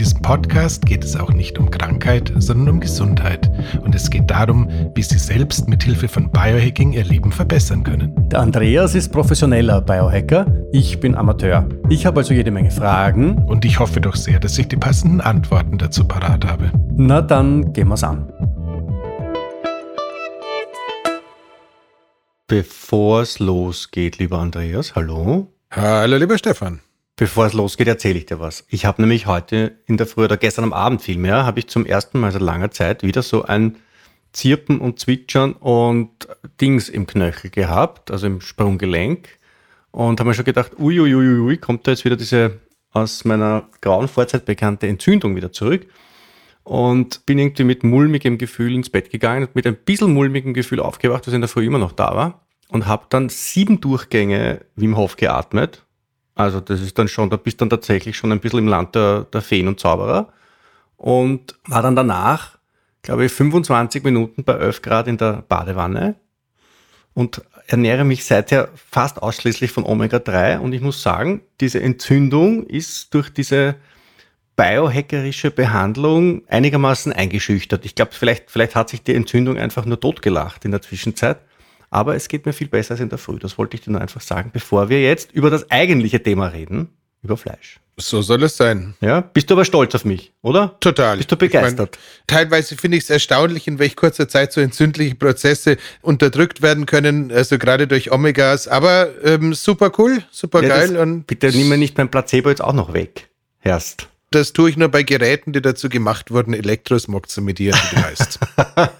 In 0.00 0.04
diesem 0.06 0.22
Podcast 0.22 0.86
geht 0.86 1.04
es 1.04 1.14
auch 1.14 1.30
nicht 1.30 1.58
um 1.58 1.70
Krankheit, 1.70 2.32
sondern 2.38 2.70
um 2.70 2.80
Gesundheit. 2.80 3.50
Und 3.82 3.94
es 3.94 4.08
geht 4.08 4.30
darum, 4.30 4.66
wie 4.94 5.02
Sie 5.02 5.18
selbst 5.18 5.68
mit 5.68 5.82
Hilfe 5.82 6.08
von 6.08 6.30
Biohacking 6.30 6.94
Ihr 6.94 7.04
Leben 7.04 7.30
verbessern 7.30 7.84
können. 7.84 8.14
Der 8.30 8.40
Andreas 8.40 8.94
ist 8.94 9.12
professioneller 9.12 9.82
Biohacker, 9.82 10.46
ich 10.72 11.00
bin 11.00 11.14
Amateur. 11.14 11.68
Ich 11.90 12.06
habe 12.06 12.20
also 12.20 12.32
jede 12.32 12.50
Menge 12.50 12.70
Fragen. 12.70 13.44
Und 13.44 13.66
ich 13.66 13.78
hoffe 13.78 14.00
doch 14.00 14.16
sehr, 14.16 14.40
dass 14.40 14.56
ich 14.56 14.68
die 14.68 14.78
passenden 14.78 15.20
Antworten 15.20 15.76
dazu 15.76 16.08
parat 16.08 16.46
habe. 16.46 16.72
Na 16.96 17.20
dann 17.20 17.74
gehen 17.74 17.88
wir's 17.88 18.02
an. 18.02 18.32
Bevor 22.46 23.20
es 23.20 23.38
losgeht, 23.38 24.16
lieber 24.16 24.38
Andreas, 24.38 24.94
hallo. 24.94 25.48
Hallo, 25.70 26.16
lieber 26.16 26.38
Stefan. 26.38 26.80
Bevor 27.20 27.44
es 27.44 27.52
losgeht, 27.52 27.86
erzähle 27.86 28.18
ich 28.18 28.24
dir 28.24 28.40
was. 28.40 28.64
Ich 28.70 28.86
habe 28.86 29.02
nämlich 29.02 29.26
heute 29.26 29.76
in 29.84 29.98
der 29.98 30.06
Früh 30.06 30.24
oder 30.24 30.38
gestern 30.38 30.64
am 30.64 30.72
Abend 30.72 31.02
vielmehr, 31.02 31.44
habe 31.44 31.58
ich 31.58 31.68
zum 31.68 31.84
ersten 31.84 32.18
Mal 32.18 32.32
seit 32.32 32.40
langer 32.40 32.70
Zeit 32.70 33.02
wieder 33.02 33.20
so 33.20 33.42
ein 33.42 33.76
Zirpen 34.32 34.80
und 34.80 34.98
Zwitschern 34.98 35.52
und 35.52 36.28
Dings 36.62 36.88
im 36.88 37.06
Knöchel 37.06 37.50
gehabt, 37.50 38.10
also 38.10 38.26
im 38.26 38.40
Sprunggelenk. 38.40 39.28
Und 39.90 40.18
habe 40.18 40.30
mir 40.30 40.34
schon 40.34 40.46
gedacht, 40.46 40.78
uiuiuiui, 40.78 41.14
ui, 41.14 41.40
ui, 41.40 41.56
kommt 41.58 41.86
da 41.86 41.90
jetzt 41.90 42.06
wieder 42.06 42.16
diese 42.16 42.58
aus 42.90 43.26
meiner 43.26 43.68
grauen 43.82 44.08
Vorzeit 44.08 44.46
bekannte 44.46 44.86
Entzündung 44.86 45.36
wieder 45.36 45.52
zurück. 45.52 45.88
Und 46.64 47.26
bin 47.26 47.38
irgendwie 47.38 47.64
mit 47.64 47.84
mulmigem 47.84 48.38
Gefühl 48.38 48.74
ins 48.74 48.88
Bett 48.88 49.10
gegangen 49.10 49.44
und 49.44 49.54
mit 49.54 49.66
ein 49.66 49.76
bisschen 49.76 50.14
mulmigem 50.14 50.54
Gefühl 50.54 50.80
aufgewacht, 50.80 51.26
was 51.26 51.34
in 51.34 51.42
der 51.42 51.48
Früh 51.48 51.66
immer 51.66 51.76
noch 51.78 51.92
da 51.92 52.16
war. 52.16 52.46
Und 52.68 52.86
habe 52.86 53.04
dann 53.10 53.28
sieben 53.28 53.82
Durchgänge 53.82 54.62
Wim 54.74 54.96
Hof 54.96 55.16
geatmet 55.16 55.84
also 56.40 56.60
das 56.60 56.80
ist 56.80 56.98
dann 56.98 57.08
schon, 57.08 57.30
da 57.30 57.36
bist 57.36 57.60
dann 57.60 57.70
tatsächlich 57.70 58.16
schon 58.16 58.32
ein 58.32 58.40
bisschen 58.40 58.60
im 58.60 58.68
Land 58.68 58.94
der, 58.94 59.26
der 59.32 59.42
Feen 59.42 59.68
und 59.68 59.80
Zauberer. 59.80 60.32
Und 60.96 61.58
war 61.66 61.82
dann 61.82 61.96
danach, 61.96 62.58
glaube 63.02 63.24
ich, 63.24 63.32
25 63.32 64.04
Minuten 64.04 64.44
bei 64.44 64.54
11 64.54 64.82
Grad 64.82 65.08
in 65.08 65.16
der 65.16 65.44
Badewanne 65.48 66.16
und 67.14 67.42
ernähre 67.66 68.04
mich 68.04 68.24
seither 68.24 68.68
fast 68.74 69.22
ausschließlich 69.22 69.70
von 69.70 69.84
Omega-3. 69.84 70.58
Und 70.58 70.72
ich 70.72 70.80
muss 70.80 71.02
sagen, 71.02 71.42
diese 71.60 71.80
Entzündung 71.80 72.66
ist 72.66 73.14
durch 73.14 73.30
diese 73.30 73.76
biohackerische 74.56 75.50
Behandlung 75.50 76.42
einigermaßen 76.48 77.12
eingeschüchtert. 77.12 77.84
Ich 77.86 77.94
glaube, 77.94 78.12
vielleicht, 78.12 78.50
vielleicht 78.50 78.74
hat 78.74 78.90
sich 78.90 79.02
die 79.02 79.14
Entzündung 79.14 79.56
einfach 79.56 79.86
nur 79.86 79.98
totgelacht 79.98 80.64
in 80.64 80.70
der 80.70 80.82
Zwischenzeit. 80.82 81.38
Aber 81.90 82.14
es 82.14 82.28
geht 82.28 82.46
mir 82.46 82.52
viel 82.52 82.68
besser 82.68 82.92
als 82.92 83.00
in 83.00 83.08
der 83.08 83.18
Früh. 83.18 83.38
Das 83.38 83.58
wollte 83.58 83.76
ich 83.76 83.82
dir 83.82 83.90
nur 83.90 84.00
einfach 84.00 84.20
sagen, 84.20 84.50
bevor 84.52 84.88
wir 84.88 85.02
jetzt 85.02 85.32
über 85.32 85.50
das 85.50 85.70
eigentliche 85.70 86.22
Thema 86.22 86.48
reden, 86.48 86.88
über 87.22 87.36
Fleisch. 87.36 87.80
So 87.98 88.22
soll 88.22 88.42
es 88.44 88.56
sein. 88.56 88.94
Ja, 89.00 89.20
bist 89.20 89.50
du 89.50 89.54
aber 89.54 89.64
stolz 89.64 89.94
auf 89.94 90.04
mich, 90.04 90.32
oder? 90.40 90.76
Total. 90.80 91.18
Bist 91.18 91.30
du 91.30 91.36
begeistert? 91.36 91.96
Ich 91.96 92.00
mein, 92.00 92.26
teilweise 92.26 92.76
finde 92.76 92.96
ich 92.96 93.04
es 93.04 93.10
erstaunlich, 93.10 93.68
in 93.68 93.78
welch 93.78 93.94
kurzer 93.94 94.28
Zeit 94.28 94.52
so 94.52 94.60
entzündliche 94.60 95.16
Prozesse 95.16 95.76
unterdrückt 96.00 96.62
werden 96.62 96.86
können, 96.86 97.30
also 97.30 97.58
gerade 97.58 97.86
durch 97.86 98.10
Omegas. 98.10 98.68
Aber 98.68 99.10
ähm, 99.22 99.52
super 99.52 99.92
cool, 99.98 100.24
super 100.30 100.62
ja, 100.62 100.68
geil. 100.68 100.96
und 100.96 101.26
bitte 101.26 101.48
nimm 101.48 101.68
mir 101.68 101.76
nicht 101.76 101.98
mein 101.98 102.10
Placebo 102.10 102.48
jetzt 102.48 102.62
auch 102.62 102.72
noch 102.72 102.94
weg, 102.94 103.28
Herst. 103.58 104.08
Das 104.30 104.52
tue 104.52 104.70
ich 104.70 104.76
nur 104.76 104.88
bei 104.88 105.02
Geräten, 105.02 105.52
die 105.52 105.60
dazu 105.60 105.88
gemacht 105.88 106.30
wurden, 106.30 106.54
Elektrosmog 106.54 107.28
zu 107.28 107.42
medieren, 107.42 107.78
wie 107.90 107.96
du 107.96 108.02
heißt. 108.02 108.38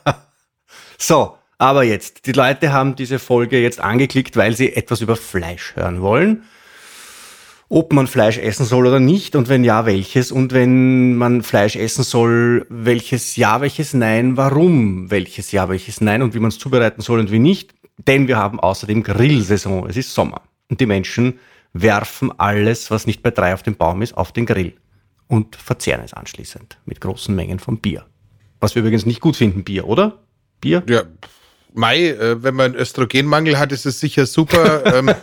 so, 0.98 1.38
aber 1.60 1.84
jetzt, 1.84 2.26
die 2.26 2.32
Leute 2.32 2.72
haben 2.72 2.96
diese 2.96 3.18
Folge 3.18 3.60
jetzt 3.60 3.80
angeklickt, 3.80 4.34
weil 4.34 4.56
sie 4.56 4.72
etwas 4.72 5.02
über 5.02 5.14
Fleisch 5.14 5.76
hören 5.76 6.00
wollen. 6.00 6.44
Ob 7.68 7.92
man 7.92 8.06
Fleisch 8.06 8.38
essen 8.38 8.64
soll 8.64 8.86
oder 8.86 8.98
nicht 8.98 9.36
und 9.36 9.50
wenn 9.50 9.62
ja, 9.62 9.84
welches. 9.84 10.32
Und 10.32 10.52
wenn 10.52 11.16
man 11.16 11.42
Fleisch 11.42 11.76
essen 11.76 12.02
soll, 12.02 12.64
welches 12.70 13.36
ja, 13.36 13.60
welches 13.60 13.92
nein, 13.92 14.38
warum 14.38 15.10
welches 15.10 15.52
ja, 15.52 15.68
welches 15.68 16.00
nein 16.00 16.22
und 16.22 16.32
wie 16.32 16.38
man 16.38 16.48
es 16.48 16.58
zubereiten 16.58 17.02
soll 17.02 17.20
und 17.20 17.30
wie 17.30 17.38
nicht. 17.38 17.74
Denn 17.98 18.26
wir 18.26 18.38
haben 18.38 18.58
außerdem 18.58 19.02
Grillsaison. 19.02 19.86
Es 19.86 19.98
ist 19.98 20.14
Sommer. 20.14 20.40
Und 20.70 20.80
die 20.80 20.86
Menschen 20.86 21.38
werfen 21.74 22.32
alles, 22.38 22.90
was 22.90 23.06
nicht 23.06 23.22
bei 23.22 23.32
drei 23.32 23.52
auf 23.52 23.62
dem 23.62 23.76
Baum 23.76 24.00
ist, 24.00 24.16
auf 24.16 24.32
den 24.32 24.46
Grill. 24.46 24.72
Und 25.28 25.56
verzehren 25.56 26.00
es 26.02 26.14
anschließend 26.14 26.78
mit 26.86 27.02
großen 27.02 27.36
Mengen 27.36 27.58
von 27.58 27.78
Bier. 27.78 28.06
Was 28.60 28.74
wir 28.74 28.80
übrigens 28.80 29.04
nicht 29.04 29.20
gut 29.20 29.36
finden, 29.36 29.62
Bier, 29.62 29.86
oder? 29.86 30.20
Bier? 30.62 30.82
Ja, 30.88 31.02
Mai, 31.72 32.08
äh, 32.08 32.42
wenn 32.42 32.54
man 32.54 32.74
Östrogenmangel 32.74 33.58
hat, 33.58 33.72
ist 33.72 33.86
es 33.86 34.00
sicher 34.00 34.26
super. 34.26 34.84
ähm. 34.94 35.14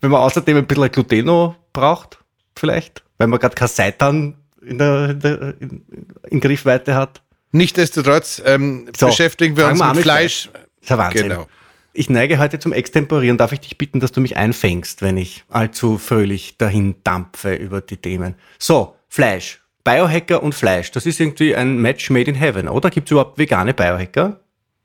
wenn 0.00 0.10
man 0.10 0.20
außerdem 0.20 0.56
ein 0.56 0.66
bisschen 0.66 0.90
Gluteno 0.90 1.56
braucht, 1.72 2.18
vielleicht, 2.56 3.02
weil 3.18 3.28
man 3.28 3.38
gerade 3.38 3.54
kein 3.54 3.68
Seitan 3.68 4.36
in, 4.62 4.78
der, 4.78 5.10
in, 5.10 5.20
der, 5.20 5.54
in, 5.60 5.82
in 6.28 6.40
Griffweite 6.40 6.94
hat. 6.94 7.22
Nichtsdestotrotz 7.52 8.42
ähm, 8.44 8.88
so, 8.96 9.06
beschäftigen 9.06 9.56
wir 9.56 9.66
uns 9.66 9.82
mit 9.82 10.02
Fleisch. 10.02 10.50
Das 10.52 10.62
ist 10.82 10.90
ja 10.90 10.98
Wahnsinn. 10.98 11.28
Genau. 11.28 11.46
Ich 11.92 12.08
neige 12.08 12.38
heute 12.38 12.60
zum 12.60 12.72
Extemporieren. 12.72 13.36
Darf 13.36 13.52
ich 13.52 13.60
dich 13.60 13.76
bitten, 13.76 13.98
dass 13.98 14.12
du 14.12 14.20
mich 14.20 14.36
einfängst, 14.36 15.02
wenn 15.02 15.16
ich 15.16 15.44
allzu 15.48 15.98
fröhlich 15.98 16.56
dahin 16.56 16.94
dampfe 17.02 17.54
über 17.54 17.80
die 17.80 17.96
Themen? 17.96 18.36
So, 18.58 18.94
Fleisch. 19.08 19.60
Biohacker 19.82 20.42
und 20.42 20.54
Fleisch. 20.54 20.92
Das 20.92 21.06
ist 21.06 21.18
irgendwie 21.18 21.56
ein 21.56 21.78
Match 21.78 22.10
made 22.10 22.30
in 22.30 22.36
heaven, 22.36 22.68
oder? 22.68 22.90
Gibt 22.90 23.08
es 23.08 23.12
überhaupt 23.12 23.38
vegane 23.38 23.74
Biohacker? 23.74 24.38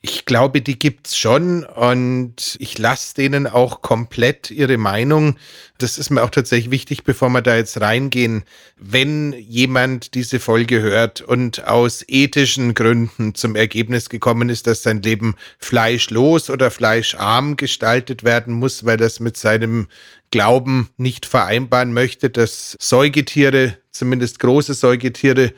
Ich 0.07 0.25
glaube, 0.25 0.61
die 0.61 0.77
gibt's 0.77 1.17
schon 1.17 1.63
und 1.63 2.57
ich 2.59 2.77
lasse 2.77 3.15
denen 3.15 3.47
auch 3.47 3.81
komplett 3.81 4.51
ihre 4.51 4.77
Meinung. 4.77 5.35
Das 5.79 5.97
ist 5.97 6.11
mir 6.11 6.21
auch 6.21 6.29
tatsächlich 6.29 6.69
wichtig, 6.69 7.05
bevor 7.05 7.29
wir 7.29 7.41
da 7.41 7.55
jetzt 7.55 7.81
reingehen. 7.81 8.43
Wenn 8.77 9.33
jemand 9.33 10.13
diese 10.13 10.39
Folge 10.39 10.79
hört 10.79 11.21
und 11.21 11.65
aus 11.65 12.05
ethischen 12.07 12.75
Gründen 12.75 13.33
zum 13.33 13.55
Ergebnis 13.55 14.09
gekommen 14.09 14.49
ist, 14.49 14.67
dass 14.67 14.83
sein 14.83 15.01
Leben 15.01 15.33
fleischlos 15.57 16.51
oder 16.51 16.69
fleischarm 16.69 17.57
gestaltet 17.57 18.23
werden 18.23 18.53
muss, 18.53 18.85
weil 18.85 18.97
das 18.97 19.19
mit 19.19 19.37
seinem 19.37 19.87
Glauben 20.29 20.91
nicht 20.97 21.25
vereinbaren 21.25 21.93
möchte, 21.93 22.29
dass 22.29 22.77
Säugetiere, 22.79 23.79
zumindest 23.89 24.37
große 24.37 24.75
Säugetiere, 24.75 25.53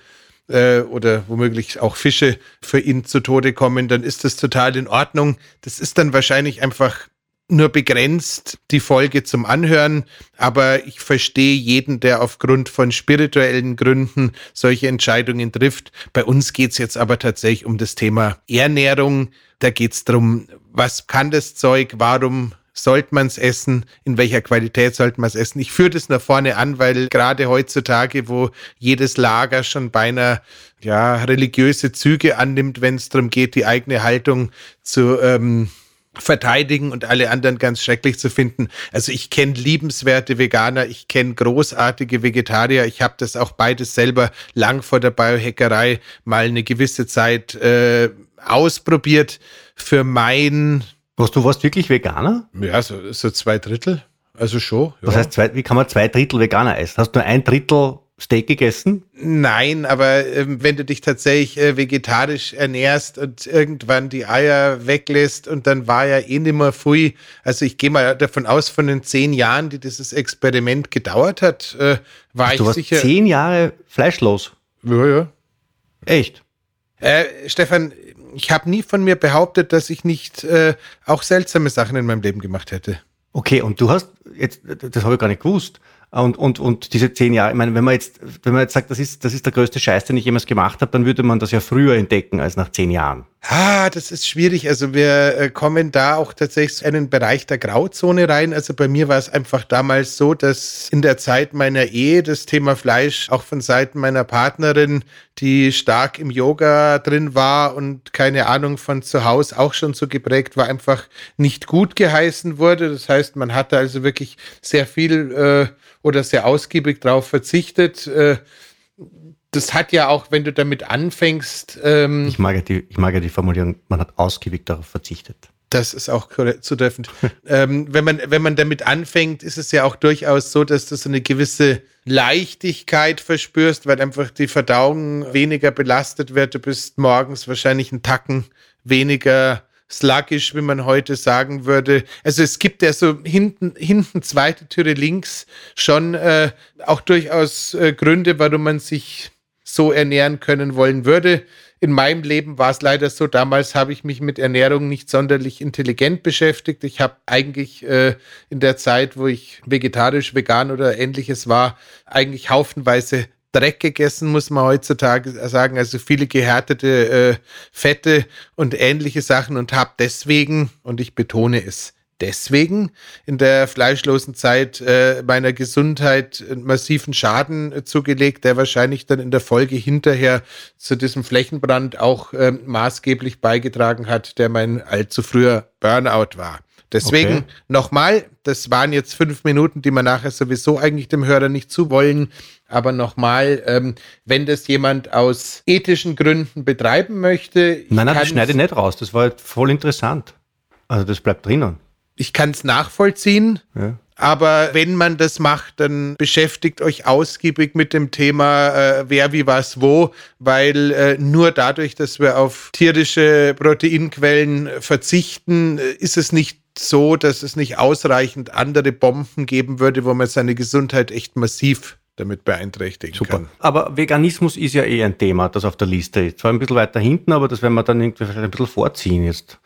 äh, 0.48 0.82
oder 0.82 1.24
womöglich 1.28 1.80
auch 1.80 1.96
Fische 1.96 2.38
für 2.62 2.80
ihn 2.80 3.06
zu 3.06 3.20
Tode 3.20 3.54
kommen, 3.54 3.88
dann 3.88 4.04
ist 4.04 4.24
das 4.24 4.36
total 4.36 4.76
in 4.76 4.88
Ordnung. 4.88 5.38
Das 5.62 5.80
ist 5.80 5.98
dann 5.98 6.14
wahrscheinlich 6.14 6.62
einfach 6.62 7.08
nur 7.50 7.70
begrenzt 7.70 8.60
die 8.72 8.82
Folge 8.82 9.24
zum 9.24 9.46
Anhören, 9.46 10.04
aber 10.38 10.86
ich 10.86 11.00
verstehe 11.00 11.56
jeden, 11.56 12.00
der 12.00 12.22
aufgrund 12.22 12.68
von 12.68 12.92
spirituellen 12.92 13.78
Gründen 13.78 14.34
solche 14.54 14.88
Entscheidungen 14.88 15.52
trifft. 15.52 15.92
Bei 16.12 16.26
uns 16.26 16.52
geht's 16.52 16.78
jetzt 16.78 16.98
aber 16.98 17.20
tatsächlich 17.20 17.66
um 17.66 17.78
das 17.78 17.96
Thema 17.96 18.38
Ernährung. 18.50 19.30
Da 19.60 19.70
geht's 19.70 20.04
drum, 20.04 20.48
was 20.72 21.08
kann 21.08 21.32
das 21.32 21.56
Zeug, 21.56 21.94
warum 21.98 22.54
sollte 22.80 23.10
man 23.12 23.28
es 23.28 23.38
essen, 23.38 23.86
in 24.04 24.18
welcher 24.18 24.42
Qualität 24.42 24.96
sollte 24.96 25.20
man 25.20 25.28
es 25.28 25.36
essen. 25.36 25.60
Ich 25.60 25.72
führe 25.72 25.90
das 25.90 26.10
nach 26.10 26.22
vorne 26.22 26.58
an, 26.58 26.80
weil 26.80 27.08
gerade 27.10 27.48
heutzutage, 27.48 28.28
wo 28.28 28.52
jedes 28.78 29.18
Lager 29.18 29.64
schon 29.64 29.92
beinahe 29.92 30.42
ja, 30.82 31.24
religiöse 31.24 31.92
Züge 31.92 32.38
annimmt, 32.38 32.82
wenn 32.82 32.96
es 32.96 33.10
darum 33.10 33.30
geht, 33.30 33.56
die 33.56 33.66
eigene 33.66 34.04
Haltung 34.04 34.52
zu 34.84 35.20
ähm, 35.22 35.70
verteidigen 36.14 36.92
und 36.92 37.06
alle 37.06 37.30
anderen 37.30 37.58
ganz 37.58 37.82
schrecklich 37.82 38.20
zu 38.20 38.30
finden. 38.30 38.70
Also 38.92 39.12
ich 39.12 39.30
kenne 39.30 39.54
liebenswerte 39.54 40.38
Veganer, 40.38 40.88
ich 40.88 41.08
kenne 41.08 41.34
großartige 41.34 42.24
Vegetarier, 42.24 42.86
ich 42.86 43.02
habe 43.02 43.16
das 43.18 43.36
auch 43.36 43.52
beides 43.52 43.96
selber 43.96 44.32
lang 44.54 44.82
vor 44.82 45.00
der 45.00 45.12
Biohackerei 45.12 46.00
mal 46.26 46.46
eine 46.46 46.64
gewisse 46.64 47.08
Zeit 47.08 47.56
äh, 47.56 48.10
ausprobiert. 48.44 49.40
Für 49.76 50.04
mein 50.04 50.84
was, 51.18 51.32
du 51.32 51.44
warst 51.44 51.64
wirklich 51.64 51.90
Veganer? 51.90 52.48
Ja, 52.60 52.82
so, 52.82 53.12
so 53.12 53.30
zwei 53.32 53.58
Drittel. 53.58 54.04
Also 54.38 54.60
schon. 54.60 54.94
Ja. 55.02 55.08
Das 55.08 55.16
heißt, 55.16 55.34
zwei, 55.34 55.54
wie 55.56 55.64
kann 55.64 55.76
man 55.76 55.90
zwei 55.90 56.08
Drittel 56.08 56.40
Veganer 56.40 56.78
essen? 56.78 56.98
Hast 56.98 57.12
du 57.12 57.20
nur 57.20 57.28
ein 57.28 57.44
Drittel 57.44 58.00
Steak 58.20 58.48
gegessen? 58.48 59.04
Nein, 59.14 59.86
aber 59.86 60.26
ähm, 60.26 60.64
wenn 60.64 60.76
du 60.76 60.84
dich 60.84 61.02
tatsächlich 61.02 61.58
äh, 61.58 61.78
vegetarisch 61.78 62.54
ernährst 62.54 63.20
und 63.20 63.46
irgendwann 63.46 64.10
die 64.10 64.26
Eier 64.26 64.88
weglässt 64.88 65.48
und 65.48 65.68
dann 65.68 65.86
war 65.86 66.08
ja 66.08 66.20
eh 66.20 66.40
nimmer 66.40 66.72
früh, 66.72 67.12
also 67.44 67.64
ich 67.64 67.78
gehe 67.78 67.92
mal 67.92 68.16
davon 68.16 68.48
aus, 68.48 68.70
von 68.70 68.88
den 68.88 69.04
zehn 69.04 69.34
Jahren, 69.34 69.70
die 69.70 69.80
dieses 69.80 70.14
Experiment 70.14 70.90
gedauert 70.90 71.44
hat, 71.44 71.76
äh, 71.80 71.98
war 72.34 72.48
Ach, 72.48 72.52
ich 72.54 72.58
du 72.58 72.66
warst 72.66 72.76
sicher. 72.76 72.98
Zehn 72.98 73.28
Jahre 73.28 73.74
fleischlos. 73.88 74.54
Ja, 74.82 75.06
ja. 75.06 75.28
Echt? 76.06 76.44
Äh, 77.00 77.26
Stefan, 77.46 77.94
ich 78.38 78.52
habe 78.52 78.70
nie 78.70 78.84
von 78.84 79.04
mir 79.04 79.16
behauptet, 79.16 79.74
dass 79.74 79.90
ich 79.90 80.04
nicht 80.04 80.44
äh, 80.44 80.76
auch 81.06 81.24
seltsame 81.24 81.72
Sachen 81.72 81.96
in 81.96 82.06
meinem 82.06 82.22
Leben 82.22 82.40
gemacht 82.40 82.72
hätte. 82.72 83.00
Okay, 83.34 83.62
und 83.62 83.82
du 83.82 83.90
hast 83.90 84.10
jetzt, 84.36 84.62
das 84.64 85.04
habe 85.04 85.16
ich 85.16 85.20
gar 85.20 85.28
nicht 85.28 85.42
gewusst. 85.42 85.80
Und, 86.12 86.38
und, 86.38 86.60
und 86.60 86.94
diese 86.94 87.12
zehn 87.14 87.34
Jahre, 87.34 87.52
ich 87.52 87.58
meine, 87.58 87.74
wenn 87.74 87.84
man 87.84 87.96
jetzt, 87.96 88.20
wenn 88.44 88.54
man 88.54 88.62
jetzt 88.62 88.74
sagt, 88.74 88.92
das 88.92 89.00
ist, 89.00 89.26
das 89.26 89.34
ist 89.34 89.46
der 89.46 89.52
größte 89.52 89.80
Scheiß, 89.80 90.06
den 90.06 90.18
ich 90.18 90.26
jemals 90.26 90.46
gemacht 90.46 90.82
habe, 90.82 90.92
dann 90.92 91.06
würde 91.06 91.24
man 91.24 91.40
das 91.40 91.52
ja 91.52 91.60
früher 91.60 91.96
entdecken 91.96 92.40
als 92.40 92.56
nach 92.56 92.72
zehn 92.72 92.92
Jahren. 92.92 93.26
Ah, 93.42 93.90
das 93.90 94.12
ist 94.12 94.28
schwierig. 94.28 94.68
Also 94.68 94.94
wir 94.94 95.38
äh, 95.38 95.50
kommen 95.50 95.92
da 95.92 96.16
auch 96.16 96.34
tatsächlich 96.34 96.82
in 96.82 96.96
einen 96.96 97.10
Bereich 97.10 97.46
der 97.46 97.58
Grauzone 97.58 98.28
rein. 98.28 98.54
Also 98.54 98.74
bei 98.74 98.88
mir 98.90 99.08
war 99.08 99.18
es 99.18 99.30
einfach 99.30 99.64
damals 99.64 100.18
so, 100.18 100.34
dass 100.34 100.90
in 100.90 101.02
der 101.02 101.18
Zeit 101.18 101.54
meiner 101.54 101.86
Ehe 101.86 102.24
das 102.24 102.46
Thema 102.46 102.76
Fleisch 102.76 103.30
auch 103.30 103.44
von 103.44 103.62
Seiten 103.62 104.00
meiner 104.00 104.26
Partnerin, 104.26 105.04
die 105.38 105.72
stark 105.72 106.20
im 106.20 106.30
Yoga 106.30 107.00
drin 107.00 107.36
war 107.36 107.76
und 107.76 108.12
keine 108.12 108.48
Ahnung 108.48 108.78
von 108.78 109.02
zu 109.02 109.24
Hause 109.24 109.58
auch 109.58 109.74
schon 109.74 109.94
so 109.94 110.08
geprägt 110.08 110.58
war, 110.58 110.68
einfach 110.68 111.08
nicht 111.38 111.68
gut 111.68 111.96
geheißen 111.96 112.58
wurde. 112.58 112.90
Das 112.90 113.08
heißt, 113.08 113.38
man 113.38 113.54
hatte 113.54 113.78
also 113.78 114.04
wirklich 114.04 114.36
sehr 114.62 114.86
viel 114.86 115.32
äh, 115.32 115.68
oder 116.02 116.24
sehr 116.24 116.46
ausgiebig 116.46 117.00
darauf 117.00 117.28
verzichtet. 117.28 118.08
Äh, 118.08 118.38
das 119.58 119.74
hat 119.74 119.92
ja 119.92 120.08
auch, 120.08 120.28
wenn 120.30 120.44
du 120.44 120.54
damit 120.54 120.84
anfängst. 120.84 121.80
Ähm, 121.84 122.28
ich, 122.28 122.40
mag 122.40 122.56
ja 122.56 122.62
die, 122.62 122.86
ich 122.90 122.98
mag 122.98 123.14
ja 123.14 123.20
die 123.20 123.30
Formulierung, 123.30 123.76
man 123.90 124.00
hat 124.00 124.18
ausgiebig 124.18 124.66
darauf 124.66 124.86
verzichtet. 124.86 125.36
Das 125.70 125.94
ist 125.94 126.10
auch 126.10 126.30
zutreffend. 126.62 127.10
ähm, 127.46 127.94
wenn, 127.94 128.06
man, 128.06 128.22
wenn 128.28 128.42
man 128.42 128.56
damit 128.56 128.88
anfängt, 128.88 129.44
ist 129.44 129.58
es 129.58 129.72
ja 129.72 129.84
auch 129.84 129.96
durchaus 129.98 130.52
so, 130.52 130.64
dass 130.64 130.86
du 130.86 130.96
so 130.96 131.10
eine 131.10 131.22
gewisse 131.22 131.82
Leichtigkeit 132.06 133.20
verspürst, 133.20 133.86
weil 133.86 134.00
einfach 134.00 134.30
die 134.30 134.48
Verdauung 134.48 135.34
weniger 135.34 135.72
belastet 135.72 136.36
wird. 136.36 136.56
Du 136.56 136.60
bist 136.60 136.98
morgens 136.98 137.48
wahrscheinlich 137.48 137.92
einen 137.92 138.02
Tacken 138.02 138.46
weniger 138.86 139.64
sluggish, 139.90 140.56
wie 140.56 140.62
man 140.62 140.86
heute 140.86 141.16
sagen 141.16 141.66
würde. 141.66 142.04
Also 142.24 142.44
es 142.44 142.60
gibt 142.60 142.82
ja 142.82 142.94
so 142.94 143.18
hinten, 143.24 143.74
hinten 143.78 144.22
zweite 144.22 144.68
Türe 144.68 144.94
links 144.94 145.48
schon 145.76 146.14
äh, 146.14 146.52
auch 146.86 147.02
durchaus 147.02 147.74
äh, 147.74 147.94
Gründe, 147.94 148.40
warum 148.40 148.64
man 148.64 148.80
sich 148.80 149.32
so 149.78 149.94
ernähren 149.94 150.42
können 150.42 150.76
wollen 150.76 151.06
würde. 151.06 151.44
In 151.80 151.92
meinem 151.92 152.24
Leben 152.24 152.58
war 152.58 152.72
es 152.72 152.82
leider 152.82 153.10
so, 153.10 153.28
damals 153.28 153.76
habe 153.76 153.94
ich 153.94 154.04
mich 154.04 154.20
mit 154.20 154.40
Ernährung 154.40 154.90
nicht 154.90 155.10
sonderlich 155.10 155.62
intelligent 155.62 156.24
beschäftigt. 156.24 156.84
Ich 156.84 157.00
habe 157.00 157.16
eigentlich 157.28 157.88
äh, 157.88 158.16
in 158.50 158.60
der 158.60 158.78
Zeit, 158.78 159.16
wo 159.16 159.28
ich 159.28 159.62
vegetarisch, 159.66 160.34
vegan 160.34 160.72
oder 160.72 160.98
ähnliches 160.98 161.48
war, 161.48 161.78
eigentlich 162.06 162.50
haufenweise 162.50 163.28
Dreck 163.52 163.80
gegessen, 163.80 164.28
muss 164.30 164.50
man 164.50 164.66
heutzutage 164.66 165.32
sagen. 165.48 165.78
Also 165.78 166.00
viele 166.00 166.28
gehärtete 166.28 167.10
äh, 167.10 167.36
Fette 167.72 168.26
und 168.56 168.80
ähnliche 168.80 169.22
Sachen 169.22 169.56
und 169.56 169.72
habe 169.72 169.92
deswegen, 170.00 170.72
und 170.84 171.00
ich 171.00 171.16
betone 171.16 171.64
es, 171.64 171.94
deswegen 172.22 172.92
in 173.26 173.38
der 173.38 173.68
fleischlosen 173.68 174.34
Zeit 174.34 174.82
äh, 174.82 175.24
meiner 175.26 175.54
Gesundheit 175.54 176.44
massiven 176.56 177.14
Schaden 177.14 177.72
äh, 177.72 177.84
zugelegt, 177.84 178.44
der 178.44 178.58
wahrscheinlich 178.58 179.06
dann 179.06 179.20
in 179.20 179.32
der 179.32 179.40
Folge 179.40 179.76
hinterher 179.76 180.42
zu 180.78 180.96
diesem 180.96 181.24
Flächenbrand 181.24 182.00
auch 182.00 182.34
äh, 182.34 182.52
maßgeblich 182.52 183.42
beigetragen 183.42 184.08
hat, 184.08 184.38
der 184.38 184.50
mein 184.50 184.82
allzu 184.82 185.22
früher 185.22 185.70
Burnout 185.80 186.38
war. 186.38 186.60
Deswegen 186.92 187.40
okay. 187.40 187.46
nochmal, 187.68 188.26
das 188.44 188.72
waren 188.72 188.94
jetzt 188.94 189.14
fünf 189.14 189.44
Minuten, 189.44 189.82
die 189.82 189.92
wir 189.92 190.04
nachher 190.04 190.32
sowieso 190.32 190.78
eigentlich 190.78 191.10
dem 191.10 191.26
Hörer 191.26 191.50
nicht 191.50 191.70
zuwollen. 191.70 192.32
Aber 192.70 192.94
nochmal, 192.94 193.62
ähm, 193.66 193.96
wenn 194.24 194.46
das 194.46 194.68
jemand 194.68 195.14
aus 195.14 195.64
ethischen 195.66 196.16
Gründen 196.16 196.64
betreiben 196.64 197.20
möchte. 197.20 197.86
Nein, 197.90 198.06
nein, 198.06 198.16
das 198.16 198.30
schneide 198.30 198.52
ich 198.52 198.58
nicht 198.58 198.76
raus. 198.76 198.96
Das 198.96 199.14
war 199.14 199.32
voll 199.38 199.70
interessant. 199.70 200.34
Also 200.88 201.04
das 201.04 201.20
bleibt 201.20 201.46
drinnen. 201.46 201.78
Ich 202.18 202.34
kann 202.34 202.52
es 202.52 202.64
nachvollziehen. 202.64 203.60
Ja. 203.76 203.98
Aber 204.18 204.70
wenn 204.74 204.96
man 204.96 205.18
das 205.18 205.38
macht, 205.38 205.80
dann 205.80 206.16
beschäftigt 206.18 206.82
euch 206.82 207.06
ausgiebig 207.06 207.76
mit 207.76 207.94
dem 207.94 208.10
Thema, 208.10 208.70
äh, 208.70 209.06
wer 209.08 209.32
wie 209.32 209.46
was 209.46 209.80
wo, 209.80 210.12
weil 210.40 210.92
äh, 210.92 211.18
nur 211.20 211.52
dadurch, 211.52 211.94
dass 211.94 212.20
wir 212.20 212.40
auf 212.40 212.72
tierische 212.74 213.56
Proteinquellen 213.58 214.70
verzichten, 214.80 215.78
äh, 215.78 215.92
ist 216.00 216.18
es 216.18 216.32
nicht 216.32 216.60
so, 216.80 217.16
dass 217.16 217.44
es 217.44 217.56
nicht 217.56 217.78
ausreichend 217.78 218.54
andere 218.54 218.92
Bomben 218.92 219.46
geben 219.46 219.80
würde, 219.80 220.04
wo 220.04 220.14
man 220.16 220.28
seine 220.28 220.56
Gesundheit 220.56 221.12
echt 221.12 221.36
massiv 221.36 221.98
damit 222.16 222.44
beeinträchtigen 222.44 223.14
Super. 223.14 223.32
kann. 223.38 223.50
Aber 223.60 223.96
Veganismus 223.96 224.58
ist 224.58 224.74
ja 224.74 224.84
eh 224.84 225.04
ein 225.04 225.18
Thema, 225.20 225.50
das 225.50 225.64
auf 225.64 225.76
der 225.78 225.88
Liste 225.88 226.22
ist. 226.22 226.40
Zwar 226.40 226.52
ein 226.52 226.58
bisschen 226.58 226.76
weiter 226.76 227.00
hinten, 227.00 227.32
aber 227.32 227.48
das 227.48 227.62
werden 227.62 227.76
wir 227.76 227.84
dann 227.84 228.02
irgendwie 228.02 228.26
vielleicht 228.26 228.40
ein 228.40 228.50
bisschen 228.50 228.66
vorziehen 228.66 229.24
jetzt. 229.24 229.60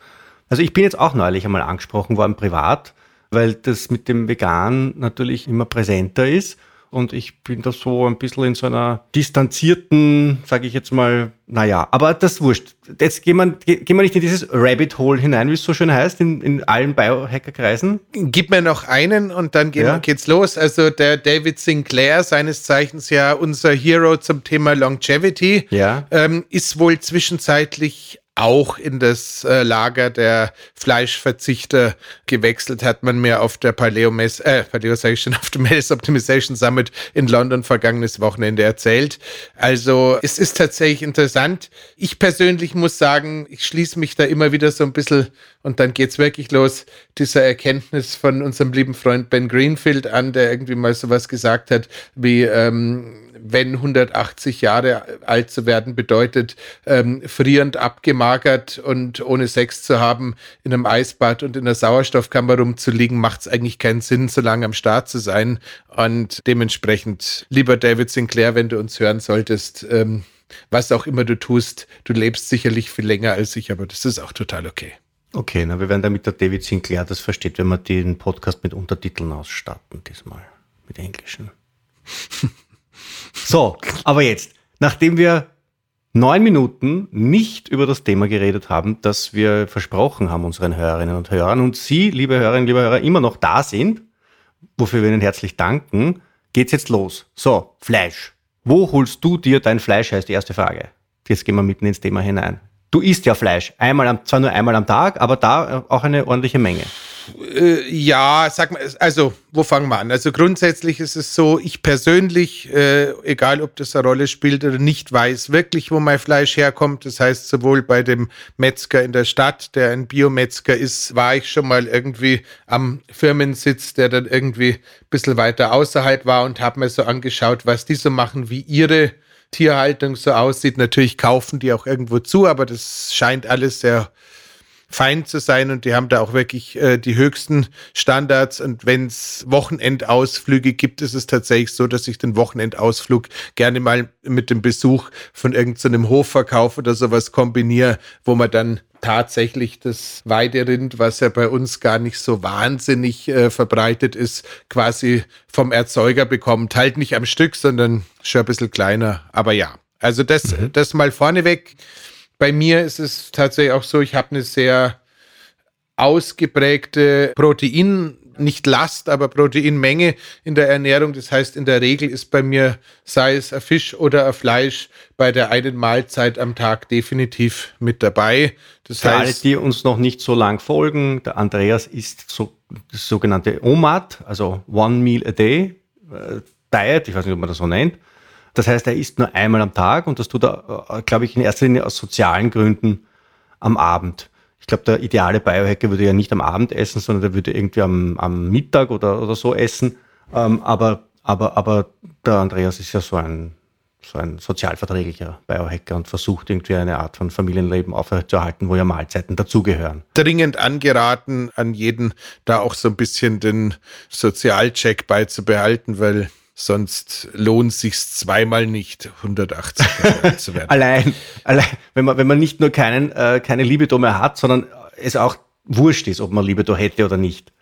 Also 0.52 0.62
ich 0.62 0.74
bin 0.74 0.84
jetzt 0.84 0.98
auch 0.98 1.14
neulich 1.14 1.46
einmal 1.46 1.62
angesprochen 1.62 2.18
worden 2.18 2.34
privat, 2.34 2.92
weil 3.30 3.54
das 3.54 3.90
mit 3.90 4.06
dem 4.06 4.28
Vegan 4.28 4.92
natürlich 4.98 5.48
immer 5.48 5.64
präsenter 5.64 6.28
ist. 6.28 6.58
Und 6.90 7.14
ich 7.14 7.42
bin 7.42 7.62
da 7.62 7.72
so 7.72 8.06
ein 8.06 8.18
bisschen 8.18 8.44
in 8.44 8.54
so 8.54 8.66
einer 8.66 9.02
distanzierten, 9.14 10.42
sage 10.44 10.66
ich 10.66 10.74
jetzt 10.74 10.92
mal, 10.92 11.32
naja, 11.46 11.88
aber 11.90 12.12
das 12.12 12.42
wurscht. 12.42 12.74
Jetzt 13.00 13.22
gehen 13.22 13.38
wir, 13.38 13.52
gehen 13.52 13.96
wir 13.96 14.02
nicht 14.02 14.14
in 14.14 14.20
dieses 14.20 14.46
Rabbit 14.52 14.98
Hole 14.98 15.18
hinein, 15.18 15.48
wie 15.48 15.54
es 15.54 15.64
so 15.64 15.72
schön 15.72 15.90
heißt, 15.90 16.20
in, 16.20 16.42
in 16.42 16.62
allen 16.64 16.94
Biohacker-Kreisen. 16.94 18.00
Gib 18.12 18.50
mir 18.50 18.60
noch 18.60 18.86
einen 18.86 19.30
und 19.30 19.54
dann 19.54 19.72
ja. 19.72 19.96
geht's 20.00 20.26
los. 20.26 20.58
Also 20.58 20.90
der 20.90 21.16
David 21.16 21.60
Sinclair, 21.60 22.24
seines 22.24 22.64
Zeichens 22.64 23.08
ja 23.08 23.32
unser 23.32 23.72
Hero 23.72 24.18
zum 24.18 24.44
Thema 24.44 24.74
Longevity, 24.74 25.66
ja. 25.70 26.06
ähm, 26.10 26.44
ist 26.50 26.78
wohl 26.78 26.98
zwischenzeitlich 26.98 28.18
auch 28.34 28.78
in 28.78 28.98
das 28.98 29.44
äh, 29.44 29.62
Lager 29.62 30.08
der 30.08 30.54
Fleischverzichter 30.74 31.94
gewechselt, 32.26 32.82
hat 32.82 33.02
man 33.02 33.20
mir 33.20 33.42
auf 33.42 33.58
der 33.58 33.72
Paleo, 33.72 34.10
Mess, 34.10 34.40
äh, 34.40 34.64
Paleo 34.64 34.94
sag 34.94 35.12
ich 35.12 35.22
schon, 35.22 35.34
auf 35.34 35.50
dem 35.50 35.66
Health 35.66 35.90
Optimization 35.90 36.56
Summit 36.56 36.90
in 37.12 37.26
London 37.26 37.62
vergangenes 37.62 38.20
Wochenende 38.20 38.62
erzählt. 38.62 39.18
Also 39.54 40.18
es 40.22 40.38
ist 40.38 40.56
tatsächlich 40.56 41.02
interessant. 41.02 41.68
Ich 41.96 42.18
persönlich 42.18 42.74
muss 42.74 42.96
sagen, 42.96 43.46
ich 43.50 43.66
schließe 43.66 43.98
mich 43.98 44.14
da 44.14 44.24
immer 44.24 44.50
wieder 44.50 44.72
so 44.72 44.84
ein 44.84 44.94
bisschen 44.94 45.28
und 45.62 45.78
dann 45.78 45.92
geht's 45.92 46.18
wirklich 46.18 46.50
los, 46.50 46.86
dieser 47.18 47.42
Erkenntnis 47.42 48.14
von 48.14 48.40
unserem 48.40 48.72
lieben 48.72 48.94
Freund 48.94 49.28
Ben 49.28 49.48
Greenfield 49.48 50.06
an, 50.06 50.32
der 50.32 50.50
irgendwie 50.50 50.74
mal 50.74 50.94
sowas 50.94 51.28
gesagt 51.28 51.70
hat, 51.70 51.88
wie 52.14 52.42
ähm, 52.44 53.31
wenn 53.42 53.74
180 53.74 54.60
Jahre 54.60 55.18
alt 55.26 55.50
zu 55.50 55.66
werden 55.66 55.94
bedeutet, 55.94 56.56
ähm, 56.86 57.22
frierend 57.26 57.76
abgemagert 57.76 58.78
und 58.78 59.20
ohne 59.24 59.48
Sex 59.48 59.82
zu 59.82 60.00
haben, 60.00 60.34
in 60.62 60.72
einem 60.72 60.86
Eisbad 60.86 61.42
und 61.42 61.56
in 61.56 61.64
der 61.64 61.74
Sauerstoffkammer 61.74 62.58
rumzuliegen, 62.58 63.18
macht 63.18 63.42
es 63.42 63.48
eigentlich 63.48 63.78
keinen 63.78 64.00
Sinn, 64.00 64.28
so 64.28 64.40
lange 64.40 64.64
am 64.64 64.72
Start 64.72 65.08
zu 65.08 65.18
sein. 65.18 65.58
Und 65.88 66.40
dementsprechend, 66.46 67.46
lieber 67.48 67.76
David 67.76 68.10
Sinclair, 68.10 68.54
wenn 68.54 68.68
du 68.68 68.78
uns 68.78 69.00
hören 69.00 69.20
solltest, 69.20 69.86
ähm, 69.90 70.24
was 70.70 70.92
auch 70.92 71.06
immer 71.06 71.24
du 71.24 71.38
tust, 71.38 71.86
du 72.04 72.12
lebst 72.12 72.48
sicherlich 72.48 72.90
viel 72.90 73.06
länger 73.06 73.32
als 73.32 73.56
ich, 73.56 73.72
aber 73.72 73.86
das 73.86 74.04
ist 74.04 74.18
auch 74.18 74.32
total 74.32 74.66
okay. 74.66 74.92
Okay, 75.34 75.64
na, 75.64 75.80
wir 75.80 75.88
werden 75.88 76.02
damit 76.02 76.26
der 76.26 76.34
David 76.34 76.62
Sinclair 76.62 77.04
das 77.04 77.18
versteht, 77.18 77.58
wenn 77.58 77.68
wir 77.68 77.78
den 77.78 78.18
Podcast 78.18 78.62
mit 78.62 78.74
Untertiteln 78.74 79.32
ausstatten, 79.32 80.02
diesmal 80.06 80.42
mit 80.86 80.98
englischen. 80.98 81.50
So, 83.32 83.76
aber 84.04 84.22
jetzt, 84.22 84.52
nachdem 84.80 85.16
wir 85.16 85.46
neun 86.12 86.42
Minuten 86.42 87.08
nicht 87.10 87.68
über 87.68 87.86
das 87.86 88.04
Thema 88.04 88.28
geredet 88.28 88.68
haben, 88.68 88.98
das 89.00 89.32
wir 89.34 89.66
versprochen 89.66 90.30
haben 90.30 90.44
unseren 90.44 90.76
Hörerinnen 90.76 91.16
und 91.16 91.30
Hörern 91.30 91.60
und 91.60 91.76
Sie, 91.76 92.10
liebe 92.10 92.38
Hörerinnen, 92.38 92.66
liebe 92.66 92.80
Hörer, 92.80 93.00
immer 93.00 93.20
noch 93.20 93.36
da 93.36 93.62
sind, 93.62 94.02
wofür 94.76 95.02
wir 95.02 95.08
Ihnen 95.08 95.20
herzlich 95.20 95.56
danken, 95.56 96.22
geht's 96.52 96.72
jetzt 96.72 96.88
los. 96.88 97.26
So, 97.34 97.76
Fleisch. 97.80 98.34
Wo 98.64 98.92
holst 98.92 99.24
du 99.24 99.38
dir 99.38 99.60
dein 99.60 99.80
Fleisch, 99.80 100.12
heißt 100.12 100.28
die 100.28 100.34
erste 100.34 100.54
Frage. 100.54 100.88
Jetzt 101.26 101.44
gehen 101.44 101.56
wir 101.56 101.62
mitten 101.62 101.86
ins 101.86 102.00
Thema 102.00 102.20
hinein. 102.20 102.60
Du 102.90 103.00
isst 103.00 103.24
ja 103.24 103.34
Fleisch, 103.34 103.72
einmal 103.78 104.06
am, 104.06 104.24
zwar 104.24 104.40
nur 104.40 104.50
einmal 104.50 104.76
am 104.76 104.86
Tag, 104.86 105.20
aber 105.20 105.36
da 105.36 105.84
auch 105.88 106.04
eine 106.04 106.26
ordentliche 106.26 106.58
Menge. 106.58 106.82
Äh, 107.54 107.88
ja, 107.88 108.48
sag 108.52 108.70
mal, 108.72 108.80
also 108.98 109.32
wo 109.52 109.62
fangen 109.62 109.88
wir 109.88 109.98
an? 109.98 110.10
Also 110.10 110.32
grundsätzlich 110.32 111.00
ist 111.00 111.16
es 111.16 111.34
so, 111.34 111.58
ich 111.58 111.82
persönlich, 111.82 112.72
äh, 112.72 113.12
egal 113.24 113.60
ob 113.60 113.76
das 113.76 113.94
eine 113.94 114.06
Rolle 114.06 114.26
spielt 114.26 114.64
oder 114.64 114.78
nicht, 114.78 115.12
weiß 115.12 115.52
wirklich, 115.52 115.90
wo 115.90 116.00
mein 116.00 116.18
Fleisch 116.18 116.56
herkommt. 116.56 117.04
Das 117.04 117.20
heißt, 117.20 117.48
sowohl 117.48 117.82
bei 117.82 118.02
dem 118.02 118.30
Metzger 118.56 119.02
in 119.02 119.12
der 119.12 119.24
Stadt, 119.24 119.74
der 119.74 119.90
ein 119.90 120.06
Biometzger 120.06 120.76
ist, 120.76 121.14
war 121.14 121.36
ich 121.36 121.50
schon 121.50 121.68
mal 121.68 121.86
irgendwie 121.86 122.42
am 122.66 123.02
Firmensitz, 123.10 123.94
der 123.94 124.08
dann 124.08 124.26
irgendwie 124.26 124.74
ein 124.74 125.06
bisschen 125.10 125.36
weiter 125.36 125.72
außerhalb 125.72 126.26
war 126.26 126.44
und 126.44 126.60
habe 126.60 126.80
mir 126.80 126.88
so 126.88 127.04
angeschaut, 127.04 127.66
was 127.66 127.84
die 127.84 127.94
so 127.94 128.10
machen, 128.10 128.50
wie 128.50 128.60
ihre 128.60 129.12
Tierhaltung 129.50 130.16
so 130.16 130.32
aussieht. 130.32 130.78
Natürlich 130.78 131.18
kaufen 131.18 131.58
die 131.58 131.72
auch 131.72 131.86
irgendwo 131.86 132.18
zu, 132.18 132.46
aber 132.46 132.66
das 132.66 133.14
scheint 133.14 133.46
alles 133.46 133.80
sehr 133.80 134.10
fein 134.92 135.24
zu 135.24 135.40
sein 135.40 135.70
und 135.70 135.84
die 135.84 135.94
haben 135.94 136.08
da 136.08 136.20
auch 136.20 136.32
wirklich 136.32 136.80
äh, 136.80 136.98
die 136.98 137.16
höchsten 137.16 137.66
Standards. 137.94 138.60
Und 138.60 138.86
wenn 138.86 139.06
es 139.06 139.44
Wochenendausflüge 139.48 140.74
gibt, 140.74 141.02
ist 141.02 141.14
es 141.14 141.26
tatsächlich 141.26 141.74
so, 141.74 141.86
dass 141.86 142.06
ich 142.08 142.18
den 142.18 142.36
Wochenendausflug 142.36 143.28
gerne 143.54 143.80
mal 143.80 144.08
mit 144.22 144.50
dem 144.50 144.62
Besuch 144.62 145.10
von 145.32 145.52
irgendeinem 145.52 146.08
Hofverkauf 146.08 146.78
oder 146.78 146.94
sowas 146.94 147.32
kombiniere, 147.32 147.98
wo 148.24 148.34
man 148.34 148.50
dann 148.50 148.80
tatsächlich 149.00 149.80
das 149.80 150.22
Weiderind, 150.24 150.98
was 150.98 151.20
ja 151.20 151.28
bei 151.28 151.48
uns 151.48 151.80
gar 151.80 151.98
nicht 151.98 152.18
so 152.18 152.42
wahnsinnig 152.42 153.28
äh, 153.28 153.50
verbreitet 153.50 154.14
ist, 154.14 154.46
quasi 154.68 155.24
vom 155.48 155.72
Erzeuger 155.72 156.24
bekommt. 156.24 156.76
Halt 156.76 156.96
nicht 156.96 157.16
am 157.16 157.26
Stück, 157.26 157.56
sondern 157.56 158.04
schon 158.22 158.40
ein 158.40 158.44
bisschen 158.44 158.70
kleiner. 158.70 159.22
Aber 159.32 159.52
ja, 159.52 159.74
also 159.98 160.22
das, 160.22 160.56
mhm. 160.56 160.72
das 160.72 160.94
mal 160.94 161.10
vorneweg. 161.10 161.76
Bei 162.42 162.50
mir 162.50 162.80
ist 162.80 162.98
es 162.98 163.30
tatsächlich 163.30 163.70
auch 163.70 163.84
so, 163.84 164.00
ich 164.00 164.16
habe 164.16 164.32
eine 164.32 164.42
sehr 164.42 164.98
ausgeprägte 165.94 167.32
Protein, 167.36 168.18
nicht 168.36 168.66
Last, 168.66 169.08
aber 169.08 169.28
Proteinmenge 169.28 170.16
in 170.42 170.56
der 170.56 170.68
Ernährung. 170.68 171.12
Das 171.12 171.30
heißt, 171.30 171.54
in 171.56 171.66
der 171.66 171.80
Regel 171.80 172.08
ist 172.08 172.32
bei 172.32 172.42
mir, 172.42 172.78
sei 173.04 173.36
es 173.36 173.52
ein 173.52 173.60
Fisch 173.60 173.94
oder 173.94 174.26
ein 174.26 174.32
Fleisch, 174.32 174.88
bei 175.16 175.30
der 175.30 175.52
einen 175.52 175.76
Mahlzeit 175.76 176.36
am 176.36 176.56
Tag 176.56 176.88
definitiv 176.88 177.74
mit 177.78 178.02
dabei. 178.02 178.56
Das 178.88 179.02
Für 179.02 179.10
heißt, 179.10 179.44
alle, 179.44 179.54
die 179.54 179.54
uns 179.54 179.84
noch 179.84 179.96
nicht 179.96 180.20
so 180.20 180.34
lang 180.34 180.58
folgen, 180.58 181.22
der 181.22 181.36
Andreas 181.36 181.86
ist 181.86 182.28
so 182.28 182.56
das 182.90 183.06
sogenannte 183.06 183.62
OMAD, 183.62 184.18
also 184.26 184.64
One 184.66 184.96
Meal 184.96 185.24
a 185.28 185.30
Day 185.30 185.76
äh, 186.10 186.40
Diet, 186.74 187.06
ich 187.06 187.14
weiß 187.14 187.24
nicht, 187.24 187.34
ob 187.34 187.38
man 187.38 187.48
das 187.48 187.58
so 187.58 187.68
nennt. 187.68 187.98
Das 188.54 188.66
heißt, 188.66 188.86
er 188.86 188.94
isst 188.94 189.18
nur 189.18 189.34
einmal 189.34 189.62
am 189.62 189.72
Tag 189.72 190.06
und 190.06 190.18
das 190.18 190.28
tut 190.28 190.44
er, 190.44 190.86
äh, 190.88 191.02
glaube 191.02 191.24
ich, 191.24 191.36
in 191.36 191.42
erster 191.42 191.66
Linie 191.66 191.86
aus 191.86 191.96
sozialen 191.96 192.50
Gründen 192.50 193.06
am 193.60 193.76
Abend. 193.76 194.28
Ich 194.60 194.66
glaube, 194.66 194.84
der 194.84 195.02
ideale 195.02 195.40
Biohacker 195.40 195.90
würde 195.90 196.04
ja 196.04 196.12
nicht 196.12 196.32
am 196.32 196.40
Abend 196.40 196.70
essen, 196.72 197.00
sondern 197.00 197.22
der 197.22 197.34
würde 197.34 197.52
irgendwie 197.52 197.82
am, 197.82 198.16
am 198.18 198.48
Mittag 198.50 198.90
oder, 198.90 199.20
oder 199.20 199.34
so 199.34 199.54
essen. 199.54 199.96
Ähm, 200.32 200.62
aber, 200.62 201.04
aber, 201.22 201.56
aber 201.56 201.90
der 202.24 202.34
Andreas 202.34 202.78
ist 202.78 202.92
ja 202.92 203.00
so 203.00 203.16
ein, 203.16 203.56
so 204.04 204.18
ein 204.18 204.38
sozialverträglicher 204.38 205.40
Biohacker 205.46 205.96
und 205.96 206.06
versucht 206.06 206.50
irgendwie 206.50 206.76
eine 206.76 206.98
Art 206.98 207.16
von 207.16 207.30
Familienleben 207.30 207.92
aufrechtzuerhalten, 207.92 208.68
wo 208.68 208.76
ja 208.76 208.84
Mahlzeiten 208.84 209.34
dazugehören. 209.34 210.02
Dringend 210.14 210.58
angeraten 210.58 211.50
an 211.56 211.74
jeden, 211.74 212.14
da 212.44 212.60
auch 212.60 212.74
so 212.74 212.88
ein 212.88 212.96
bisschen 212.96 213.40
den 213.40 213.74
Sozialcheck 214.10 215.06
beizubehalten, 215.06 215.98
weil 215.98 216.30
sonst 216.54 217.28
lohnt 217.32 217.72
sich 217.72 217.98
zweimal 217.98 218.66
nicht, 218.66 219.10
180 219.18 219.86
zu 220.38 220.54
werden. 220.54 220.68
allein, 220.70 221.14
allein, 221.44 221.66
wenn 221.94 222.04
man, 222.04 222.16
wenn 222.16 222.26
man 222.26 222.38
nicht 222.38 222.60
nur 222.60 222.70
keinen, 222.70 223.12
äh, 223.12 223.40
keine 223.44 223.62
Libido 223.62 223.98
mehr 223.98 224.18
hat, 224.18 224.36
sondern 224.36 224.66
es 224.96 225.16
auch 225.16 225.36
wurscht 225.64 226.08
ist, 226.08 226.20
ob 226.20 226.32
man 226.32 226.44
Libido 226.44 226.76
hätte 226.76 227.04
oder 227.04 227.16
nicht. 227.16 227.52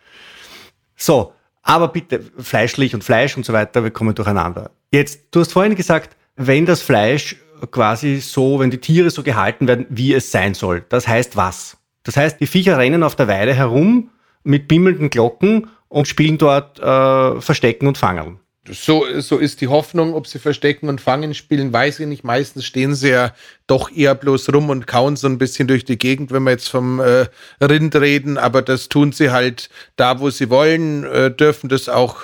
So, 0.97 1.33
aber 1.63 1.89
bitte, 1.89 2.25
fleischlich 2.39 2.95
und 2.95 3.05
Fleisch 3.05 3.37
und 3.37 3.45
so 3.45 3.53
weiter, 3.53 3.85
wir 3.85 3.91
kommen 3.91 4.15
durcheinander. 4.15 4.71
Jetzt, 4.93 5.21
du 5.31 5.41
hast 5.41 5.53
vorhin 5.53 5.75
gesagt, 5.75 6.17
wenn 6.37 6.67
das 6.67 6.83
Fleisch 6.83 7.37
quasi 7.71 8.21
so, 8.21 8.59
wenn 8.59 8.71
die 8.71 8.79
Tiere 8.79 9.11
so 9.11 9.23
gehalten 9.23 9.69
werden, 9.69 9.87
wie 9.91 10.15
es 10.15 10.31
sein 10.33 10.55
soll. 10.55 10.85
Das 10.89 11.07
heißt 11.07 11.37
was? 11.37 11.77
Das 12.03 12.17
heißt, 12.17 12.41
die 12.41 12.47
Viecher 12.47 12.79
rennen 12.79 13.03
auf 13.03 13.15
der 13.15 13.29
Weide 13.29 13.55
herum 13.55 14.11
mit 14.43 14.67
bimmelnden 14.67 15.11
Glocken 15.11 15.69
und 15.89 16.09
spielen 16.09 16.39
dort 16.39 16.81
äh, 16.81 17.41
Verstecken 17.41 17.87
und 17.87 17.99
Fangen 17.99 18.40
so, 18.69 19.05
so 19.21 19.39
ist 19.39 19.61
die 19.63 19.69
Hoffnung, 19.69 20.15
ob 20.15 20.27
sie 20.27 20.39
Verstecken 20.39 20.89
und 20.89 21.01
Fangen 21.01 21.35
spielen, 21.35 21.73
weiß 21.73 22.01
ich 22.01 22.07
nicht. 22.07 22.25
Meistens 22.25 22.67
stehen 22.67 22.95
sie 22.95 23.11
ja 23.11 23.33
doch 23.67 23.91
eher 23.91 24.15
bloß 24.15 24.53
rum 24.53 24.69
und 24.69 24.87
kauen 24.87 25.17
so 25.17 25.27
ein 25.29 25.39
bisschen 25.39 25.67
durch 25.67 25.85
die 25.85 25.99
Gegend, 25.99 26.31
wenn 26.31 26.43
wir 26.43 26.51
jetzt 26.51 26.69
vom 26.69 27.01
äh, 27.01 27.27
Rind 27.63 27.97
reden. 27.97 28.37
Aber 28.37 28.61
das 28.61 28.89
tun 28.89 29.13
sie 29.13 29.31
halt 29.31 29.71
da, 29.97 30.21
wo 30.21 30.31
sie 30.31 30.51
wollen, 30.51 31.05
äh, 31.05 31.31
dürfen 31.31 31.69
das 31.69 31.89
auch 31.89 32.17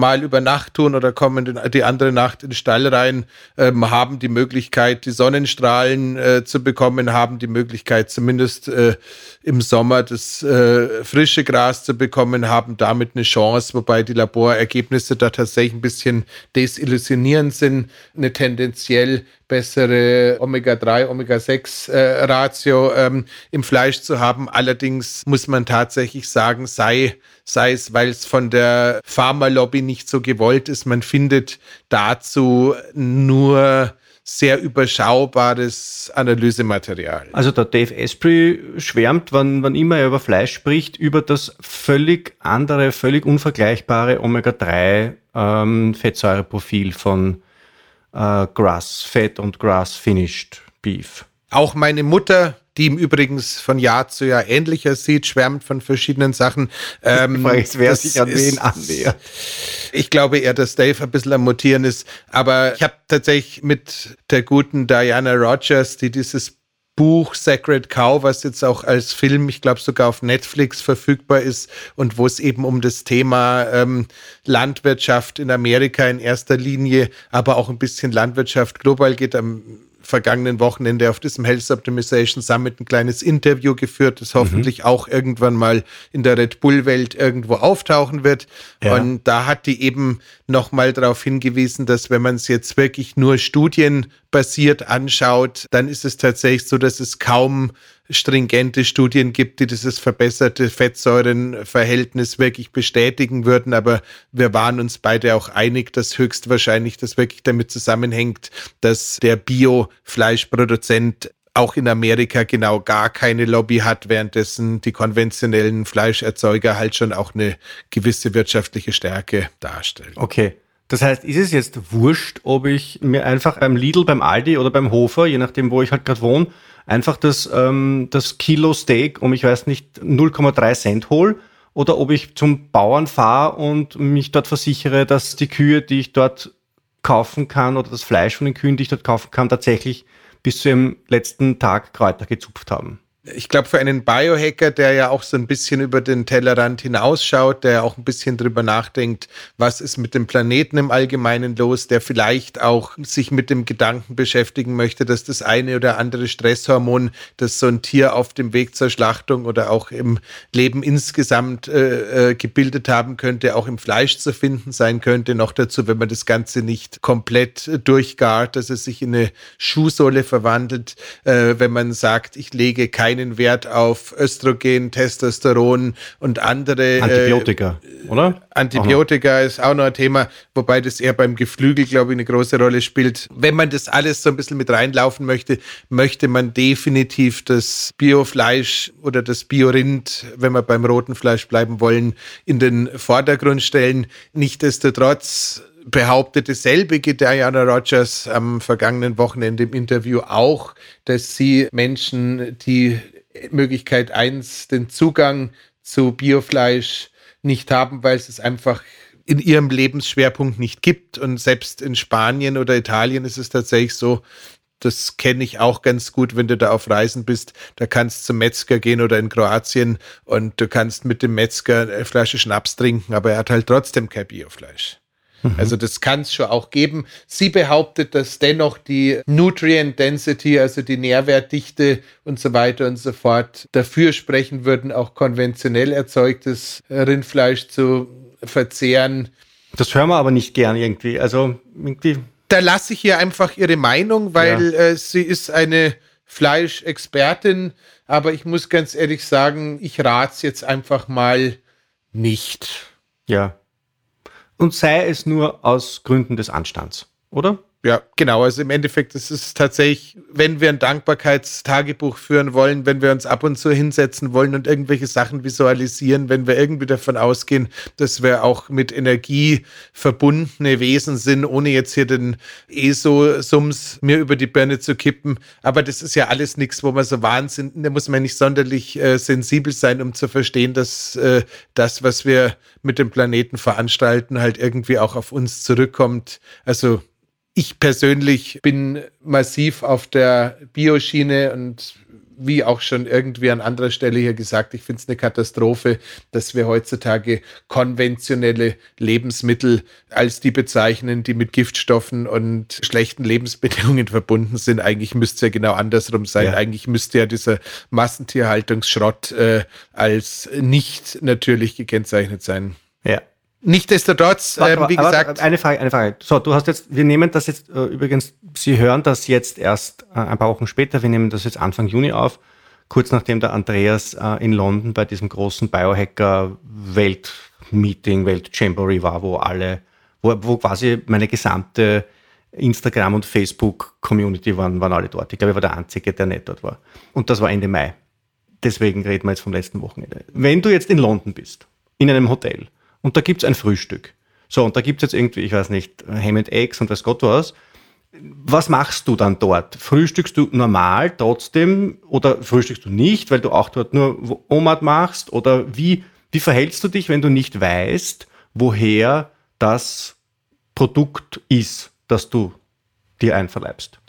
mal 0.00 0.22
über 0.22 0.40
Nacht 0.40 0.74
tun 0.74 0.94
oder 0.96 1.12
kommen 1.12 1.60
die 1.72 1.84
andere 1.84 2.10
Nacht 2.10 2.42
in 2.42 2.50
den 2.50 2.54
Stall 2.56 2.86
rein, 2.88 3.26
ähm, 3.56 3.90
haben 3.90 4.18
die 4.18 4.28
Möglichkeit, 4.28 5.04
die 5.04 5.12
Sonnenstrahlen 5.12 6.16
äh, 6.16 6.44
zu 6.44 6.64
bekommen, 6.64 7.12
haben 7.12 7.38
die 7.38 7.46
Möglichkeit, 7.46 8.10
zumindest 8.10 8.66
äh, 8.68 8.96
im 9.42 9.60
Sommer 9.60 10.02
das 10.02 10.42
äh, 10.42 11.04
frische 11.04 11.44
Gras 11.44 11.84
zu 11.84 11.94
bekommen, 11.94 12.48
haben 12.48 12.76
damit 12.76 13.10
eine 13.14 13.22
Chance, 13.22 13.74
wobei 13.74 14.02
die 14.02 14.14
Laborergebnisse 14.14 15.14
da 15.16 15.30
tatsächlich 15.30 15.74
ein 15.74 15.80
bisschen 15.80 16.24
desillusionierend 16.56 17.54
sind, 17.54 17.90
eine 18.16 18.32
tendenziell 18.32 19.24
bessere 19.50 20.38
Omega-3, 20.40 21.08
Omega-6-Ratio 21.08 22.92
äh, 22.92 23.06
ähm, 23.06 23.26
im 23.50 23.62
Fleisch 23.62 24.00
zu 24.00 24.20
haben. 24.20 24.48
Allerdings 24.48 25.22
muss 25.26 25.48
man 25.48 25.66
tatsächlich 25.66 26.28
sagen, 26.28 26.66
sei, 26.66 27.16
sei 27.44 27.72
es, 27.72 27.92
weil 27.92 28.08
es 28.08 28.24
von 28.24 28.48
der 28.48 29.00
Pharmalobby 29.04 29.82
nicht 29.90 30.08
so 30.08 30.20
gewollt 30.20 30.68
ist, 30.68 30.86
man 30.86 31.02
findet 31.02 31.58
dazu 31.88 32.76
nur 32.94 33.92
sehr 34.22 34.60
überschaubares 34.60 36.12
Analysematerial. 36.14 37.26
Also 37.32 37.50
der 37.50 37.64
Dave 37.64 37.92
Asprey 37.96 38.60
schwärmt, 38.78 39.32
wann, 39.32 39.64
wann 39.64 39.74
immer 39.74 39.98
er 39.98 40.06
über 40.06 40.20
Fleisch 40.20 40.52
spricht, 40.52 40.96
über 40.96 41.20
das 41.20 41.56
völlig 41.60 42.36
andere, 42.38 42.92
völlig 42.92 43.26
unvergleichbare 43.26 44.22
Omega-3-Fettsäureprofil 44.22 46.86
ähm, 46.86 46.92
von 46.92 47.42
äh, 48.12 48.46
Grass-Fed 48.54 49.40
und 49.40 49.58
Grass-Finished 49.58 50.62
Beef. 50.80 51.24
Auch 51.50 51.74
meine 51.74 52.04
Mutter, 52.04 52.54
die 52.80 52.86
ihm 52.86 52.96
übrigens 52.96 53.60
von 53.60 53.78
Jahr 53.78 54.08
zu 54.08 54.24
Jahr 54.24 54.48
ähnlicher 54.48 54.96
sieht, 54.96 55.26
schwärmt 55.26 55.62
von 55.62 55.82
verschiedenen 55.82 56.32
Sachen. 56.32 56.70
Ähm, 57.02 57.46
ich 57.54 57.78
wer 57.78 57.94
sich 57.94 58.18
an 58.18 58.32
wen 58.32 58.58
annähert. 58.58 59.16
Ich 59.92 60.08
glaube 60.08 60.38
eher, 60.38 60.54
dass 60.54 60.76
Dave 60.76 61.02
ein 61.02 61.10
bisschen 61.10 61.34
am 61.34 61.44
Mutieren 61.44 61.84
ist. 61.84 62.06
Aber 62.30 62.74
ich 62.74 62.82
habe 62.82 62.94
tatsächlich 63.06 63.62
mit 63.62 64.16
der 64.30 64.42
guten 64.42 64.86
Diana 64.86 65.34
Rogers, 65.34 65.98
die 65.98 66.10
dieses 66.10 66.56
Buch 66.96 67.34
Sacred 67.34 67.90
Cow, 67.90 68.22
was 68.22 68.42
jetzt 68.44 68.64
auch 68.64 68.84
als 68.84 69.12
Film, 69.12 69.50
ich 69.50 69.60
glaube 69.60 69.80
sogar 69.80 70.08
auf 70.08 70.22
Netflix 70.22 70.80
verfügbar 70.80 71.40
ist 71.40 71.68
und 71.96 72.16
wo 72.16 72.24
es 72.24 72.40
eben 72.40 72.64
um 72.64 72.80
das 72.80 73.04
Thema 73.04 73.66
ähm, 73.72 74.06
Landwirtschaft 74.46 75.38
in 75.38 75.50
Amerika 75.50 76.06
in 76.08 76.18
erster 76.18 76.56
Linie, 76.56 77.10
aber 77.30 77.58
auch 77.58 77.68
ein 77.68 77.78
bisschen 77.78 78.10
Landwirtschaft 78.10 78.80
global 78.80 79.16
geht. 79.16 79.34
Am 79.34 79.62
vergangenen 80.10 80.60
Wochenende 80.60 81.08
auf 81.08 81.20
diesem 81.20 81.44
Health 81.44 81.70
Optimization 81.70 82.42
Summit 82.42 82.80
ein 82.80 82.84
kleines 82.84 83.22
Interview 83.22 83.74
geführt, 83.74 84.20
das 84.20 84.34
hoffentlich 84.34 84.80
mhm. 84.80 84.84
auch 84.84 85.08
irgendwann 85.08 85.54
mal 85.54 85.84
in 86.12 86.22
der 86.22 86.36
Red 86.36 86.60
Bull 86.60 86.84
Welt 86.84 87.14
irgendwo 87.14 87.54
auftauchen 87.54 88.24
wird. 88.24 88.46
Ja. 88.82 88.96
Und 88.96 89.22
da 89.24 89.46
hat 89.46 89.66
die 89.66 89.82
eben 89.82 90.20
nochmal 90.50 90.92
darauf 90.92 91.22
hingewiesen, 91.22 91.86
dass 91.86 92.10
wenn 92.10 92.22
man 92.22 92.34
es 92.36 92.48
jetzt 92.48 92.76
wirklich 92.76 93.16
nur 93.16 93.38
studienbasiert 93.38 94.88
anschaut, 94.88 95.66
dann 95.70 95.88
ist 95.88 96.04
es 96.04 96.16
tatsächlich 96.16 96.68
so, 96.68 96.78
dass 96.78 97.00
es 97.00 97.18
kaum 97.18 97.72
stringente 98.10 98.84
Studien 98.84 99.32
gibt, 99.32 99.60
die 99.60 99.66
dieses 99.66 99.98
verbesserte 99.98 100.68
Fettsäurenverhältnis 100.68 102.38
wirklich 102.38 102.72
bestätigen 102.72 103.44
würden. 103.44 103.72
Aber 103.72 104.02
wir 104.32 104.52
waren 104.52 104.80
uns 104.80 104.98
beide 104.98 105.34
auch 105.34 105.48
einig, 105.48 105.92
dass 105.92 106.18
höchstwahrscheinlich 106.18 106.96
das 106.96 107.16
wirklich 107.16 107.42
damit 107.42 107.70
zusammenhängt, 107.70 108.50
dass 108.80 109.18
der 109.22 109.36
Bio-Fleischproduzent 109.36 111.30
auch 111.54 111.76
in 111.76 111.88
Amerika 111.88 112.44
genau 112.44 112.80
gar 112.80 113.10
keine 113.10 113.44
Lobby 113.44 113.78
hat, 113.78 114.08
währenddessen 114.08 114.80
die 114.80 114.92
konventionellen 114.92 115.84
Fleischerzeuger 115.84 116.78
halt 116.78 116.94
schon 116.94 117.12
auch 117.12 117.34
eine 117.34 117.56
gewisse 117.90 118.34
wirtschaftliche 118.34 118.92
Stärke 118.92 119.50
darstellen. 119.58 120.12
Okay. 120.16 120.54
Das 120.88 121.02
heißt, 121.02 121.24
ist 121.24 121.36
es 121.36 121.52
jetzt 121.52 121.92
wurscht, 121.92 122.40
ob 122.42 122.66
ich 122.66 122.98
mir 123.00 123.24
einfach 123.24 123.60
beim 123.60 123.76
Lidl, 123.76 124.04
beim 124.04 124.22
Aldi 124.22 124.58
oder 124.58 124.70
beim 124.70 124.90
Hofer, 124.90 125.26
je 125.26 125.38
nachdem, 125.38 125.70
wo 125.70 125.82
ich 125.82 125.92
halt 125.92 126.04
gerade 126.04 126.20
wohne, 126.20 126.48
einfach 126.84 127.16
das, 127.16 127.48
ähm, 127.52 128.08
das 128.10 128.38
Kilo 128.38 128.74
Steak 128.74 129.22
um, 129.22 129.32
ich 129.32 129.44
weiß 129.44 129.68
nicht, 129.68 130.00
0,3 130.00 130.74
Cent 130.74 131.10
hole 131.10 131.36
oder 131.74 131.96
ob 131.96 132.10
ich 132.10 132.34
zum 132.34 132.70
Bauern 132.70 133.06
fahre 133.06 133.56
und 133.56 133.98
mich 134.00 134.32
dort 134.32 134.48
versichere, 134.48 135.06
dass 135.06 135.36
die 135.36 135.46
Kühe, 135.46 135.80
die 135.80 136.00
ich 136.00 136.12
dort 136.12 136.52
kaufen 137.02 137.46
kann 137.46 137.76
oder 137.76 137.90
das 137.90 138.02
Fleisch 138.02 138.36
von 138.36 138.46
den 138.46 138.54
Kühen, 138.54 138.76
die 138.76 138.82
ich 138.82 138.88
dort 138.88 139.04
kaufen 139.04 139.30
kann, 139.30 139.48
tatsächlich 139.48 140.04
bis 140.42 140.62
zu 140.62 140.68
ihrem 140.68 140.96
letzten 141.08 141.58
Tag 141.58 141.92
Kräuter 141.92 142.26
gezupft 142.26 142.70
haben. 142.70 143.00
Ich 143.22 143.50
glaube, 143.50 143.68
für 143.68 143.78
einen 143.78 144.04
Biohacker, 144.04 144.70
der 144.70 144.92
ja 144.92 145.10
auch 145.10 145.22
so 145.22 145.36
ein 145.36 145.46
bisschen 145.46 145.82
über 145.82 146.00
den 146.00 146.24
Tellerrand 146.24 146.80
hinausschaut, 146.80 147.64
der 147.64 147.84
auch 147.84 147.98
ein 147.98 148.04
bisschen 148.04 148.38
drüber 148.38 148.62
nachdenkt, 148.62 149.28
was 149.58 149.82
ist 149.82 149.98
mit 149.98 150.14
dem 150.14 150.26
Planeten 150.26 150.78
im 150.78 150.90
Allgemeinen 150.90 151.54
los, 151.56 151.86
der 151.86 152.00
vielleicht 152.00 152.62
auch 152.62 152.96
sich 153.02 153.30
mit 153.30 153.50
dem 153.50 153.66
Gedanken 153.66 154.16
beschäftigen 154.16 154.74
möchte, 154.74 155.04
dass 155.04 155.24
das 155.24 155.42
eine 155.42 155.76
oder 155.76 155.98
andere 155.98 156.28
Stresshormon, 156.28 157.10
das 157.36 157.58
so 157.58 157.66
ein 157.66 157.82
Tier 157.82 158.14
auf 158.16 158.32
dem 158.32 158.54
Weg 158.54 158.74
zur 158.74 158.88
Schlachtung 158.88 159.44
oder 159.44 159.70
auch 159.70 159.90
im 159.90 160.18
Leben 160.54 160.82
insgesamt 160.82 161.68
äh, 161.68 162.30
äh, 162.30 162.34
gebildet 162.34 162.88
haben 162.88 163.18
könnte, 163.18 163.54
auch 163.54 163.66
im 163.66 163.76
Fleisch 163.76 164.16
zu 164.16 164.32
finden 164.32 164.72
sein 164.72 165.02
könnte. 165.02 165.34
Noch 165.34 165.52
dazu, 165.52 165.86
wenn 165.86 165.98
man 165.98 166.08
das 166.08 166.24
Ganze 166.24 166.62
nicht 166.62 167.02
komplett 167.02 167.70
durchgart, 167.84 168.56
dass 168.56 168.70
es 168.70 168.84
sich 168.84 169.02
in 169.02 169.14
eine 169.14 169.30
Schuhsohle 169.58 170.24
verwandelt, 170.24 170.96
äh, 171.24 171.56
wenn 171.58 171.70
man 171.70 171.92
sagt, 171.92 172.36
ich 172.36 172.54
lege 172.54 172.88
keine 172.88 173.19
keinen 173.20 173.38
Wert 173.38 173.66
auf 173.66 174.14
Östrogen, 174.18 174.90
Testosteron 174.90 175.94
und 176.18 176.38
andere 176.38 176.98
äh, 176.98 177.00
Antibiotika, 177.00 177.80
äh, 177.82 178.08
oder? 178.08 178.40
Antibiotika 178.50 179.40
auch 179.40 179.44
ist 179.44 179.62
auch 179.62 179.74
noch 179.74 179.84
ein 179.84 179.94
Thema, 179.94 180.28
wobei 180.54 180.80
das 180.80 181.00
eher 181.00 181.12
beim 181.12 181.36
Geflügel, 181.36 181.84
glaube 181.84 182.12
ich, 182.12 182.16
eine 182.16 182.24
große 182.24 182.58
Rolle 182.58 182.80
spielt. 182.80 183.28
Wenn 183.34 183.54
man 183.54 183.70
das 183.70 183.88
alles 183.88 184.22
so 184.22 184.30
ein 184.30 184.36
bisschen 184.36 184.56
mit 184.56 184.70
reinlaufen 184.70 185.26
möchte, 185.26 185.58
möchte 185.88 186.28
man 186.28 186.54
definitiv 186.54 187.44
das 187.44 187.90
Biofleisch 187.96 188.92
oder 189.02 189.22
das 189.22 189.44
Biorind, 189.44 190.24
wenn 190.36 190.52
wir 190.52 190.62
beim 190.62 190.84
roten 190.84 191.14
Fleisch 191.14 191.46
bleiben 191.46 191.80
wollen, 191.80 192.14
in 192.46 192.58
den 192.58 192.88
Vordergrund 192.96 193.62
stellen. 193.62 194.06
Nichtsdestotrotz 194.32 195.62
behauptete 195.86 196.54
selbige 196.54 197.14
Diana 197.14 197.62
Rogers 197.62 198.28
am 198.28 198.60
vergangenen 198.60 199.18
Wochenende 199.18 199.64
im 199.64 199.72
Interview 199.72 200.20
auch, 200.20 200.74
dass 201.04 201.36
sie 201.36 201.68
Menschen, 201.72 202.58
die 202.58 203.00
Möglichkeit 203.50 204.10
eins 204.10 204.68
den 204.68 204.88
Zugang 204.88 205.50
zu 205.82 206.12
Biofleisch 206.12 207.10
nicht 207.42 207.70
haben, 207.70 208.02
weil 208.02 208.16
es 208.16 208.40
einfach 208.40 208.82
in 209.24 209.38
ihrem 209.38 209.70
Lebensschwerpunkt 209.70 210.58
nicht 210.58 210.82
gibt. 210.82 211.18
Und 211.18 211.38
selbst 211.38 211.82
in 211.82 211.94
Spanien 211.94 212.58
oder 212.58 212.76
Italien 212.76 213.24
ist 213.24 213.38
es 213.38 213.48
tatsächlich 213.48 213.94
so, 213.94 214.22
das 214.80 215.18
kenne 215.18 215.44
ich 215.44 215.58
auch 215.60 215.82
ganz 215.82 216.12
gut, 216.12 216.36
wenn 216.36 216.48
du 216.48 216.56
da 216.56 216.70
auf 216.70 216.88
Reisen 216.88 217.24
bist. 217.24 217.52
Da 217.76 217.86
kannst 217.86 218.22
du 218.22 218.26
zum 218.28 218.38
Metzger 218.38 218.78
gehen 218.78 219.00
oder 219.00 219.18
in 219.18 219.28
Kroatien 219.28 219.98
und 220.24 220.58
du 220.60 220.68
kannst 220.68 221.04
mit 221.04 221.22
dem 221.22 221.34
Metzger 221.34 221.82
eine 221.82 222.04
Flasche 222.04 222.38
Schnaps 222.38 222.76
trinken, 222.76 223.14
aber 223.14 223.32
er 223.32 223.38
hat 223.38 223.50
halt 223.50 223.66
trotzdem 223.66 224.08
kein 224.08 224.26
Biofleisch. 224.26 224.98
Mhm. 225.42 225.54
Also 225.58 225.76
das 225.76 226.00
kann 226.00 226.20
es 226.20 226.32
schon 226.32 226.46
auch 226.46 226.70
geben. 226.70 227.06
Sie 227.26 227.48
behauptet, 227.48 228.14
dass 228.14 228.38
dennoch 228.38 228.78
die 228.78 229.20
Nutrient 229.26 229.98
Density, 229.98 230.58
also 230.58 230.82
die 230.82 230.96
Nährwertdichte 230.96 232.00
und 232.24 232.38
so 232.38 232.52
weiter 232.52 232.86
und 232.86 232.96
so 232.96 233.12
fort, 233.12 233.68
dafür 233.72 234.12
sprechen 234.12 234.64
würden, 234.64 234.92
auch 234.92 235.14
konventionell 235.14 235.92
erzeugtes 235.92 236.82
Rindfleisch 236.90 237.68
zu 237.68 238.08
verzehren. 238.42 239.28
Das 239.76 239.94
hören 239.94 240.08
wir 240.08 240.16
aber 240.16 240.30
nicht 240.30 240.54
gern 240.54 240.76
irgendwie. 240.76 241.20
Also 241.20 241.58
irgendwie. 241.76 242.18
Da 242.48 242.58
lasse 242.58 242.94
ich 242.94 243.04
ihr 243.04 243.18
einfach 243.18 243.56
ihre 243.56 243.76
Meinung, 243.76 244.34
weil 244.34 244.72
ja. 244.72 244.78
äh, 244.80 244.96
sie 244.96 245.22
ist 245.22 245.50
eine 245.50 245.94
Fleischexpertin. 246.24 247.72
Aber 248.06 248.32
ich 248.32 248.44
muss 248.44 248.68
ganz 248.68 248.96
ehrlich 248.96 249.24
sagen, 249.24 249.78
ich 249.80 250.04
rate 250.04 250.32
es 250.34 250.42
jetzt 250.42 250.64
einfach 250.64 251.06
mal 251.06 251.56
nicht. 252.12 252.88
Ja, 253.28 253.59
und 254.60 254.74
sei 254.74 255.08
es 255.08 255.26
nur 255.26 255.64
aus 255.64 256.02
Gründen 256.04 256.36
des 256.36 256.50
Anstands, 256.50 257.10
oder? 257.30 257.58
Ja, 257.82 258.02
genau. 258.14 258.42
Also 258.42 258.60
im 258.60 258.68
Endeffekt 258.68 259.14
ist 259.14 259.30
es 259.30 259.54
tatsächlich, 259.54 260.18
wenn 260.30 260.60
wir 260.60 260.68
ein 260.68 260.78
Dankbarkeitstagebuch 260.78 262.18
führen 262.18 262.52
wollen, 262.52 262.84
wenn 262.84 263.00
wir 263.00 263.10
uns 263.10 263.24
ab 263.24 263.42
und 263.42 263.56
zu 263.56 263.70
hinsetzen 263.70 264.34
wollen 264.34 264.54
und 264.54 264.66
irgendwelche 264.66 265.06
Sachen 265.06 265.44
visualisieren, 265.44 266.28
wenn 266.28 266.46
wir 266.46 266.58
irgendwie 266.58 266.84
davon 266.84 267.16
ausgehen, 267.16 267.68
dass 267.96 268.22
wir 268.22 268.44
auch 268.44 268.68
mit 268.68 268.92
Energie 268.92 269.64
verbundene 269.94 270.78
Wesen 270.78 271.16
sind, 271.16 271.46
ohne 271.46 271.70
jetzt 271.70 271.94
hier 271.94 272.04
den 272.04 272.36
ESO-Sums 272.68 274.00
mir 274.02 274.18
über 274.18 274.36
die 274.36 274.46
Birne 274.46 274.78
zu 274.78 274.94
kippen. 274.94 275.38
Aber 275.62 275.82
das 275.82 276.02
ist 276.02 276.14
ja 276.14 276.28
alles 276.28 276.58
nichts, 276.58 276.82
wo 276.82 276.92
man 276.92 277.04
so 277.04 277.22
Wahnsinn, 277.22 277.72
da 277.82 277.88
muss 277.88 278.10
man 278.10 278.20
nicht 278.20 278.36
sonderlich 278.36 279.00
äh, 279.00 279.16
sensibel 279.16 279.72
sein, 279.72 280.02
um 280.02 280.12
zu 280.12 280.28
verstehen, 280.28 280.74
dass 280.74 281.16
äh, 281.16 281.44
das, 281.72 282.02
was 282.02 282.26
wir 282.26 282.58
mit 282.82 282.98
dem 282.98 283.08
Planeten 283.08 283.56
veranstalten, 283.56 284.38
halt 284.38 284.58
irgendwie 284.58 284.98
auch 284.98 285.16
auf 285.16 285.32
uns 285.32 285.62
zurückkommt. 285.62 286.40
Also 286.66 287.00
ich 287.54 287.80
persönlich 287.80 288.60
bin 288.62 289.02
massiv 289.22 289.82
auf 289.82 290.06
der 290.06 290.58
Bioschiene 290.72 291.52
und 291.52 291.94
wie 292.42 292.64
auch 292.64 292.80
schon 292.80 293.06
irgendwie 293.06 293.50
an 293.50 293.60
anderer 293.60 293.90
Stelle 293.90 294.18
hier 294.18 294.34
gesagt, 294.34 294.72
ich 294.72 294.82
finde 294.82 295.02
es 295.02 295.08
eine 295.08 295.16
Katastrophe, 295.16 295.98
dass 296.30 296.54
wir 296.54 296.66
heutzutage 296.66 297.42
konventionelle 297.68 298.76
Lebensmittel 298.98 299.82
als 300.08 300.40
die 300.40 300.50
bezeichnen, 300.50 301.22
die 301.22 301.34
mit 301.34 301.52
Giftstoffen 301.52 302.26
und 302.26 302.80
schlechten 302.82 303.24
Lebensbedingungen 303.24 304.08
verbunden 304.08 304.56
sind. 304.56 304.80
Eigentlich 304.80 305.14
müsste 305.14 305.34
es 305.36 305.40
ja 305.42 305.48
genau 305.50 305.74
andersrum 305.74 306.24
sein. 306.24 306.46
Ja. 306.46 306.54
Eigentlich 306.54 306.86
müsste 306.86 307.18
ja 307.18 307.26
dieser 307.26 307.58
Massentierhaltungsschrott 307.90 309.32
äh, 309.32 309.64
als 309.92 310.48
nicht 310.58 311.18
natürlich 311.20 311.76
gekennzeichnet 311.76 312.42
sein. 312.42 312.76
Nichtsdestotrotz, 313.62 314.56
äh, 314.56 314.88
wie 314.88 314.96
gesagt. 314.96 315.38
eine 315.40 315.58
Frage, 315.58 315.80
eine 315.80 315.90
Frage. 315.90 316.16
So, 316.22 316.38
du 316.38 316.54
hast 316.54 316.66
jetzt, 316.66 316.86
wir 316.88 317.04
nehmen 317.04 317.30
das 317.30 317.46
jetzt 317.46 317.68
äh, 317.68 317.84
übrigens, 317.84 318.32
Sie 318.56 318.78
hören 318.78 319.02
das 319.02 319.26
jetzt 319.26 319.58
erst 319.58 320.06
äh, 320.14 320.20
ein 320.20 320.38
paar 320.38 320.48
Wochen 320.48 320.66
später, 320.66 321.02
wir 321.02 321.10
nehmen 321.10 321.28
das 321.28 321.44
jetzt 321.44 321.60
Anfang 321.60 321.86
Juni 321.86 322.12
auf, 322.12 322.38
kurz 322.88 323.12
nachdem 323.12 323.40
der 323.40 323.52
Andreas 323.52 324.14
äh, 324.14 324.42
in 324.42 324.52
London 324.52 324.94
bei 324.94 325.04
diesem 325.04 325.28
großen 325.28 325.68
Biohacker-Welt-Meeting, 325.68 328.24
Welt-Jamboree 328.24 329.02
war, 329.02 329.20
wo 329.22 329.36
alle, 329.36 329.82
wo, 330.22 330.34
wo 330.40 330.56
quasi 330.56 331.02
meine 331.06 331.28
gesamte 331.28 332.06
Instagram- 332.52 333.12
und 333.14 333.26
Facebook-Community 333.26 334.56
waren, 334.56 334.80
waren 334.80 334.94
alle 334.94 335.10
dort. 335.10 335.30
Ich 335.32 335.38
glaube, 335.38 335.50
ich 335.50 335.54
war 335.54 335.60
der 335.60 335.76
Einzige, 335.76 336.14
der 336.14 336.24
nicht 336.26 336.48
dort 336.48 336.62
war. 336.62 336.78
Und 337.12 337.28
das 337.28 337.42
war 337.42 337.50
Ende 337.50 337.68
Mai. 337.68 337.92
Deswegen 338.62 339.02
reden 339.02 339.24
wir 339.24 339.32
jetzt 339.32 339.40
vom 339.40 339.52
letzten 339.52 339.82
Wochenende. 339.82 340.24
Wenn 340.32 340.62
du 340.62 340.70
jetzt 340.70 340.90
in 340.90 340.98
London 340.98 341.32
bist, 341.32 341.66
in 341.98 342.10
einem 342.10 342.28
Hotel, 342.28 342.68
und 343.02 343.16
da 343.16 343.20
gibt 343.20 343.42
es 343.42 343.46
ein 343.46 343.54
Frühstück. 343.54 344.14
So, 344.48 344.64
und 344.64 344.76
da 344.76 344.80
gibt 344.80 345.02
es 345.02 345.10
jetzt 345.12 345.18
irgendwie, 345.18 345.40
ich 345.40 345.52
weiß 345.52 345.70
nicht, 345.70 346.04
Ham 346.08 346.36
and 346.36 346.50
Eggs 346.50 346.80
und 346.80 346.90
weiß 346.90 347.04
Gott 347.04 347.22
was. 347.22 347.54
Was 348.12 348.68
machst 348.68 349.06
du 349.06 349.14
dann 349.14 349.38
dort? 349.38 349.76
Frühstückst 349.76 350.36
du 350.36 350.48
normal 350.50 351.10
trotzdem 351.16 351.98
oder 352.08 352.42
frühstückst 352.42 352.84
du 352.84 352.90
nicht, 352.90 353.30
weil 353.30 353.40
du 353.40 353.52
auch 353.52 353.68
dort 353.68 353.94
nur 353.94 354.44
Omat 354.50 354.82
machst? 354.82 355.32
Oder 355.32 355.76
wie, 355.76 356.04
wie 356.32 356.40
verhältst 356.40 356.82
du 356.82 356.88
dich, 356.88 357.08
wenn 357.08 357.22
du 357.22 357.28
nicht 357.28 357.60
weißt, 357.60 358.26
woher 358.54 359.30
das 359.60 360.16
Produkt 360.74 361.40
ist, 361.48 361.92
das 362.08 362.28
du 362.28 362.52
dir 363.22 363.36
einverleibst? 363.36 364.00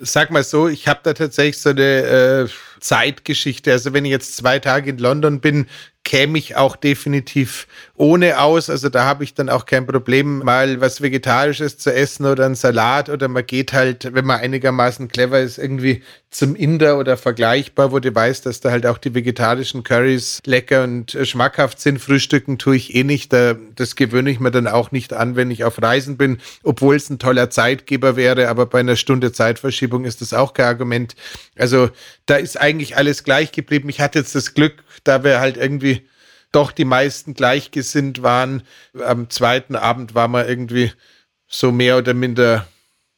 Sag 0.00 0.30
mal 0.30 0.44
so, 0.44 0.68
ich 0.68 0.88
habe 0.88 1.00
da 1.02 1.12
tatsächlich 1.12 1.58
so 1.58 1.70
eine 1.70 1.82
äh, 1.82 2.48
Zeitgeschichte. 2.80 3.72
Also 3.72 3.92
wenn 3.92 4.06
ich 4.06 4.10
jetzt 4.10 4.36
zwei 4.36 4.58
Tage 4.58 4.88
in 4.88 4.98
London 4.98 5.40
bin, 5.40 5.66
käme 6.08 6.38
ich 6.38 6.56
auch 6.56 6.74
definitiv 6.74 7.66
ohne 7.94 8.40
aus. 8.40 8.70
Also 8.70 8.88
da 8.88 9.04
habe 9.04 9.24
ich 9.24 9.34
dann 9.34 9.50
auch 9.50 9.66
kein 9.66 9.86
Problem, 9.86 10.38
mal 10.38 10.80
was 10.80 11.02
Vegetarisches 11.02 11.76
zu 11.76 11.92
essen 11.92 12.24
oder 12.24 12.46
einen 12.46 12.54
Salat 12.54 13.10
oder 13.10 13.28
man 13.28 13.44
geht 13.44 13.74
halt, 13.74 14.14
wenn 14.14 14.24
man 14.24 14.40
einigermaßen 14.40 15.08
clever 15.08 15.38
ist, 15.40 15.58
irgendwie 15.58 16.02
zum 16.30 16.56
Inder 16.56 16.98
oder 16.98 17.18
vergleichbar, 17.18 17.92
wo 17.92 17.98
du 17.98 18.14
weißt, 18.14 18.46
dass 18.46 18.60
da 18.60 18.70
halt 18.70 18.86
auch 18.86 18.96
die 18.96 19.14
vegetarischen 19.14 19.82
Currys 19.82 20.40
lecker 20.46 20.84
und 20.84 21.16
schmackhaft 21.24 21.78
sind. 21.78 22.00
Frühstücken 22.00 22.56
tue 22.56 22.76
ich 22.76 22.94
eh 22.94 23.04
nicht. 23.04 23.34
das 23.34 23.94
gewöhne 23.94 24.30
ich 24.30 24.40
mir 24.40 24.50
dann 24.50 24.66
auch 24.66 24.92
nicht 24.92 25.12
an, 25.12 25.36
wenn 25.36 25.50
ich 25.50 25.64
auf 25.64 25.82
Reisen 25.82 26.16
bin, 26.16 26.38
obwohl 26.62 26.96
es 26.96 27.10
ein 27.10 27.18
toller 27.18 27.50
Zeitgeber 27.50 28.16
wäre. 28.16 28.48
Aber 28.48 28.64
bei 28.64 28.80
einer 28.80 28.96
Stunde 28.96 29.32
Zeitverschiebung 29.32 30.06
ist 30.06 30.22
das 30.22 30.32
auch 30.32 30.54
kein 30.54 30.66
Argument. 30.66 31.16
Also 31.56 31.90
da 32.24 32.36
ist 32.36 32.58
eigentlich 32.58 32.96
alles 32.96 33.24
gleich 33.24 33.52
geblieben. 33.52 33.90
Ich 33.90 34.00
hatte 34.00 34.18
jetzt 34.18 34.34
das 34.34 34.54
Glück, 34.54 34.84
da 35.04 35.24
wir 35.24 35.40
halt 35.40 35.58
irgendwie 35.58 35.97
doch 36.52 36.72
die 36.72 36.84
meisten 36.84 37.34
gleichgesinnt 37.34 38.22
waren. 38.22 38.62
Am 39.04 39.30
zweiten 39.30 39.76
Abend 39.76 40.14
war 40.14 40.28
man 40.28 40.48
irgendwie 40.48 40.92
so 41.46 41.72
mehr 41.72 41.98
oder 41.98 42.14
minder, 42.14 42.66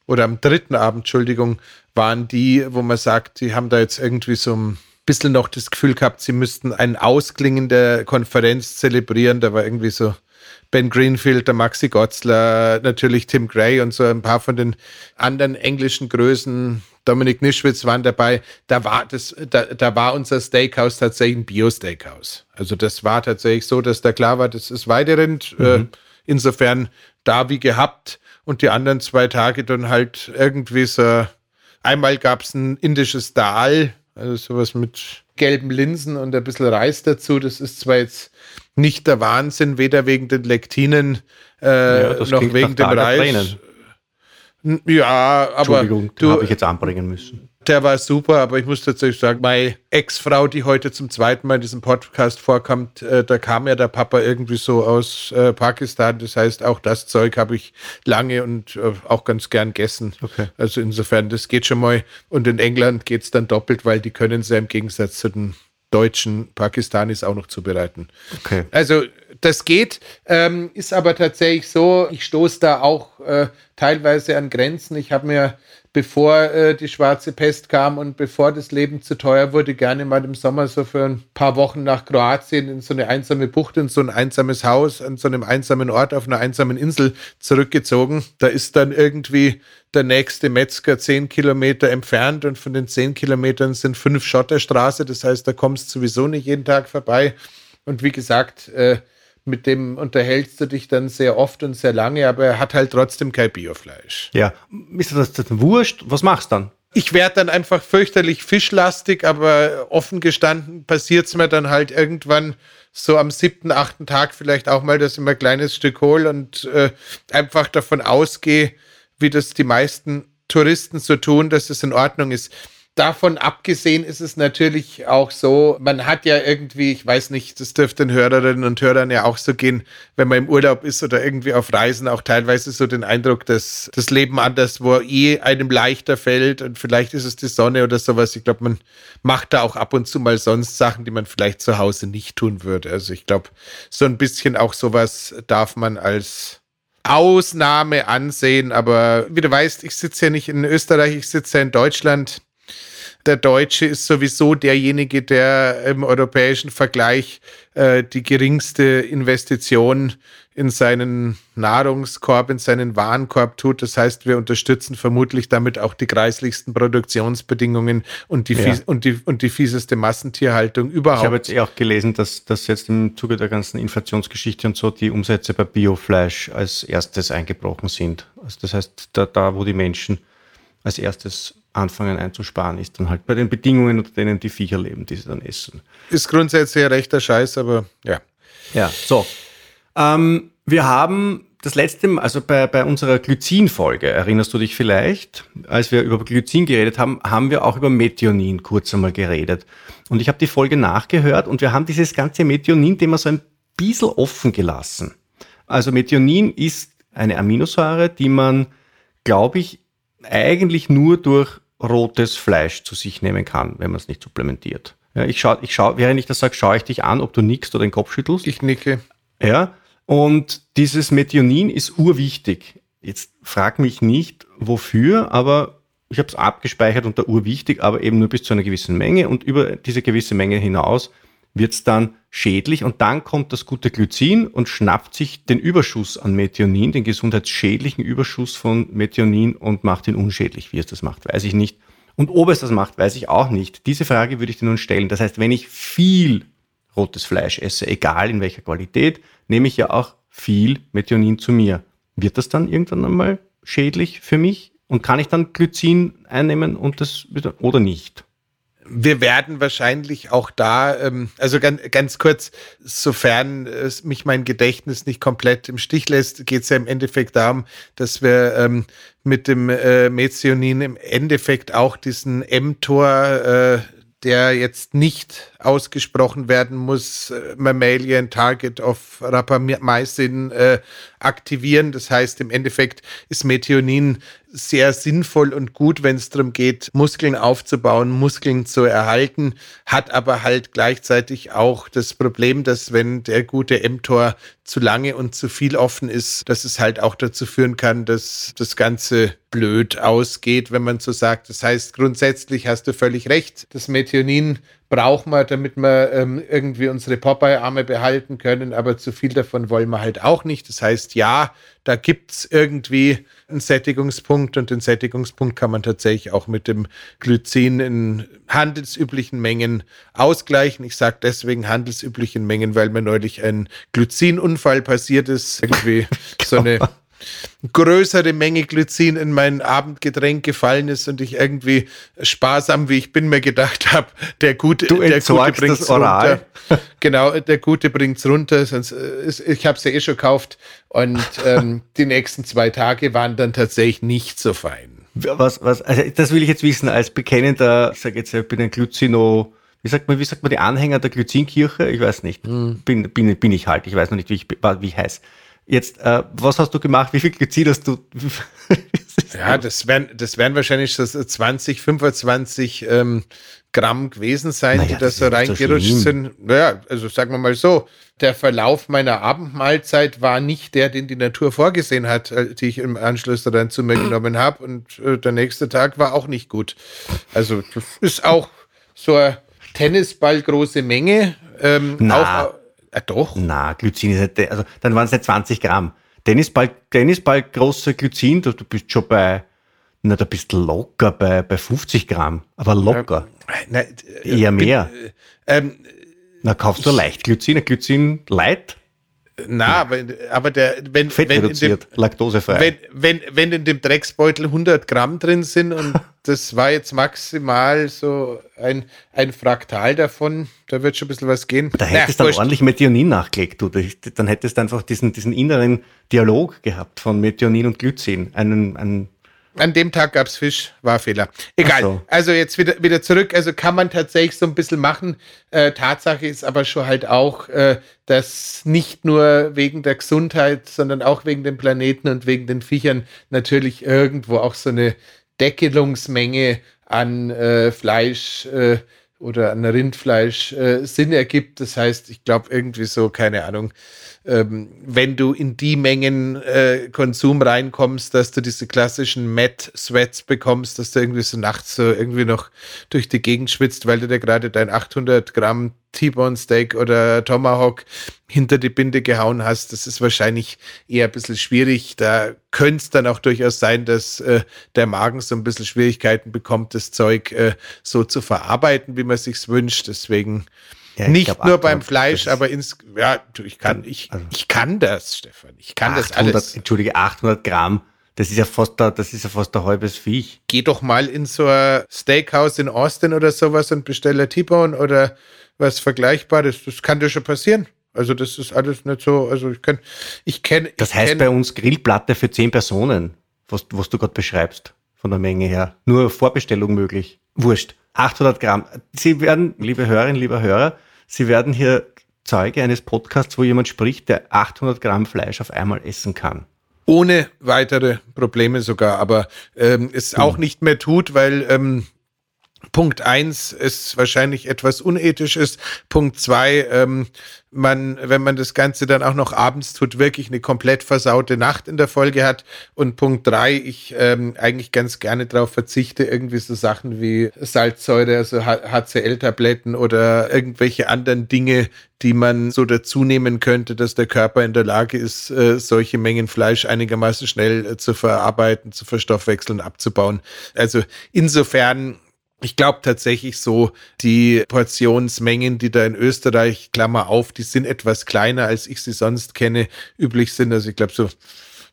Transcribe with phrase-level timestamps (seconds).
[0.07, 1.59] oder am dritten Abend, Entschuldigung,
[1.95, 5.71] waren die, wo man sagt, die haben da jetzt irgendwie so ein bisschen noch das
[5.71, 9.41] Gefühl gehabt, sie müssten ein Ausklingen der Konferenz zelebrieren.
[9.41, 10.15] Da war irgendwie so
[10.69, 14.75] Ben Greenfield, der Maxi Gotzler, natürlich Tim Gray und so ein paar von den
[15.15, 18.41] anderen englischen Größen Dominik Nischwitz waren dabei.
[18.67, 22.45] Da war das, da, da war unser Steakhouse tatsächlich ein Bio-Steakhouse.
[22.53, 25.55] Also das war tatsächlich so, dass da klar war, das ist Weiderind.
[25.57, 25.65] Mhm.
[25.65, 25.85] Äh,
[26.25, 26.89] insofern
[27.23, 28.19] da wie gehabt.
[28.43, 31.27] Und die anderen zwei Tage dann halt irgendwie so,
[31.83, 37.03] einmal gab es ein indisches Dal, Also sowas mit gelben Linsen und ein bisschen Reis
[37.03, 37.39] dazu.
[37.39, 38.31] Das ist zwar jetzt
[38.75, 41.19] nicht der Wahnsinn, weder wegen den Lektinen
[41.61, 43.57] äh, ja, noch wegen dem Reis.
[44.63, 45.81] Ja, aber.
[45.81, 47.49] Entschuldigung, du habe ich jetzt anbringen müssen.
[47.67, 51.55] Der war super, aber ich muss tatsächlich sagen, meine Ex-Frau, die heute zum zweiten Mal
[51.55, 56.17] in diesem Podcast vorkommt, äh, da kam ja der Papa irgendwie so aus äh, Pakistan.
[56.17, 60.15] Das heißt, auch das Zeug habe ich lange und äh, auch ganz gern gegessen.
[60.23, 60.47] Okay.
[60.57, 62.03] Also insofern, das geht schon mal.
[62.29, 65.29] Und in England geht es dann doppelt, weil die können es ja im Gegensatz zu
[65.29, 65.53] den
[65.91, 68.07] deutschen Pakistanis auch noch zubereiten.
[68.37, 68.65] Okay.
[68.71, 69.03] Also
[69.41, 74.95] das geht, ähm, ist aber tatsächlich so, ich stoße da auch äh, teilweise an Grenzen.
[74.95, 75.57] Ich habe mir
[75.93, 80.23] bevor äh, die schwarze Pest kam und bevor das Leben zu teuer wurde, gerne mal
[80.23, 83.89] im Sommer so für ein paar Wochen nach Kroatien in so eine einsame Bucht, in
[83.89, 88.23] so ein einsames Haus, an so einem einsamen Ort auf einer einsamen Insel zurückgezogen.
[88.37, 89.61] Da ist dann irgendwie
[89.93, 95.03] der nächste Metzger zehn Kilometer entfernt und von den zehn Kilometern sind fünf Schotterstraße.
[95.03, 97.35] Das heißt, da kommst du sowieso nicht jeden Tag vorbei.
[97.83, 98.99] Und wie gesagt, äh,
[99.45, 102.91] mit dem unterhältst du dich dann sehr oft und sehr lange, aber er hat halt
[102.91, 104.29] trotzdem kein Biofleisch.
[104.33, 104.53] Ja,
[104.97, 106.03] ist das dann wurscht?
[106.07, 106.71] Was machst du dann?
[106.93, 112.55] Ich werde dann einfach fürchterlich fischlastig, aber offen gestanden passiert es mir dann halt irgendwann
[112.91, 116.29] so am siebten, achten Tag vielleicht auch mal, dass ich mir ein kleines Stück hole
[116.29, 116.91] und äh,
[117.31, 118.73] einfach davon ausgehe,
[119.17, 122.51] wie das die meisten Touristen so tun, dass es in Ordnung ist.
[122.95, 127.73] Davon abgesehen ist es natürlich auch so, man hat ja irgendwie, ich weiß nicht, das
[127.73, 129.83] dürfte den Hörerinnen und Hörern ja auch so gehen,
[130.17, 133.89] wenn man im Urlaub ist oder irgendwie auf Reisen, auch teilweise so den Eindruck, dass
[133.93, 137.97] das Leben anders, wo eh einem leichter fällt und vielleicht ist es die Sonne oder
[137.97, 138.35] sowas.
[138.35, 138.79] Ich glaube, man
[139.23, 142.35] macht da auch ab und zu mal sonst Sachen, die man vielleicht zu Hause nicht
[142.35, 142.91] tun würde.
[142.91, 143.51] Also ich glaube,
[143.89, 146.59] so ein bisschen auch sowas darf man als
[147.03, 151.61] Ausnahme ansehen, aber wie du weißt, ich sitze ja nicht in Österreich, ich sitze ja
[151.61, 152.41] in Deutschland
[153.25, 157.41] der Deutsche ist sowieso derjenige, der im europäischen Vergleich
[157.73, 160.13] äh, die geringste Investition
[160.53, 163.81] in seinen Nahrungskorb, in seinen Warenkorb tut.
[163.81, 168.75] Das heißt, wir unterstützen vermutlich damit auch die kreislichsten Produktionsbedingungen und die, ja.
[168.85, 171.21] und die, und die fieseste Massentierhaltung überhaupt.
[171.21, 174.75] Ich habe jetzt eh auch gelesen, dass, dass jetzt im Zuge der ganzen Inflationsgeschichte und
[174.75, 178.27] so die Umsätze bei Biofleisch als erstes eingebrochen sind.
[178.43, 180.19] Also das heißt, da, da wo die Menschen
[180.83, 185.05] als erstes anfangen einzusparen, ist dann halt bei den Bedingungen, unter denen die Viecher leben,
[185.05, 185.81] die sie dann essen.
[186.09, 188.19] Ist grundsätzlich ein rechter Scheiß, aber ja.
[188.73, 189.25] Ja, so.
[189.95, 195.45] Ähm, wir haben das letzte Mal, also bei, bei unserer Glycin-Folge, erinnerst du dich vielleicht,
[195.67, 199.65] als wir über Glycin geredet haben, haben wir auch über Methionin kurz einmal geredet.
[200.09, 203.41] Und ich habe die Folge nachgehört und wir haben dieses ganze Methionin-Thema so ein
[203.77, 205.13] bisschen offen gelassen.
[205.67, 208.67] Also Methionin ist eine Aminosäure, die man,
[209.23, 209.80] glaube ich,
[210.23, 214.95] eigentlich nur durch rotes Fleisch zu sich nehmen kann, wenn man es nicht supplementiert.
[215.13, 217.41] Ja, ich schaue, ich schau, während ich das sage, schaue ich dich an, ob du
[217.41, 218.47] nickst oder den Kopf schüttelst.
[218.47, 219.01] Ich nicke.
[219.41, 219.73] Ja,
[220.05, 222.81] und dieses Methionin ist urwichtig.
[223.01, 228.29] Jetzt frag mich nicht, wofür, aber ich habe es abgespeichert unter urwichtig, aber eben nur
[228.29, 231.11] bis zu einer gewissen Menge und über diese gewisse Menge hinaus
[231.53, 236.17] wird es dann schädlich und dann kommt das gute Glycin und schnappt sich den Überschuss
[236.17, 240.71] an Methionin, den gesundheitsschädlichen Überschuss von Methionin und macht ihn unschädlich.
[240.71, 241.77] Wie es das macht, weiß ich nicht.
[242.15, 243.85] Und ob es das macht, weiß ich auch nicht.
[243.85, 245.09] Diese Frage würde ich dir nun stellen.
[245.09, 246.45] Das heißt, wenn ich viel
[246.95, 251.83] rotes Fleisch esse, egal in welcher Qualität, nehme ich ja auch viel Methionin zu mir.
[252.15, 254.71] Wird das dann irgendwann einmal schädlich für mich?
[254.87, 257.27] Und kann ich dann Glycin einnehmen und das
[257.61, 258.25] oder nicht?
[258.93, 262.51] Wir werden wahrscheinlich auch da, ähm, also ganz, ganz kurz,
[262.83, 267.35] sofern es mich mein Gedächtnis nicht komplett im Stich lässt, geht es ja im Endeffekt
[267.35, 268.85] darum, dass wir ähm,
[269.23, 273.79] mit dem äh, Methionin im Endeffekt auch diesen mTOR, äh,
[274.23, 280.79] der jetzt nicht ausgesprochen werden muss, äh, Mammalian Target of Rapamycin äh,
[281.19, 281.91] aktivieren.
[281.91, 284.19] Das heißt, im Endeffekt ist Methionin
[284.51, 290.43] sehr sinnvoll und gut, wenn es darum geht, Muskeln aufzubauen, Muskeln zu erhalten, hat aber
[290.43, 295.75] halt gleichzeitig auch das Problem, dass wenn der gute mTOR zu lange und zu viel
[295.75, 300.83] offen ist, dass es halt auch dazu führen kann, dass das Ganze blöd ausgeht, wenn
[300.83, 301.49] man so sagt.
[301.49, 303.67] Das heißt, grundsätzlich hast du völlig recht.
[303.71, 304.59] Das Methionin
[304.91, 309.89] brauchen wir, damit wir ähm, irgendwie unsere Popeye-Arme behalten können, aber zu viel davon wollen
[309.89, 310.67] wir halt auch nicht.
[310.67, 311.53] Das heißt, ja,
[311.85, 316.87] da gibt es irgendwie einen Sättigungspunkt und den Sättigungspunkt kann man tatsächlich auch mit dem
[317.21, 320.83] Glycin in handelsüblichen Mengen ausgleichen.
[320.83, 325.63] Ich sage deswegen handelsüblichen Mengen, weil mir neulich ein Glycinunfall passiert ist.
[325.63, 326.05] Irgendwie
[326.43, 326.79] so eine
[327.73, 331.87] größere Menge Glycin in mein Abendgetränk gefallen ist und ich irgendwie
[332.21, 334.07] sparsam, wie ich bin, mir gedacht habe,
[334.41, 336.41] der Gute, du der Gute bringt's runter.
[336.99, 338.65] genau, der Gute bringt's runter.
[338.65, 340.57] Sonst, äh, ich habe es ja eh schon gekauft
[340.89, 344.89] und ähm, die nächsten zwei Tage waren dann tatsächlich nicht so fein.
[345.13, 348.61] Was, was, also das will ich jetzt wissen, als bekennender, ich sage jetzt, ich bin
[348.61, 349.53] ein Glycino,
[349.83, 351.89] wie sagt man, wie sagt man, die Anhänger der Glycinkirche?
[351.89, 352.45] Ich weiß nicht.
[352.45, 352.81] Hm.
[352.85, 355.21] Bin, bin, bin ich halt, ich weiß noch nicht, wie ich, wie ich heiße.
[355.71, 357.13] Jetzt, äh, was hast du gemacht?
[357.13, 357.97] Wie viel Glycin hast du?
[359.33, 363.23] ja, das werden, das werden wahrscheinlich so 20, 25 ähm,
[363.71, 366.45] Gramm gewesen sein, naja, die da so reingerutscht so sind.
[366.45, 367.87] Naja, also sagen wir mal so,
[368.19, 372.77] der Verlauf meiner Abendmahlzeit war nicht der, den die Natur vorgesehen hat, äh, die ich
[372.77, 374.65] im Anschluss dann zu mir genommen habe.
[374.65, 376.75] Und äh, der nächste Tag war auch nicht gut.
[377.33, 378.49] Also das ist auch
[378.93, 379.37] so eine
[379.73, 381.35] Tennisball große Menge.
[381.61, 382.47] Ähm, Na.
[382.47, 382.60] Auch,
[382.91, 383.35] äh, doch.
[383.35, 385.93] Na, Glycin ist nicht, also dann waren es nicht 20 Gramm.
[386.23, 389.43] Tennisball, Tennisball große Glycin, du, du bist schon bei,
[390.03, 393.27] na, da bist locker bei, bei 50 Gramm, aber locker.
[393.47, 394.89] Ja, na, äh, Eher mehr.
[395.45, 395.79] Äh, ähm,
[396.43, 398.77] na, kaufst du leicht Glycin, Glycin Light?
[399.47, 399.97] Na, aber,
[400.31, 402.59] aber der, wenn, Fett wenn reduziert, dem, laktosefrei.
[402.59, 407.89] Wenn, wenn, wenn in dem Drecksbeutel 100 Gramm drin sind und das war jetzt maximal
[407.89, 411.71] so ein, ein Fraktal davon, da wird schon ein bisschen was gehen.
[411.77, 413.69] Da hättest du dann ordentlich Methionin nachgelegt, du.
[413.69, 418.31] Dann hättest du einfach diesen, diesen inneren Dialog gehabt von Methionin und Glycin.
[418.33, 419.09] Einen, einen
[419.55, 421.29] an dem Tag gab es Fisch, war Fehler.
[421.55, 421.81] Egal.
[421.81, 422.01] So.
[422.07, 423.33] Also jetzt wieder, wieder zurück.
[423.33, 425.17] Also kann man tatsächlich so ein bisschen machen.
[425.51, 431.01] Äh, Tatsache ist aber schon halt auch, äh, dass nicht nur wegen der Gesundheit, sondern
[431.01, 434.95] auch wegen dem Planeten und wegen den Viechern natürlich irgendwo auch so eine
[435.39, 438.77] Deckelungsmenge an äh, Fleisch äh,
[439.21, 441.59] oder an Rindfleisch äh, Sinn ergibt.
[441.59, 443.71] Das heißt, ich glaube irgendwie so, keine Ahnung,
[444.25, 450.79] ähm, wenn du in die Mengen äh, Konsum reinkommst, dass du diese klassischen Matt-Sweats bekommst,
[450.79, 452.49] dass du irgendwie so nachts so irgendwie noch
[452.89, 457.85] durch die Gegend schwitzt, weil du dir gerade dein 800 Gramm T-Bone Steak oder Tomahawk
[458.27, 461.95] hinter die Binde gehauen hast, das ist wahrscheinlich eher ein bisschen schwierig.
[461.97, 464.43] Da könnte es dann auch durchaus sein, dass äh,
[464.75, 469.17] der Magen so ein bisschen Schwierigkeiten bekommt, das Zeug äh, so zu verarbeiten, wie man
[469.17, 469.87] sich's wünscht.
[469.87, 470.45] Deswegen
[470.97, 474.79] ja, nicht glaub, nur beim Fleisch, aber ins, ja, ich kann, ich, also, ich kann
[474.79, 475.51] das, Stefan.
[475.57, 476.55] Ich kann 800, das alles.
[476.55, 477.81] Entschuldige, 800 Gramm.
[478.15, 480.41] Das ist ja fast da, das ist ja fast ein halbes Viech.
[480.47, 485.15] Geh doch mal in so ein Steakhouse in Austin oder sowas und bestelle T-Bone oder
[485.61, 486.65] was Vergleichbares.
[486.65, 487.67] Das kann dir schon passieren.
[487.93, 489.79] Also das ist alles nicht so, also ich kann,
[490.25, 490.71] ich kenne.
[490.77, 493.15] Das heißt kenn, bei uns Grillplatte für zehn Personen,
[493.47, 495.75] was, was du gerade beschreibst, von der Menge her.
[495.85, 497.19] Nur Vorbestellung möglich.
[497.35, 497.75] Wurscht.
[497.93, 498.65] 800 Gramm.
[498.93, 501.87] Sie werden, liebe Hörerinnen, lieber Hörer, Sie werden hier
[502.23, 506.45] Zeuge eines Podcasts, wo jemand spricht, der 800 Gramm Fleisch auf einmal essen kann.
[506.85, 511.85] Ohne weitere Probleme sogar, aber ähm, es auch nicht mehr tut, weil ähm,
[512.71, 515.59] Punkt eins ist wahrscheinlich etwas unethisch ist.
[515.89, 517.07] Punkt zwei, ähm,
[517.51, 521.67] man, wenn man das Ganze dann auch noch abends tut, wirklich eine komplett versaute Nacht
[521.67, 522.45] in der Folge hat.
[522.75, 528.17] Und Punkt drei, ich ähm, eigentlich ganz gerne darauf verzichte, irgendwie so Sachen wie Salzsäure,
[528.17, 531.69] also HCl-Tabletten oder irgendwelche anderen Dinge,
[532.01, 535.97] die man so dazu nehmen könnte, dass der Körper in der Lage ist, äh, solche
[535.97, 540.21] Mengen Fleisch einigermaßen schnell äh, zu verarbeiten, zu verstoffwechseln, abzubauen.
[540.55, 541.99] Also insofern
[542.43, 548.05] ich glaube tatsächlich so, die Portionsmengen, die da in Österreich, Klammer auf, die sind etwas
[548.05, 550.51] kleiner, als ich sie sonst kenne, üblich sind.
[550.51, 551.09] Also ich glaube so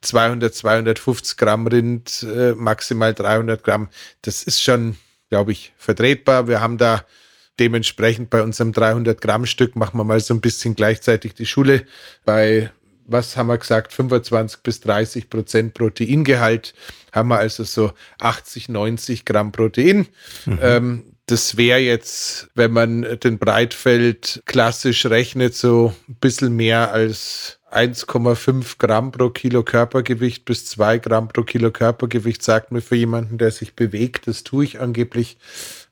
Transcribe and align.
200, 0.02 0.54
250 0.54 1.36
Gramm 1.38 1.66
Rind, 1.66 2.22
äh, 2.22 2.52
maximal 2.52 3.14
300 3.14 3.64
Gramm. 3.64 3.88
Das 4.22 4.42
ist 4.42 4.62
schon, 4.62 4.96
glaube 5.30 5.52
ich, 5.52 5.72
vertretbar. 5.78 6.48
Wir 6.48 6.60
haben 6.60 6.78
da 6.78 7.04
dementsprechend 7.58 8.30
bei 8.30 8.42
unserem 8.42 8.72
300 8.72 9.20
Gramm 9.20 9.46
Stück 9.46 9.74
machen 9.74 9.98
wir 9.98 10.04
mal 10.04 10.20
so 10.20 10.34
ein 10.34 10.40
bisschen 10.40 10.76
gleichzeitig 10.76 11.34
die 11.34 11.46
Schule 11.46 11.86
bei 12.24 12.70
was 13.08 13.36
haben 13.36 13.48
wir 13.48 13.58
gesagt, 13.58 13.92
25 13.92 14.60
bis 14.62 14.80
30 14.80 15.30
Prozent 15.30 15.74
Proteingehalt, 15.74 16.74
haben 17.12 17.28
wir 17.28 17.38
also 17.38 17.64
so 17.64 17.92
80, 18.20 18.68
90 18.68 19.24
Gramm 19.24 19.50
Protein. 19.50 20.06
Mhm. 20.46 20.58
Ähm, 20.62 21.04
das 21.26 21.56
wäre 21.56 21.80
jetzt, 21.80 22.48
wenn 22.54 22.72
man 22.72 23.18
den 23.22 23.38
Breitfeld 23.38 24.42
klassisch 24.46 25.04
rechnet, 25.06 25.54
so 25.54 25.94
ein 26.08 26.14
bisschen 26.16 26.56
mehr 26.56 26.92
als 26.92 27.58
1,5 27.70 28.78
Gramm 28.78 29.12
pro 29.12 29.28
Kilo 29.28 29.62
Körpergewicht 29.62 30.46
bis 30.46 30.64
2 30.66 30.98
Gramm 30.98 31.28
pro 31.28 31.42
Kilo 31.42 31.70
Körpergewicht, 31.70 32.42
sagt 32.42 32.72
mir 32.72 32.80
für 32.80 32.96
jemanden, 32.96 33.36
der 33.36 33.50
sich 33.50 33.74
bewegt. 33.74 34.26
Das 34.26 34.42
tue 34.42 34.64
ich 34.64 34.80
angeblich. 34.80 35.36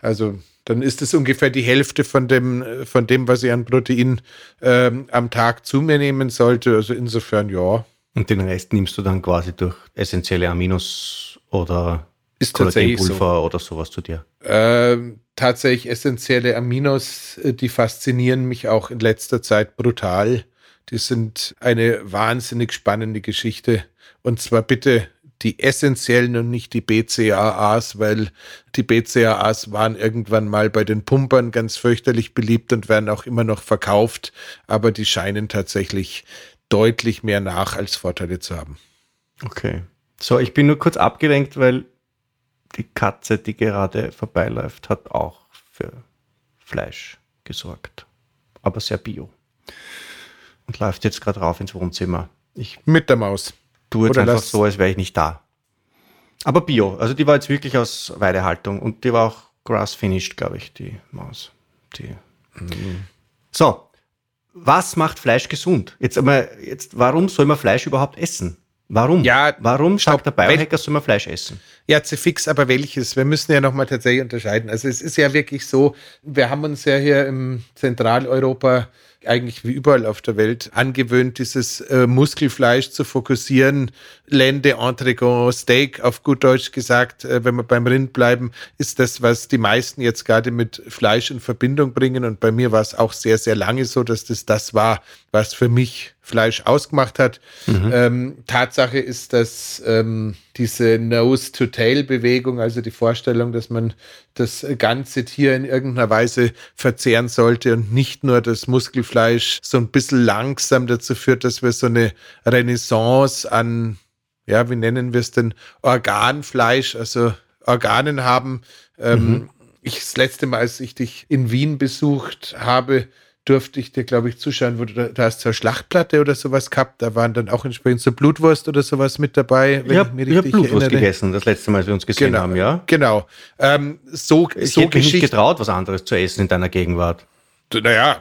Also 0.00 0.38
dann 0.66 0.82
ist 0.82 1.00
es 1.00 1.14
ungefähr 1.14 1.48
die 1.48 1.62
Hälfte 1.62 2.04
von 2.04 2.28
dem, 2.28 2.84
von 2.84 3.06
dem, 3.06 3.28
was 3.28 3.42
ich 3.42 3.52
an 3.52 3.64
Protein 3.64 4.20
ähm, 4.60 5.06
am 5.12 5.30
Tag 5.30 5.64
zu 5.64 5.80
mir 5.80 5.96
nehmen 5.96 6.28
sollte. 6.28 6.74
Also 6.74 6.92
insofern 6.92 7.48
ja. 7.48 7.86
Und 8.14 8.30
den 8.30 8.40
Rest 8.40 8.72
nimmst 8.72 8.98
du 8.98 9.02
dann 9.02 9.22
quasi 9.22 9.52
durch 9.52 9.76
essentielle 9.94 10.50
Aminos 10.50 11.38
oder 11.50 12.08
ist 12.40 12.52
Kollagenpulver 12.52 13.34
so. 13.36 13.44
oder 13.44 13.58
sowas 13.60 13.90
zu 13.90 14.00
dir? 14.00 14.24
Ähm, 14.44 15.20
tatsächlich 15.36 15.88
essentielle 15.88 16.56
Aminos, 16.56 17.38
äh, 17.38 17.54
die 17.54 17.68
faszinieren 17.68 18.46
mich 18.46 18.66
auch 18.66 18.90
in 18.90 18.98
letzter 18.98 19.42
Zeit 19.42 19.76
brutal. 19.76 20.44
Die 20.90 20.98
sind 20.98 21.54
eine 21.60 22.00
wahnsinnig 22.02 22.72
spannende 22.72 23.20
Geschichte. 23.20 23.84
Und 24.22 24.40
zwar 24.40 24.62
bitte 24.62 25.06
die 25.42 25.58
essentiellen 25.60 26.36
und 26.36 26.50
nicht 26.50 26.72
die 26.72 26.80
BCAAs, 26.80 27.98
weil 27.98 28.30
die 28.74 28.82
BCAAs 28.82 29.70
waren 29.72 29.96
irgendwann 29.96 30.48
mal 30.48 30.70
bei 30.70 30.84
den 30.84 31.04
Pumpern 31.04 31.50
ganz 31.50 31.76
fürchterlich 31.76 32.34
beliebt 32.34 32.72
und 32.72 32.88
werden 32.88 33.08
auch 33.08 33.26
immer 33.26 33.44
noch 33.44 33.62
verkauft, 33.62 34.32
aber 34.66 34.92
die 34.92 35.04
scheinen 35.04 35.48
tatsächlich 35.48 36.24
deutlich 36.68 37.22
mehr 37.22 37.40
Nach- 37.40 37.76
als 37.76 37.96
Vorteile 37.96 38.38
zu 38.38 38.56
haben. 38.56 38.78
Okay. 39.44 39.82
So, 40.20 40.38
ich 40.38 40.54
bin 40.54 40.66
nur 40.66 40.78
kurz 40.78 40.96
abgelenkt, 40.96 41.56
weil 41.58 41.84
die 42.76 42.84
Katze, 42.84 43.38
die 43.38 43.56
gerade 43.56 44.12
vorbeiläuft, 44.12 44.88
hat 44.88 45.10
auch 45.10 45.46
für 45.72 45.92
Fleisch 46.58 47.18
gesorgt. 47.44 48.06
Aber 48.62 48.80
sehr 48.80 48.98
bio. 48.98 49.30
Und 50.66 50.78
läuft 50.78 51.04
jetzt 51.04 51.20
gerade 51.20 51.40
rauf 51.40 51.60
ins 51.60 51.74
Wohnzimmer. 51.74 52.28
Ich 52.54 52.80
Mit 52.86 53.08
der 53.08 53.16
Maus. 53.16 53.54
Tue 53.96 54.08
jetzt 54.08 54.16
Oder 54.16 54.32
einfach 54.32 54.42
so, 54.42 54.64
als 54.64 54.78
wäre 54.78 54.90
ich 54.90 54.96
nicht 54.96 55.16
da. 55.16 55.42
Aber 56.44 56.60
bio. 56.60 56.96
Also 56.96 57.14
die 57.14 57.26
war 57.26 57.34
jetzt 57.34 57.48
wirklich 57.48 57.76
aus 57.76 58.12
Weidehaltung 58.16 58.80
und 58.80 59.04
die 59.04 59.12
war 59.12 59.28
auch 59.28 59.36
grass-finished, 59.64 60.36
glaube 60.36 60.58
ich, 60.58 60.72
die 60.72 60.96
Maus. 61.10 61.50
Die. 61.96 62.14
So, 63.50 63.88
was 64.52 64.96
macht 64.96 65.18
Fleisch 65.18 65.48
gesund? 65.48 65.96
Jetzt 65.98 66.16
einmal, 66.16 66.48
jetzt, 66.62 66.98
warum 66.98 67.28
soll 67.28 67.46
man 67.46 67.56
Fleisch 67.56 67.86
überhaupt 67.86 68.18
essen? 68.18 68.56
Warum? 68.88 69.24
Ja, 69.24 69.56
warum 69.58 69.98
stopp. 69.98 70.24
sagt 70.24 70.26
der 70.26 70.30
Biohacker, 70.30 70.78
soll 70.78 70.92
man 70.92 71.02
Fleisch 71.02 71.26
essen? 71.26 71.60
Ja, 71.88 72.02
zu 72.02 72.16
fix, 72.16 72.46
aber 72.46 72.68
welches? 72.68 73.16
Wir 73.16 73.24
müssen 73.24 73.52
ja 73.52 73.60
nochmal 73.60 73.86
tatsächlich 73.86 74.22
unterscheiden. 74.22 74.70
Also 74.70 74.86
es 74.86 75.02
ist 75.02 75.16
ja 75.16 75.32
wirklich 75.32 75.66
so, 75.66 75.96
wir 76.22 76.48
haben 76.48 76.62
uns 76.62 76.84
ja 76.84 76.96
hier 76.96 77.26
im 77.26 77.64
Zentraleuropa 77.74 78.88
eigentlich 79.26 79.64
wie 79.64 79.72
überall 79.72 80.06
auf 80.06 80.22
der 80.22 80.36
Welt 80.36 80.70
angewöhnt, 80.74 81.38
dieses 81.38 81.80
äh, 81.80 82.06
Muskelfleisch 82.06 82.90
zu 82.90 83.04
fokussieren. 83.04 83.90
Lende, 84.26 84.76
Entrecot, 84.80 85.54
Steak, 85.54 86.00
auf 86.00 86.22
gut 86.22 86.42
Deutsch 86.44 86.72
gesagt, 86.72 87.24
äh, 87.24 87.44
wenn 87.44 87.54
wir 87.56 87.62
beim 87.62 87.86
Rind 87.86 88.12
bleiben, 88.12 88.50
ist 88.78 88.98
das, 88.98 89.22
was 89.22 89.48
die 89.48 89.58
meisten 89.58 90.00
jetzt 90.00 90.24
gerade 90.24 90.50
mit 90.50 90.82
Fleisch 90.88 91.30
in 91.30 91.40
Verbindung 91.40 91.92
bringen. 91.92 92.24
Und 92.24 92.40
bei 92.40 92.52
mir 92.52 92.72
war 92.72 92.80
es 92.80 92.94
auch 92.94 93.12
sehr, 93.12 93.38
sehr 93.38 93.54
lange 93.54 93.84
so, 93.84 94.02
dass 94.02 94.24
das 94.24 94.46
das 94.46 94.74
war, 94.74 95.02
was 95.36 95.52
für 95.54 95.68
mich 95.68 96.14
Fleisch 96.22 96.62
ausgemacht 96.64 97.18
hat. 97.18 97.40
Ähm, 97.92 98.38
Tatsache 98.46 98.98
ist, 98.98 99.32
dass 99.32 99.82
ähm, 99.86 100.34
diese 100.56 100.98
Nose-to-Tail-Bewegung, 100.98 102.58
also 102.58 102.80
die 102.80 102.90
Vorstellung, 102.90 103.52
dass 103.52 103.68
man 103.70 103.92
das 104.34 104.66
ganze 104.78 105.24
Tier 105.24 105.54
in 105.54 105.64
irgendeiner 105.64 106.10
Weise 106.10 106.52
verzehren 106.74 107.28
sollte 107.28 107.74
und 107.74 107.92
nicht 107.92 108.24
nur 108.24 108.40
das 108.40 108.66
Muskelfleisch 108.66 109.60
so 109.62 109.76
ein 109.76 109.88
bisschen 109.88 110.24
langsam 110.24 110.86
dazu 110.86 111.14
führt, 111.14 111.44
dass 111.44 111.62
wir 111.62 111.72
so 111.72 111.86
eine 111.86 112.12
Renaissance 112.44 113.50
an, 113.50 113.98
ja, 114.46 114.68
wie 114.70 114.76
nennen 114.76 115.12
wir 115.12 115.20
es 115.20 115.30
denn, 115.30 115.54
Organfleisch, 115.82 116.96
also 116.96 117.34
Organen 117.60 118.24
haben. 118.24 118.62
Ähm, 118.98 119.50
Ich 119.82 120.00
das 120.00 120.16
letzte 120.16 120.46
Mal, 120.46 120.58
als 120.58 120.80
ich 120.80 120.96
dich 120.96 121.26
in 121.28 121.52
Wien 121.52 121.78
besucht 121.78 122.56
habe, 122.58 123.06
durfte 123.46 123.80
ich 123.80 123.92
dir, 123.92 124.04
glaube 124.04 124.28
ich, 124.28 124.38
zuschauen, 124.38 124.78
wo 124.78 124.84
du 124.84 124.92
da, 124.92 125.08
da 125.08 125.22
hast 125.24 125.42
du 125.44 125.48
eine 125.48 125.54
Schlachtplatte 125.54 126.20
oder 126.20 126.34
sowas 126.34 126.68
gehabt. 126.70 127.00
Da 127.00 127.14
waren 127.14 127.32
dann 127.32 127.48
auch 127.48 127.64
entsprechend 127.64 128.02
so 128.02 128.12
Blutwurst 128.12 128.68
oder 128.68 128.82
sowas 128.82 129.18
mit 129.18 129.36
dabei, 129.36 129.82
wenn 129.86 129.92
Ich 129.92 130.02
ich 130.06 130.12
mich 130.12 130.36
hab 130.36 130.44
richtig 130.44 130.52
Blutwurst 130.52 130.72
erinnere. 130.82 130.90
gegessen, 131.00 131.32
das 131.32 131.44
letzte 131.46 131.70
Mal, 131.70 131.78
als 131.78 131.86
wir 131.86 131.94
uns 131.94 132.04
gesehen 132.06 132.32
Genau, 132.32 132.40
haben, 132.40 132.56
ja? 132.56 132.82
genau. 132.86 133.26
Ähm, 133.58 133.98
so 134.04 134.48
Ich 134.54 134.72
so 134.72 134.82
hätte 134.82 134.98
mich 134.98 135.12
nicht 135.12 135.22
getraut, 135.22 135.58
was 135.60 135.68
anderes 135.70 136.04
zu 136.04 136.14
essen 136.16 136.42
in 136.42 136.48
deiner 136.48 136.68
Gegenwart. 136.68 137.24
Naja, 137.72 138.20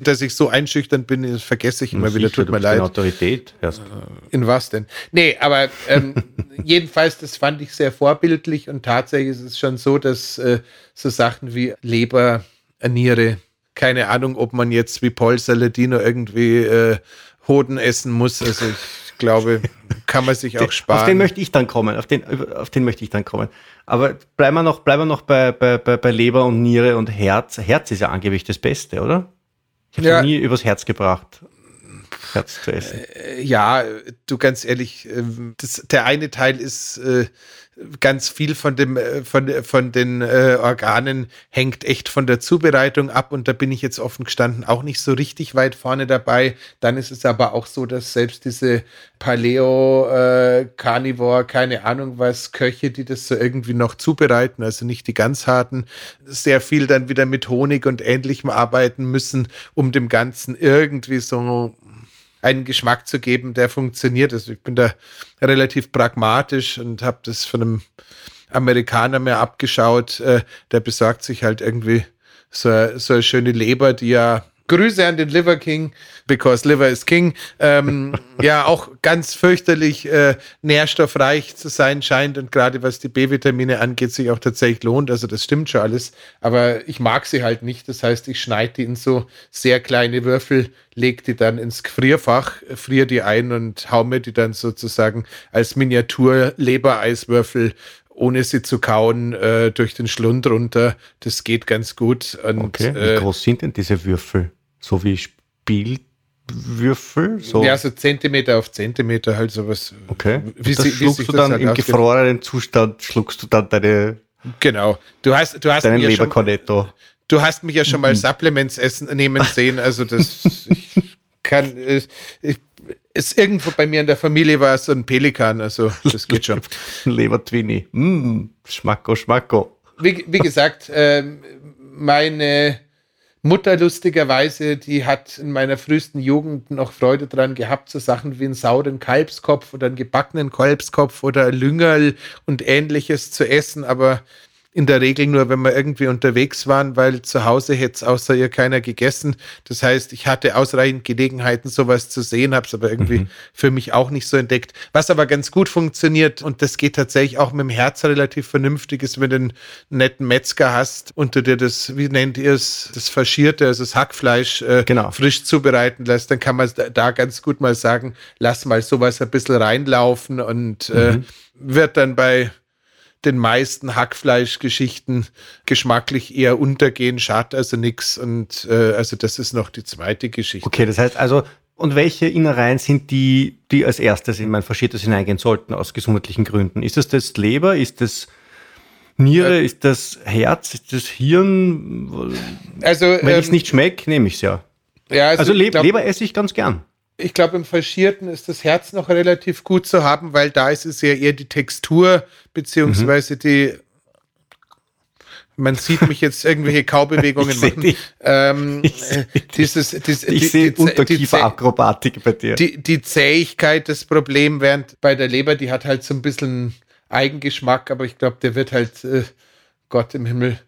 dass 0.00 0.22
ich 0.22 0.34
so 0.34 0.48
einschüchtern 0.48 1.04
bin, 1.04 1.30
das 1.30 1.42
vergesse 1.42 1.84
ich 1.84 1.92
immer 1.92 2.14
wieder, 2.14 2.28
Sicher, 2.28 2.36
tut 2.36 2.48
du 2.48 2.52
mir 2.52 2.58
leid. 2.58 2.80
Autorität. 2.80 3.52
Erst. 3.60 3.82
In 4.30 4.46
was 4.46 4.70
denn? 4.70 4.86
Nee, 5.12 5.36
aber 5.40 5.68
ähm, 5.88 6.14
jedenfalls, 6.64 7.18
das 7.18 7.36
fand 7.36 7.60
ich 7.60 7.74
sehr 7.74 7.92
vorbildlich 7.92 8.68
und 8.70 8.82
tatsächlich 8.84 9.30
ist 9.36 9.42
es 9.42 9.58
schon 9.58 9.76
so, 9.76 9.98
dass 9.98 10.38
äh, 10.38 10.60
so 10.94 11.10
Sachen 11.10 11.54
wie 11.54 11.74
Leber, 11.82 12.44
Niere, 12.86 13.38
keine 13.78 14.08
Ahnung, 14.08 14.36
ob 14.36 14.52
man 14.52 14.72
jetzt 14.72 15.00
wie 15.02 15.10
Paul 15.10 15.38
Saladino 15.38 15.98
irgendwie 15.98 16.58
äh, 16.58 16.98
Hoden 17.46 17.78
essen 17.78 18.12
muss. 18.12 18.42
Also 18.42 18.66
ich 18.66 19.18
glaube, 19.18 19.62
kann 20.06 20.26
man 20.26 20.34
sich 20.34 20.58
auch 20.60 20.70
sparen. 20.72 21.00
Auf 21.00 21.06
den 21.06 21.16
möchte 21.16 21.40
ich 21.40 21.52
dann 21.52 21.66
kommen. 21.68 21.96
Auf 21.96 22.06
den, 22.06 22.24
auf 22.52 22.70
den 22.70 22.84
möchte 22.84 23.04
ich 23.04 23.10
dann 23.10 23.24
kommen. 23.24 23.48
Aber 23.86 24.16
bleiben 24.36 24.56
wir 24.56 24.64
noch, 24.64 24.80
bleiben 24.80 25.02
wir 25.02 25.06
noch 25.06 25.22
bei, 25.22 25.52
bei, 25.52 25.78
bei, 25.78 26.10
Leber 26.10 26.44
und 26.44 26.60
Niere 26.60 26.96
und 26.96 27.06
Herz. 27.06 27.56
Herz 27.58 27.90
ist 27.92 28.00
ja 28.00 28.08
angeblich 28.08 28.44
das 28.44 28.58
Beste, 28.58 29.00
oder? 29.00 29.32
Ich 29.92 29.98
habe 29.98 30.08
Ja. 30.08 30.22
nie 30.22 30.36
übers 30.36 30.64
Herz 30.64 30.84
gebracht, 30.84 31.40
Herz 32.32 32.62
zu 32.62 32.72
essen. 32.72 33.00
Ja, 33.40 33.84
du 34.26 34.38
ganz 34.38 34.64
ehrlich, 34.64 35.08
ähm, 35.08 35.54
das, 35.58 35.84
der 35.90 36.04
eine 36.04 36.30
Teil 36.30 36.60
ist 36.60 36.98
äh, 36.98 37.26
ganz 38.00 38.28
viel 38.28 38.54
von 38.54 38.76
dem 38.76 38.96
äh, 38.96 39.24
von 39.24 39.48
von 39.62 39.92
den 39.92 40.22
äh, 40.22 40.58
Organen 40.60 41.28
hängt 41.50 41.84
echt 41.84 42.08
von 42.08 42.26
der 42.26 42.40
Zubereitung 42.40 43.10
ab 43.10 43.32
und 43.32 43.48
da 43.48 43.52
bin 43.52 43.72
ich 43.72 43.82
jetzt 43.82 43.98
offen 43.98 44.24
gestanden 44.24 44.64
auch 44.64 44.82
nicht 44.82 45.00
so 45.00 45.12
richtig 45.12 45.54
weit 45.54 45.74
vorne 45.74 46.06
dabei. 46.06 46.56
Dann 46.80 46.96
ist 46.96 47.10
es 47.10 47.24
aber 47.24 47.52
auch 47.52 47.66
so, 47.66 47.86
dass 47.86 48.12
selbst 48.12 48.44
diese 48.44 48.82
Paleo 49.18 50.08
äh, 50.10 50.66
Carnivore, 50.76 51.44
keine 51.44 51.84
Ahnung 51.84 52.18
was 52.18 52.52
Köche, 52.52 52.90
die 52.90 53.04
das 53.04 53.28
so 53.28 53.36
irgendwie 53.36 53.74
noch 53.74 53.94
zubereiten, 53.94 54.62
also 54.62 54.84
nicht 54.84 55.06
die 55.06 55.14
ganz 55.14 55.46
harten, 55.46 55.84
sehr 56.24 56.60
viel 56.60 56.86
dann 56.86 57.08
wieder 57.08 57.26
mit 57.26 57.48
Honig 57.48 57.86
und 57.86 58.04
ähnlichem 58.04 58.50
arbeiten 58.50 59.04
müssen, 59.04 59.48
um 59.74 59.92
dem 59.92 60.08
Ganzen 60.08 60.56
irgendwie 60.56 61.20
so 61.20 61.74
einen 62.42 62.64
Geschmack 62.64 63.06
zu 63.08 63.18
geben, 63.18 63.54
der 63.54 63.68
funktioniert. 63.68 64.32
Also 64.32 64.52
ich 64.52 64.60
bin 64.60 64.76
da 64.76 64.94
relativ 65.40 65.92
pragmatisch 65.92 66.78
und 66.78 67.02
habe 67.02 67.18
das 67.22 67.44
von 67.44 67.62
einem 67.62 67.82
Amerikaner 68.50 69.18
mir 69.18 69.38
abgeschaut. 69.38 70.20
Äh, 70.20 70.42
der 70.70 70.80
besorgt 70.80 71.22
sich 71.22 71.44
halt 71.44 71.60
irgendwie 71.60 72.04
so, 72.50 72.98
so 72.98 73.14
eine 73.14 73.22
schöne 73.22 73.52
Leber, 73.52 73.92
die 73.92 74.10
ja 74.10 74.44
Grüße 74.68 75.04
an 75.04 75.16
den 75.16 75.28
Liver 75.30 75.56
King, 75.56 75.92
because 76.26 76.68
Liver 76.68 76.88
is 76.88 77.06
King. 77.06 77.34
Ähm, 77.58 78.14
ja, 78.42 78.66
auch 78.66 78.90
ganz 79.02 79.34
fürchterlich 79.34 80.06
äh, 80.06 80.36
nährstoffreich 80.62 81.56
zu 81.56 81.68
sein 81.68 82.02
scheint 82.02 82.38
und 82.38 82.52
gerade 82.52 82.82
was 82.82 82.98
die 82.98 83.08
B-Vitamine 83.08 83.80
angeht, 83.80 84.12
sich 84.12 84.30
auch 84.30 84.38
tatsächlich 84.38 84.84
lohnt. 84.84 85.10
Also 85.10 85.26
das 85.26 85.42
stimmt 85.42 85.70
schon 85.70 85.80
alles. 85.80 86.12
Aber 86.40 86.86
ich 86.88 87.00
mag 87.00 87.26
sie 87.26 87.42
halt 87.42 87.62
nicht. 87.62 87.88
Das 87.88 88.02
heißt, 88.02 88.28
ich 88.28 88.40
schneide 88.40 88.74
die 88.74 88.84
in 88.84 88.96
so 88.96 89.26
sehr 89.50 89.80
kleine 89.80 90.24
Würfel, 90.24 90.70
leg 90.94 91.24
die 91.24 91.34
dann 91.34 91.58
ins 91.58 91.82
Gefrierfach, 91.82 92.52
friere 92.74 93.06
die 93.06 93.22
ein 93.22 93.52
und 93.52 93.90
hau 93.90 94.04
mir 94.04 94.20
die 94.20 94.32
dann 94.32 94.52
sozusagen 94.52 95.24
als 95.50 95.74
Miniatur-Lebereiswürfel 95.76 97.74
ohne 98.18 98.42
sie 98.42 98.62
zu 98.62 98.80
kauen, 98.80 99.32
äh, 99.32 99.70
durch 99.70 99.94
den 99.94 100.08
Schlund 100.08 100.46
runter. 100.48 100.96
Das 101.20 101.44
geht 101.44 101.66
ganz 101.66 101.96
gut. 101.96 102.36
Und, 102.42 102.58
Okay. 102.58 102.94
Wie 102.94 102.98
äh, 102.98 103.18
groß 103.18 103.42
sind 103.42 103.62
denn 103.62 103.72
diese 103.72 104.04
Würfel? 104.04 104.50
So 104.80 105.02
wie 105.04 105.16
Spielwürfel? 105.16 107.40
So. 107.40 107.64
Ja, 107.64 107.76
so 107.76 107.90
Zentimeter 107.90 108.58
auf 108.58 108.72
Zentimeter, 108.72 109.36
halt 109.36 109.50
sowas. 109.50 109.94
okay. 110.08 110.40
Wie, 110.56 110.74
das 110.74 110.84
sie, 110.84 110.92
wie 110.92 111.04
schluckst 111.04 111.28
du 111.28 111.32
dann 111.32 111.52
halt 111.52 111.62
im 111.62 111.68
ausgeht. 111.68 111.86
gefrorenen 111.86 112.42
Zustand, 112.42 113.02
schluckst 113.02 113.42
du 113.42 113.46
dann 113.46 113.68
deine, 113.68 114.18
Genau. 114.60 114.98
Du 115.22 115.34
hast, 115.34 115.64
du 115.64 115.72
hast, 115.72 115.84
deinen 115.84 116.04
mich 116.04 116.16
ja 116.16 116.26
schon, 116.26 116.58
du 117.28 117.40
hast 117.40 117.64
mich 117.64 117.76
ja 117.76 117.84
schon 117.84 118.00
mal 118.00 118.14
Supplements 118.14 118.78
essen, 118.78 119.14
nehmen 119.16 119.42
sehen. 119.44 119.78
Also 119.78 120.04
das 120.04 120.66
ich 120.68 121.18
kann, 121.42 121.76
äh, 121.76 122.02
ich, 122.42 122.58
ist 123.14 123.36
irgendwo 123.36 123.72
bei 123.72 123.86
mir 123.86 124.00
in 124.00 124.06
der 124.06 124.16
Familie 124.16 124.60
war 124.60 124.74
es 124.74 124.84
so 124.84 124.92
ein 124.92 125.04
Pelikan. 125.04 125.60
Also 125.60 125.92
das 126.04 126.28
geht 126.28 126.46
schon. 126.46 126.60
Lebertwini. 127.04 127.88
Mm, 127.92 128.46
Schmacko, 128.66 129.16
Schmacko. 129.16 129.76
wie, 130.00 130.24
wie 130.28 130.38
gesagt, 130.38 130.90
ähm, 130.94 131.42
meine 131.78 132.80
Mutter 133.42 133.76
lustigerweise, 133.76 134.76
die 134.76 135.04
hat 135.04 135.38
in 135.38 135.52
meiner 135.52 135.76
frühesten 135.78 136.18
Jugend 136.18 136.72
noch 136.72 136.90
Freude 136.90 137.28
dran 137.28 137.54
gehabt, 137.54 137.88
so 137.88 138.00
Sachen 138.00 138.40
wie 138.40 138.46
einen 138.46 138.54
sauren 138.54 138.98
Kalbskopf 138.98 139.72
oder 139.74 139.86
einen 139.86 139.96
gebackenen 139.96 140.50
Kalbskopf 140.50 141.22
oder 141.22 141.52
Lüngerl 141.52 142.16
und 142.46 142.66
ähnliches 142.66 143.30
zu 143.30 143.48
essen, 143.48 143.84
aber 143.84 144.22
in 144.72 144.86
der 144.86 145.00
Regel 145.00 145.26
nur, 145.26 145.48
wenn 145.48 145.60
wir 145.62 145.74
irgendwie 145.74 146.06
unterwegs 146.06 146.66
waren, 146.66 146.94
weil 146.94 147.22
zu 147.22 147.44
Hause 147.44 147.74
hätte 147.74 147.94
es 147.94 148.02
außer 148.04 148.34
ihr 148.34 148.48
keiner 148.48 148.80
gegessen. 148.80 149.34
Das 149.64 149.82
heißt, 149.82 150.12
ich 150.12 150.26
hatte 150.26 150.54
ausreichend 150.56 151.04
Gelegenheiten, 151.04 151.68
sowas 151.68 152.10
zu 152.10 152.22
sehen, 152.22 152.54
habe 152.54 152.66
es 152.66 152.74
aber 152.74 152.90
irgendwie 152.90 153.26
für 153.52 153.70
mich 153.70 153.92
auch 153.92 154.10
nicht 154.10 154.28
so 154.28 154.36
entdeckt. 154.36 154.74
Was 154.92 155.10
aber 155.10 155.26
ganz 155.26 155.50
gut 155.50 155.68
funktioniert 155.68 156.42
und 156.42 156.60
das 156.60 156.76
geht 156.76 156.96
tatsächlich 156.96 157.38
auch 157.38 157.52
mit 157.52 157.64
dem 157.64 157.70
Herz 157.70 158.04
relativ 158.04 158.46
vernünftig, 158.46 159.02
ist, 159.02 159.20
wenn 159.20 159.30
du 159.30 159.36
einen 159.36 159.52
netten 159.88 160.26
Metzger 160.26 160.72
hast 160.74 161.16
und 161.16 161.34
du 161.34 161.42
dir 161.42 161.56
das, 161.56 161.96
wie 161.96 162.08
nennt 162.08 162.36
ihr 162.36 162.52
es, 162.52 162.90
das 162.94 163.08
Faschierte, 163.08 163.66
also 163.66 163.82
das 163.82 163.94
Hackfleisch 163.96 164.62
äh, 164.62 164.84
Genau. 164.84 165.10
frisch 165.10 165.44
zubereiten 165.44 166.04
lässt, 166.04 166.30
dann 166.30 166.40
kann 166.40 166.56
man 166.56 166.70
da, 166.76 166.90
da 166.90 167.10
ganz 167.10 167.42
gut 167.42 167.60
mal 167.60 167.74
sagen, 167.74 168.14
lass 168.38 168.64
mal 168.66 168.82
sowas 168.82 169.20
ein 169.22 169.30
bisschen 169.30 169.56
reinlaufen 169.56 170.40
und 170.40 170.90
äh, 170.90 171.18
wird 171.54 171.96
dann 171.96 172.14
bei 172.14 172.50
den 173.24 173.36
meisten 173.36 173.96
Hackfleischgeschichten 173.96 175.26
geschmacklich 175.66 176.36
eher 176.36 176.58
untergehen, 176.58 177.18
schadet 177.18 177.54
also 177.54 177.76
nichts. 177.76 178.16
Und 178.18 178.66
äh, 178.70 178.92
also 178.92 179.16
das 179.16 179.38
ist 179.38 179.52
noch 179.52 179.70
die 179.70 179.84
zweite 179.84 180.28
Geschichte. 180.28 180.66
Okay, 180.66 180.86
das 180.86 180.98
heißt 180.98 181.16
also, 181.16 181.42
und 181.74 181.94
welche 181.94 182.26
Innereien 182.26 182.78
sind 182.78 183.10
die, 183.10 183.58
die 183.70 183.84
als 183.86 184.00
erstes 184.00 184.40
in 184.40 184.50
mein 184.50 184.62
Faschiertes 184.62 185.02
hineingehen 185.02 185.38
sollten, 185.38 185.74
aus 185.74 185.94
gesundheitlichen 185.94 186.44
Gründen? 186.44 186.82
Ist 186.82 186.96
das 186.96 187.08
das 187.08 187.36
Leber? 187.36 187.76
Ist 187.76 188.00
das 188.00 188.26
Niere? 189.16 189.60
Ist 189.60 189.84
das 189.84 190.18
Herz? 190.24 190.74
Ist 190.74 190.92
das 190.92 191.06
Hirn? 191.06 192.34
Also, 192.82 193.06
Wenn 193.06 193.20
ähm, 193.22 193.28
ich 193.28 193.46
es 193.46 193.50
nicht 193.50 193.68
schmecke, 193.68 194.08
nehme 194.10 194.28
ich 194.28 194.34
es 194.34 194.40
ja. 194.40 194.62
ja, 195.10 195.30
Also 195.30 195.52
ich 195.52 195.58
Le 195.58 195.70
glaub, 195.70 195.84
Leber 195.84 196.04
esse 196.04 196.24
ich 196.24 196.34
ganz 196.34 196.54
gern. 196.54 196.84
Ich 197.20 197.34
glaube, 197.34 197.56
im 197.56 197.64
Faschierten 197.64 198.28
ist 198.28 198.48
das 198.48 198.64
Herz 198.64 198.92
noch 198.92 199.08
relativ 199.08 199.64
gut 199.64 199.86
zu 199.86 200.04
haben, 200.04 200.32
weil 200.32 200.50
da 200.50 200.70
ist 200.70 200.86
es 200.86 201.00
ja 201.00 201.14
eher 201.14 201.32
die 201.32 201.48
Textur 201.48 202.24
beziehungsweise 202.54 203.34
mhm. 203.34 203.38
die 203.40 203.74
man 205.58 205.74
sieht 205.74 206.06
mich 206.06 206.20
jetzt 206.20 206.44
irgendwelche 206.44 206.84
Kaubewegungen 206.84 207.58
machen. 207.58 207.96
Ähm, 208.20 208.82
ich 209.32 209.48
dieses, 209.48 209.90
dieses, 209.90 210.22
ich 210.22 210.40
die, 210.42 210.46
sehe 210.46 210.70
die, 210.70 210.80
Unterkieferakrobatik 210.80 212.22
bei 212.22 212.32
dir. 212.32 212.54
Die, 212.54 212.80
die 212.80 213.02
Zähigkeit 213.02 213.88
des 213.88 214.04
Problems, 214.04 214.60
während 214.60 215.00
bei 215.00 215.16
der 215.16 215.26
Leber, 215.26 215.56
die 215.56 215.72
hat 215.72 215.84
halt 215.84 216.04
so 216.04 216.14
ein 216.14 216.22
bisschen 216.22 216.74
Eigengeschmack, 217.08 217.90
aber 217.90 218.04
ich 218.04 218.18
glaube, 218.18 218.36
der 218.40 218.54
wird 218.54 218.70
halt, 218.70 219.02
äh, 219.04 219.24
Gott 219.88 220.14
im 220.14 220.26
Himmel, 220.26 220.60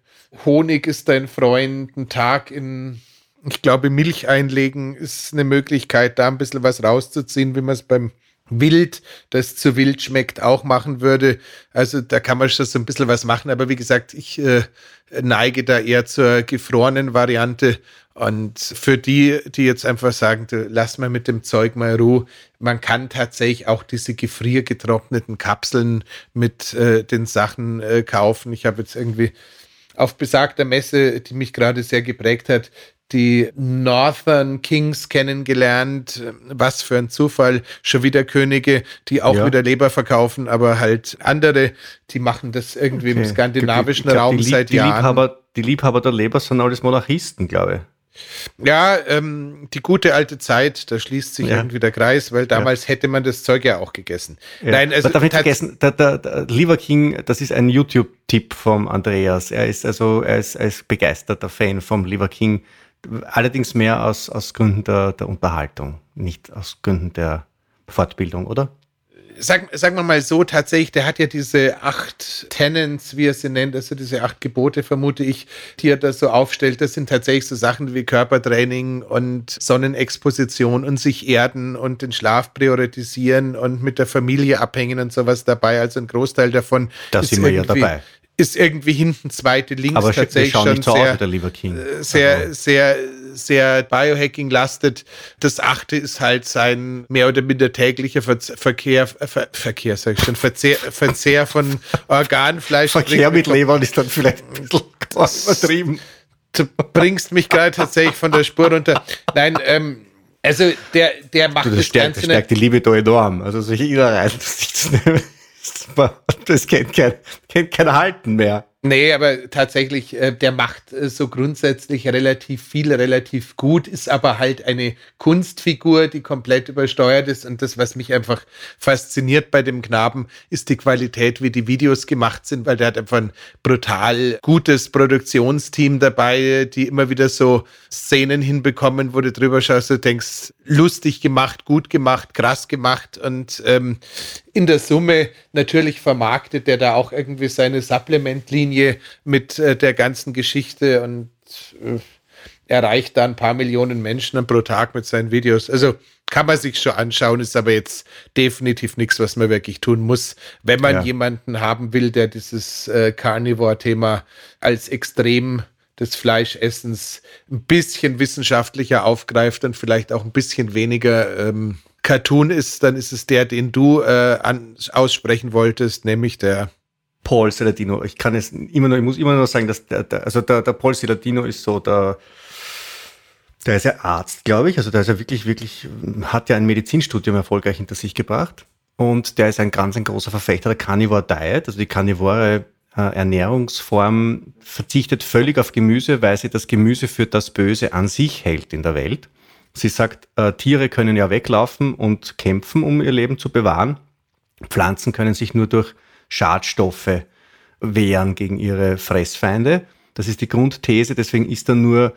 Honig 0.45 0.87
ist 0.87 1.09
dein 1.09 1.29
Freund, 1.29 1.97
ein 1.97 2.09
Tag 2.09 2.51
in, 2.51 3.01
ich 3.45 3.63
glaube, 3.63 3.91
Milch 3.91 4.29
einlegen 4.29 4.95
ist 4.95 5.33
eine 5.33 5.45
Möglichkeit, 5.45 6.19
da 6.19 6.29
ein 6.29 6.39
bisschen 6.39 6.63
was 6.63 6.83
rauszuziehen, 6.83 7.55
wie 7.55 7.61
man 7.61 7.75
es 7.75 7.83
beim 7.83 8.13
Wild, 8.51 9.03
das 9.31 9.57
zu 9.57 9.77
wild 9.77 10.03
schmeckt, 10.03 10.43
auch 10.43 10.65
machen 10.65 11.01
würde. 11.01 11.39
Also 11.73 12.01
da 12.01 12.21
kann 12.21 12.39
man 12.39 12.49
schon 12.49 12.67
so 12.67 12.79
ein 12.79 12.85
bisschen 12.85 13.09
was 13.09 13.25
machen. 13.25 13.51
Aber 13.51 13.69
wie 13.69 13.77
gesagt, 13.77 14.13
ich 14.13 14.39
äh, 14.41 14.65
neige 15.23 15.65
da 15.65 15.79
eher 15.79 16.05
zur 16.05 16.43
gefrorenen 16.43 17.15
Variante. 17.15 17.79
Und 18.15 18.59
für 18.59 18.99
die, 18.99 19.39
die 19.47 19.65
jetzt 19.65 19.87
einfach 19.87 20.13
sagen, 20.13 20.47
lass 20.51 20.99
mal 20.99 21.09
mit 21.09 21.29
dem 21.29 21.45
Zeug 21.45 21.77
mal 21.77 21.95
Ruhe, 21.95 22.27
man 22.59 22.81
kann 22.81 23.09
tatsächlich 23.09 23.69
auch 23.69 23.85
diese 23.85 24.15
gefriergetrockneten 24.15 25.39
Kapseln 25.39 26.05
mit 26.35 26.75
äh, 26.75 27.05
den 27.05 27.27
Sachen 27.27 27.81
äh, 27.81 28.03
kaufen. 28.03 28.53
Ich 28.53 28.67
habe 28.67 28.83
jetzt 28.83 28.97
irgendwie 28.97 29.33
auf 29.95 30.17
besagter 30.17 30.65
Messe, 30.65 31.21
die 31.21 31.35
mich 31.35 31.53
gerade 31.53 31.83
sehr 31.83 32.03
geprägt 32.03 32.49
hat, 32.49 32.71
die 33.13 33.51
Northern 33.55 34.63
Kings 34.63 35.09
kennengelernt. 35.09 36.23
Was 36.49 36.83
für 36.83 36.99
ein 36.99 37.09
Zufall. 37.09 37.63
Schon 37.83 38.03
wieder 38.03 38.25
Könige, 38.25 38.83
die 39.09 39.23
auch 39.23 39.35
ja. 39.35 39.47
wieder 39.47 39.63
Leber 39.63 39.91
verkaufen, 39.91 40.49
aber 40.49 40.79
halt 40.79 41.17
andere, 41.21 41.73
die 42.11 42.19
machen 42.19 42.53
das 42.53 42.77
irgendwie 42.77 43.11
okay. 43.13 43.21
im 43.21 43.25
skandinavischen 43.27 44.11
glaub, 44.11 44.17
Raum 44.17 44.43
seit 44.43 44.71
die 44.71 44.77
Jahren. 44.77 44.97
Liebhaber, 44.97 45.41
die 45.57 45.63
Liebhaber 45.63 46.01
der 46.01 46.13
Leber 46.13 46.41
sind 46.41 46.61
alles 46.61 46.83
Monarchisten, 46.83 47.49
glaube 47.49 47.75
ich. 47.75 47.81
Ja, 48.59 48.99
ähm, 49.07 49.69
die 49.73 49.81
gute 49.81 50.15
alte 50.15 50.39
Zeit, 50.39 50.91
da 50.91 50.99
schließt 50.99 51.35
sich 51.35 51.47
ja. 51.47 51.57
irgendwie 51.57 51.79
der 51.79 51.93
Kreis, 51.93 52.33
weil 52.33 52.47
damals 52.47 52.83
ja. 52.83 52.89
hätte 52.89 53.09
man 53.09 53.23
das 53.23 53.45
Zeug 53.45 53.65
ja 53.65 53.79
auch 53.79 53.93
gegessen. 53.93 54.37
Ja. 54.63 54.73
Nein, 54.73 54.93
also 54.93 55.05
man 55.05 55.13
darf 55.13 55.23
nicht 55.23 55.35
vergessen, 55.35 55.79
der, 55.81 55.93
der, 55.93 56.19
der 56.19 56.47
Liver 56.47 56.77
King, 56.77 57.23
das 57.25 57.41
ist 57.41 57.53
ein 57.53 57.69
YouTube-Tipp 57.69 58.53
vom 58.55 58.89
Andreas. 58.89 59.51
Er 59.51 59.67
ist 59.67 59.87
also, 59.87 60.23
er 60.23 60.39
ist, 60.39 60.57
er 60.57 60.67
ist 60.67 60.89
begeisterter 60.89 61.49
Fan 61.49 61.81
vom 61.81 62.05
Liver 62.05 62.29
King. 62.29 62.63
Allerdings 63.25 63.75
mehr 63.75 64.05
aus, 64.05 64.29
aus 64.29 64.55
Gründen 64.55 64.85
der, 64.85 65.13
der 65.13 65.29
Unterhaltung, 65.29 66.01
nicht 66.15 66.53
aus 66.53 66.79
Gründen 66.83 67.13
der 67.13 67.47
Fortbildung, 67.89 68.47
oder? 68.47 68.71
Sag, 69.39 69.69
sagen 69.73 69.97
wir 69.97 70.03
mal 70.03 70.21
so, 70.21 70.45
tatsächlich, 70.45 70.93
der 70.93 71.07
hat 71.07 71.19
ja 71.19 71.27
diese 71.27 71.83
acht 71.83 72.51
Tenants, 72.51 73.17
wie 73.17 73.27
er 73.27 73.33
sie 73.33 73.49
nennt, 73.49 73.75
also 73.75 73.95
diese 73.95 74.23
acht 74.23 74.41
Gebote, 74.43 74.83
vermute 74.83 75.25
ich, 75.25 75.47
die 75.79 75.89
er 75.89 75.97
da 75.97 76.13
so 76.13 76.29
aufstellt. 76.29 76.83
Das 76.83 76.93
sind 76.93 77.09
tatsächlich 77.09 77.47
so 77.47 77.55
Sachen 77.57 77.95
wie 77.95 78.05
Körpertraining 78.05 79.01
und 79.01 79.57
Sonnenexposition 79.59 80.85
und 80.85 80.99
sich 80.99 81.27
erden 81.27 81.75
und 81.75 82.03
den 82.03 82.13
Schlaf 82.13 82.53
priorisieren 82.53 83.57
und 83.57 83.83
mit 83.83 83.99
der 83.99 84.07
Familie 84.07 84.61
abhängen 84.61 84.99
und 84.99 85.11
sowas 85.11 85.45
dabei. 85.45 85.81
Also 85.81 86.01
ein 86.01 86.07
Großteil 86.07 86.51
davon. 86.51 86.91
Da 87.11 87.23
sind 87.23 87.43
wir 87.43 87.51
ja 87.51 87.63
dabei 87.63 88.03
ist 88.41 88.57
irgendwie 88.57 88.93
hinten 88.93 89.31
zweite 89.31 89.75
links 89.75 89.97
Aber 89.97 90.13
tatsächlich 90.13 90.53
schon 90.53 90.83
sehr, 90.83 91.15
aus, 91.15 91.21
lieber 91.21 91.51
King. 91.51 91.77
Äh, 91.77 92.03
sehr, 92.03 92.37
also. 92.37 92.53
sehr, 92.55 92.97
sehr 93.35 93.83
Biohacking 93.83 94.51
lastet. 94.51 95.05
Das 95.39 95.61
achte 95.61 95.97
ist 95.97 96.21
halt 96.21 96.47
sein 96.47 97.05
mehr 97.09 97.29
oder 97.29 97.43
minder 97.43 97.73
täglicher 97.73 98.23
Ver 98.23 98.39
Verkehr, 98.41 99.07
Ver 99.07 99.49
Verkehr, 99.53 99.97
sag 99.97 100.19
ich 100.19 100.25
schon, 100.25 100.37
Verzehr, 100.37 100.77
Verzehr 100.91 101.47
von 101.47 101.79
Organfleisch. 102.09 102.93
Verkehr 102.93 103.31
mit 103.31 103.47
Leber 103.47 103.81
ist 103.81 103.97
dann 103.97 104.09
vielleicht 104.09 104.43
ein 104.43 104.69
bisschen 104.69 104.87
übertrieben. 105.45 106.01
Du 106.53 106.67
bringst 106.93 107.31
mich 107.31 107.49
gerade 107.49 107.71
tatsächlich 107.71 108.17
von 108.17 108.33
der 108.33 108.43
Spur 108.43 108.73
runter. 108.73 109.05
Nein, 109.35 109.57
ähm, 109.65 110.07
also 110.43 110.73
der, 110.95 111.13
der 111.33 111.49
macht 111.49 111.67
du, 111.67 111.71
das, 111.71 111.79
das 111.79 111.87
stärkt, 111.87 112.15
Ganze. 112.15 112.21
Das 112.21 112.25
stärkt 112.25 112.51
die 112.51 112.55
Liebe 112.57 112.81
da 112.81 112.97
enorm. 112.97 113.43
Also 113.43 113.61
solche 113.61 113.85
Innereien, 113.85 114.33
das 114.35 114.91
kennt 116.67 116.93
kein, 116.93 117.15
kennt 117.49 117.71
kein 117.71 117.93
Halten 117.93 118.35
mehr. 118.35 118.67
Nee, 118.83 119.13
aber 119.13 119.51
tatsächlich, 119.51 120.17
äh, 120.19 120.33
der 120.33 120.53
macht 120.53 120.95
äh, 120.95 121.11
so 121.11 121.29
grundsätzlich 121.29 122.09
relativ 122.09 122.63
viel, 122.63 122.91
relativ 122.95 123.57
gut, 123.57 123.87
ist 123.87 124.09
aber 124.09 124.39
halt 124.39 124.65
eine 124.65 124.97
Kunstfigur, 125.19 126.09
die 126.09 126.23
komplett 126.23 126.71
übersteuert 126.71 127.29
ist. 127.29 127.45
Und 127.45 127.61
das, 127.61 127.77
was 127.77 127.95
mich 127.95 128.15
einfach 128.15 128.43
fasziniert 128.79 129.51
bei 129.51 129.61
dem 129.61 129.83
Knaben, 129.83 130.29
ist 130.49 130.71
die 130.71 130.79
Qualität, 130.79 131.43
wie 131.43 131.51
die 131.51 131.67
Videos 131.67 132.07
gemacht 132.07 132.47
sind, 132.47 132.65
weil 132.65 132.79
der 132.79 132.87
hat 132.87 132.97
einfach 132.97 133.19
ein 133.19 133.33
brutal 133.63 134.39
gutes 134.41 134.89
Produktionsteam 134.89 135.99
dabei, 135.99 136.65
die 136.65 136.87
immer 136.87 137.11
wieder 137.11 137.29
so 137.29 137.65
Szenen 137.93 138.41
hinbekommen, 138.41 139.13
wo 139.13 139.21
du 139.21 139.31
drüber 139.31 139.61
schaust 139.61 139.91
und 139.91 140.07
denkst, 140.07 140.55
lustig 140.65 141.21
gemacht, 141.21 141.67
gut 141.67 141.91
gemacht, 141.91 142.33
krass 142.33 142.67
gemacht. 142.67 143.19
Und 143.19 143.63
ähm, 143.67 143.99
in 144.55 144.67
der 144.67 144.79
Summe 144.79 145.29
natürlich 145.53 146.01
vermarktet 146.01 146.67
der 146.67 146.79
da 146.79 146.95
auch 146.95 147.13
irgendwie 147.13 147.49
seine 147.49 147.83
Supplement-Linie 147.83 148.70
mit 149.25 149.59
äh, 149.59 149.77
der 149.77 149.95
ganzen 149.95 150.33
Geschichte 150.33 151.03
und 151.03 151.31
äh, 151.83 151.99
erreicht 152.67 153.17
da 153.17 153.25
ein 153.25 153.37
paar 153.37 153.55
Millionen 153.55 154.01
Menschen 154.01 154.47
pro 154.47 154.63
Tag 154.63 154.95
mit 154.95 155.05
seinen 155.05 155.31
Videos. 155.31 155.69
Also 155.69 155.97
kann 156.31 156.47
man 156.47 156.57
sich 156.57 156.81
schon 156.81 156.93
anschauen, 156.93 157.41
ist 157.41 157.57
aber 157.57 157.73
jetzt 157.73 158.07
definitiv 158.37 158.97
nichts, 158.97 159.19
was 159.19 159.37
man 159.37 159.51
wirklich 159.51 159.81
tun 159.81 160.01
muss, 160.01 160.37
wenn 160.63 160.81
man 160.81 160.95
ja. 160.97 161.03
jemanden 161.03 161.61
haben 161.61 161.93
will, 161.93 162.13
der 162.13 162.29
dieses 162.29 162.87
äh, 162.87 163.13
Carnivore-Thema 163.13 164.25
als 164.61 164.89
extrem 164.89 165.63
des 165.99 166.15
Fleischessens 166.15 167.21
ein 167.51 167.63
bisschen 167.63 168.21
wissenschaftlicher 168.21 169.05
aufgreift 169.05 169.65
und 169.65 169.77
vielleicht 169.77 170.13
auch 170.13 170.25
ein 170.25 170.33
bisschen 170.33 170.73
weniger 170.73 171.49
ähm, 171.49 171.79
Cartoon 172.03 172.51
ist, 172.51 172.83
dann 172.83 172.97
ist 172.97 173.13
es 173.13 173.27
der, 173.27 173.45
den 173.45 173.73
du 173.73 174.01
äh, 174.01 174.39
aussprechen 174.93 175.53
wolltest, 175.53 176.05
nämlich 176.05 176.39
der 176.39 176.71
Paul 177.25 177.53
Saladino. 177.53 178.03
Ich 178.05 178.17
kann 178.17 178.35
es 178.35 178.51
immer 178.53 178.89
noch, 178.89 178.97
ich 178.97 179.03
muss 179.03 179.19
immer 179.19 179.35
noch 179.35 179.47
sagen, 179.47 179.67
dass 179.67 179.87
der, 179.87 180.05
der 180.05 180.25
also 180.25 180.41
der, 180.41 180.63
der 180.63 180.73
Paul 180.73 180.95
Saladino 180.95 181.45
ist 181.45 181.63
so 181.63 181.81
der, 181.81 182.19
der 183.67 183.77
ist 183.77 183.85
ja 183.85 184.03
Arzt, 184.03 184.45
glaube 184.45 184.71
ich. 184.71 184.79
Also 184.79 184.91
der 184.91 185.03
ist 185.03 185.09
ja 185.09 185.19
wirklich, 185.19 185.47
wirklich, 185.47 185.89
hat 186.23 186.49
ja 186.49 186.57
ein 186.57 186.67
Medizinstudium 186.67 187.37
erfolgreich 187.37 187.77
hinter 187.77 187.95
sich 187.95 188.15
gebracht. 188.15 188.67
Und 188.97 189.39
der 189.39 189.49
ist 189.49 189.61
ein 189.61 189.71
ganz 189.71 189.97
ein 189.97 190.05
großer 190.05 190.31
Verfechter 190.31 190.71
der 190.71 190.77
Carnivore 190.77 191.23
Diet, 191.23 191.69
also 191.69 191.79
die 191.79 191.87
Carnivore 191.87 192.67
äh, 192.97 193.01
Ernährungsform 193.01 194.53
verzichtet 194.61 195.23
völlig 195.23 195.59
auf 195.59 195.73
Gemüse, 195.73 196.21
weil 196.21 196.37
sie 196.37 196.51
das 196.51 196.67
Gemüse 196.67 197.09
für 197.09 197.27
das 197.27 197.51
Böse 197.51 197.93
an 197.93 198.09
sich 198.09 198.45
hält 198.45 198.73
in 198.73 198.83
der 198.83 198.95
Welt. 198.95 199.29
Sie 199.73 199.89
sagt, 199.89 200.29
äh, 200.37 200.53
Tiere 200.53 200.89
können 200.89 201.17
ja 201.17 201.31
weglaufen 201.31 201.95
und 201.95 202.37
kämpfen, 202.37 202.83
um 202.83 203.01
ihr 203.01 203.13
Leben 203.13 203.39
zu 203.39 203.51
bewahren. 203.51 203.99
Pflanzen 204.69 205.13
können 205.13 205.35
sich 205.35 205.55
nur 205.55 205.67
durch 205.67 205.95
Schadstoffe 206.31 207.25
wehren 207.81 208.35
gegen 208.35 208.59
ihre 208.59 208.97
Fressfeinde. 208.97 209.83
Das 210.15 210.29
ist 210.29 210.41
die 210.41 210.49
Grundthese, 210.49 211.15
deswegen 211.15 211.49
ist 211.49 211.69
da 211.69 211.75
nur 211.75 212.15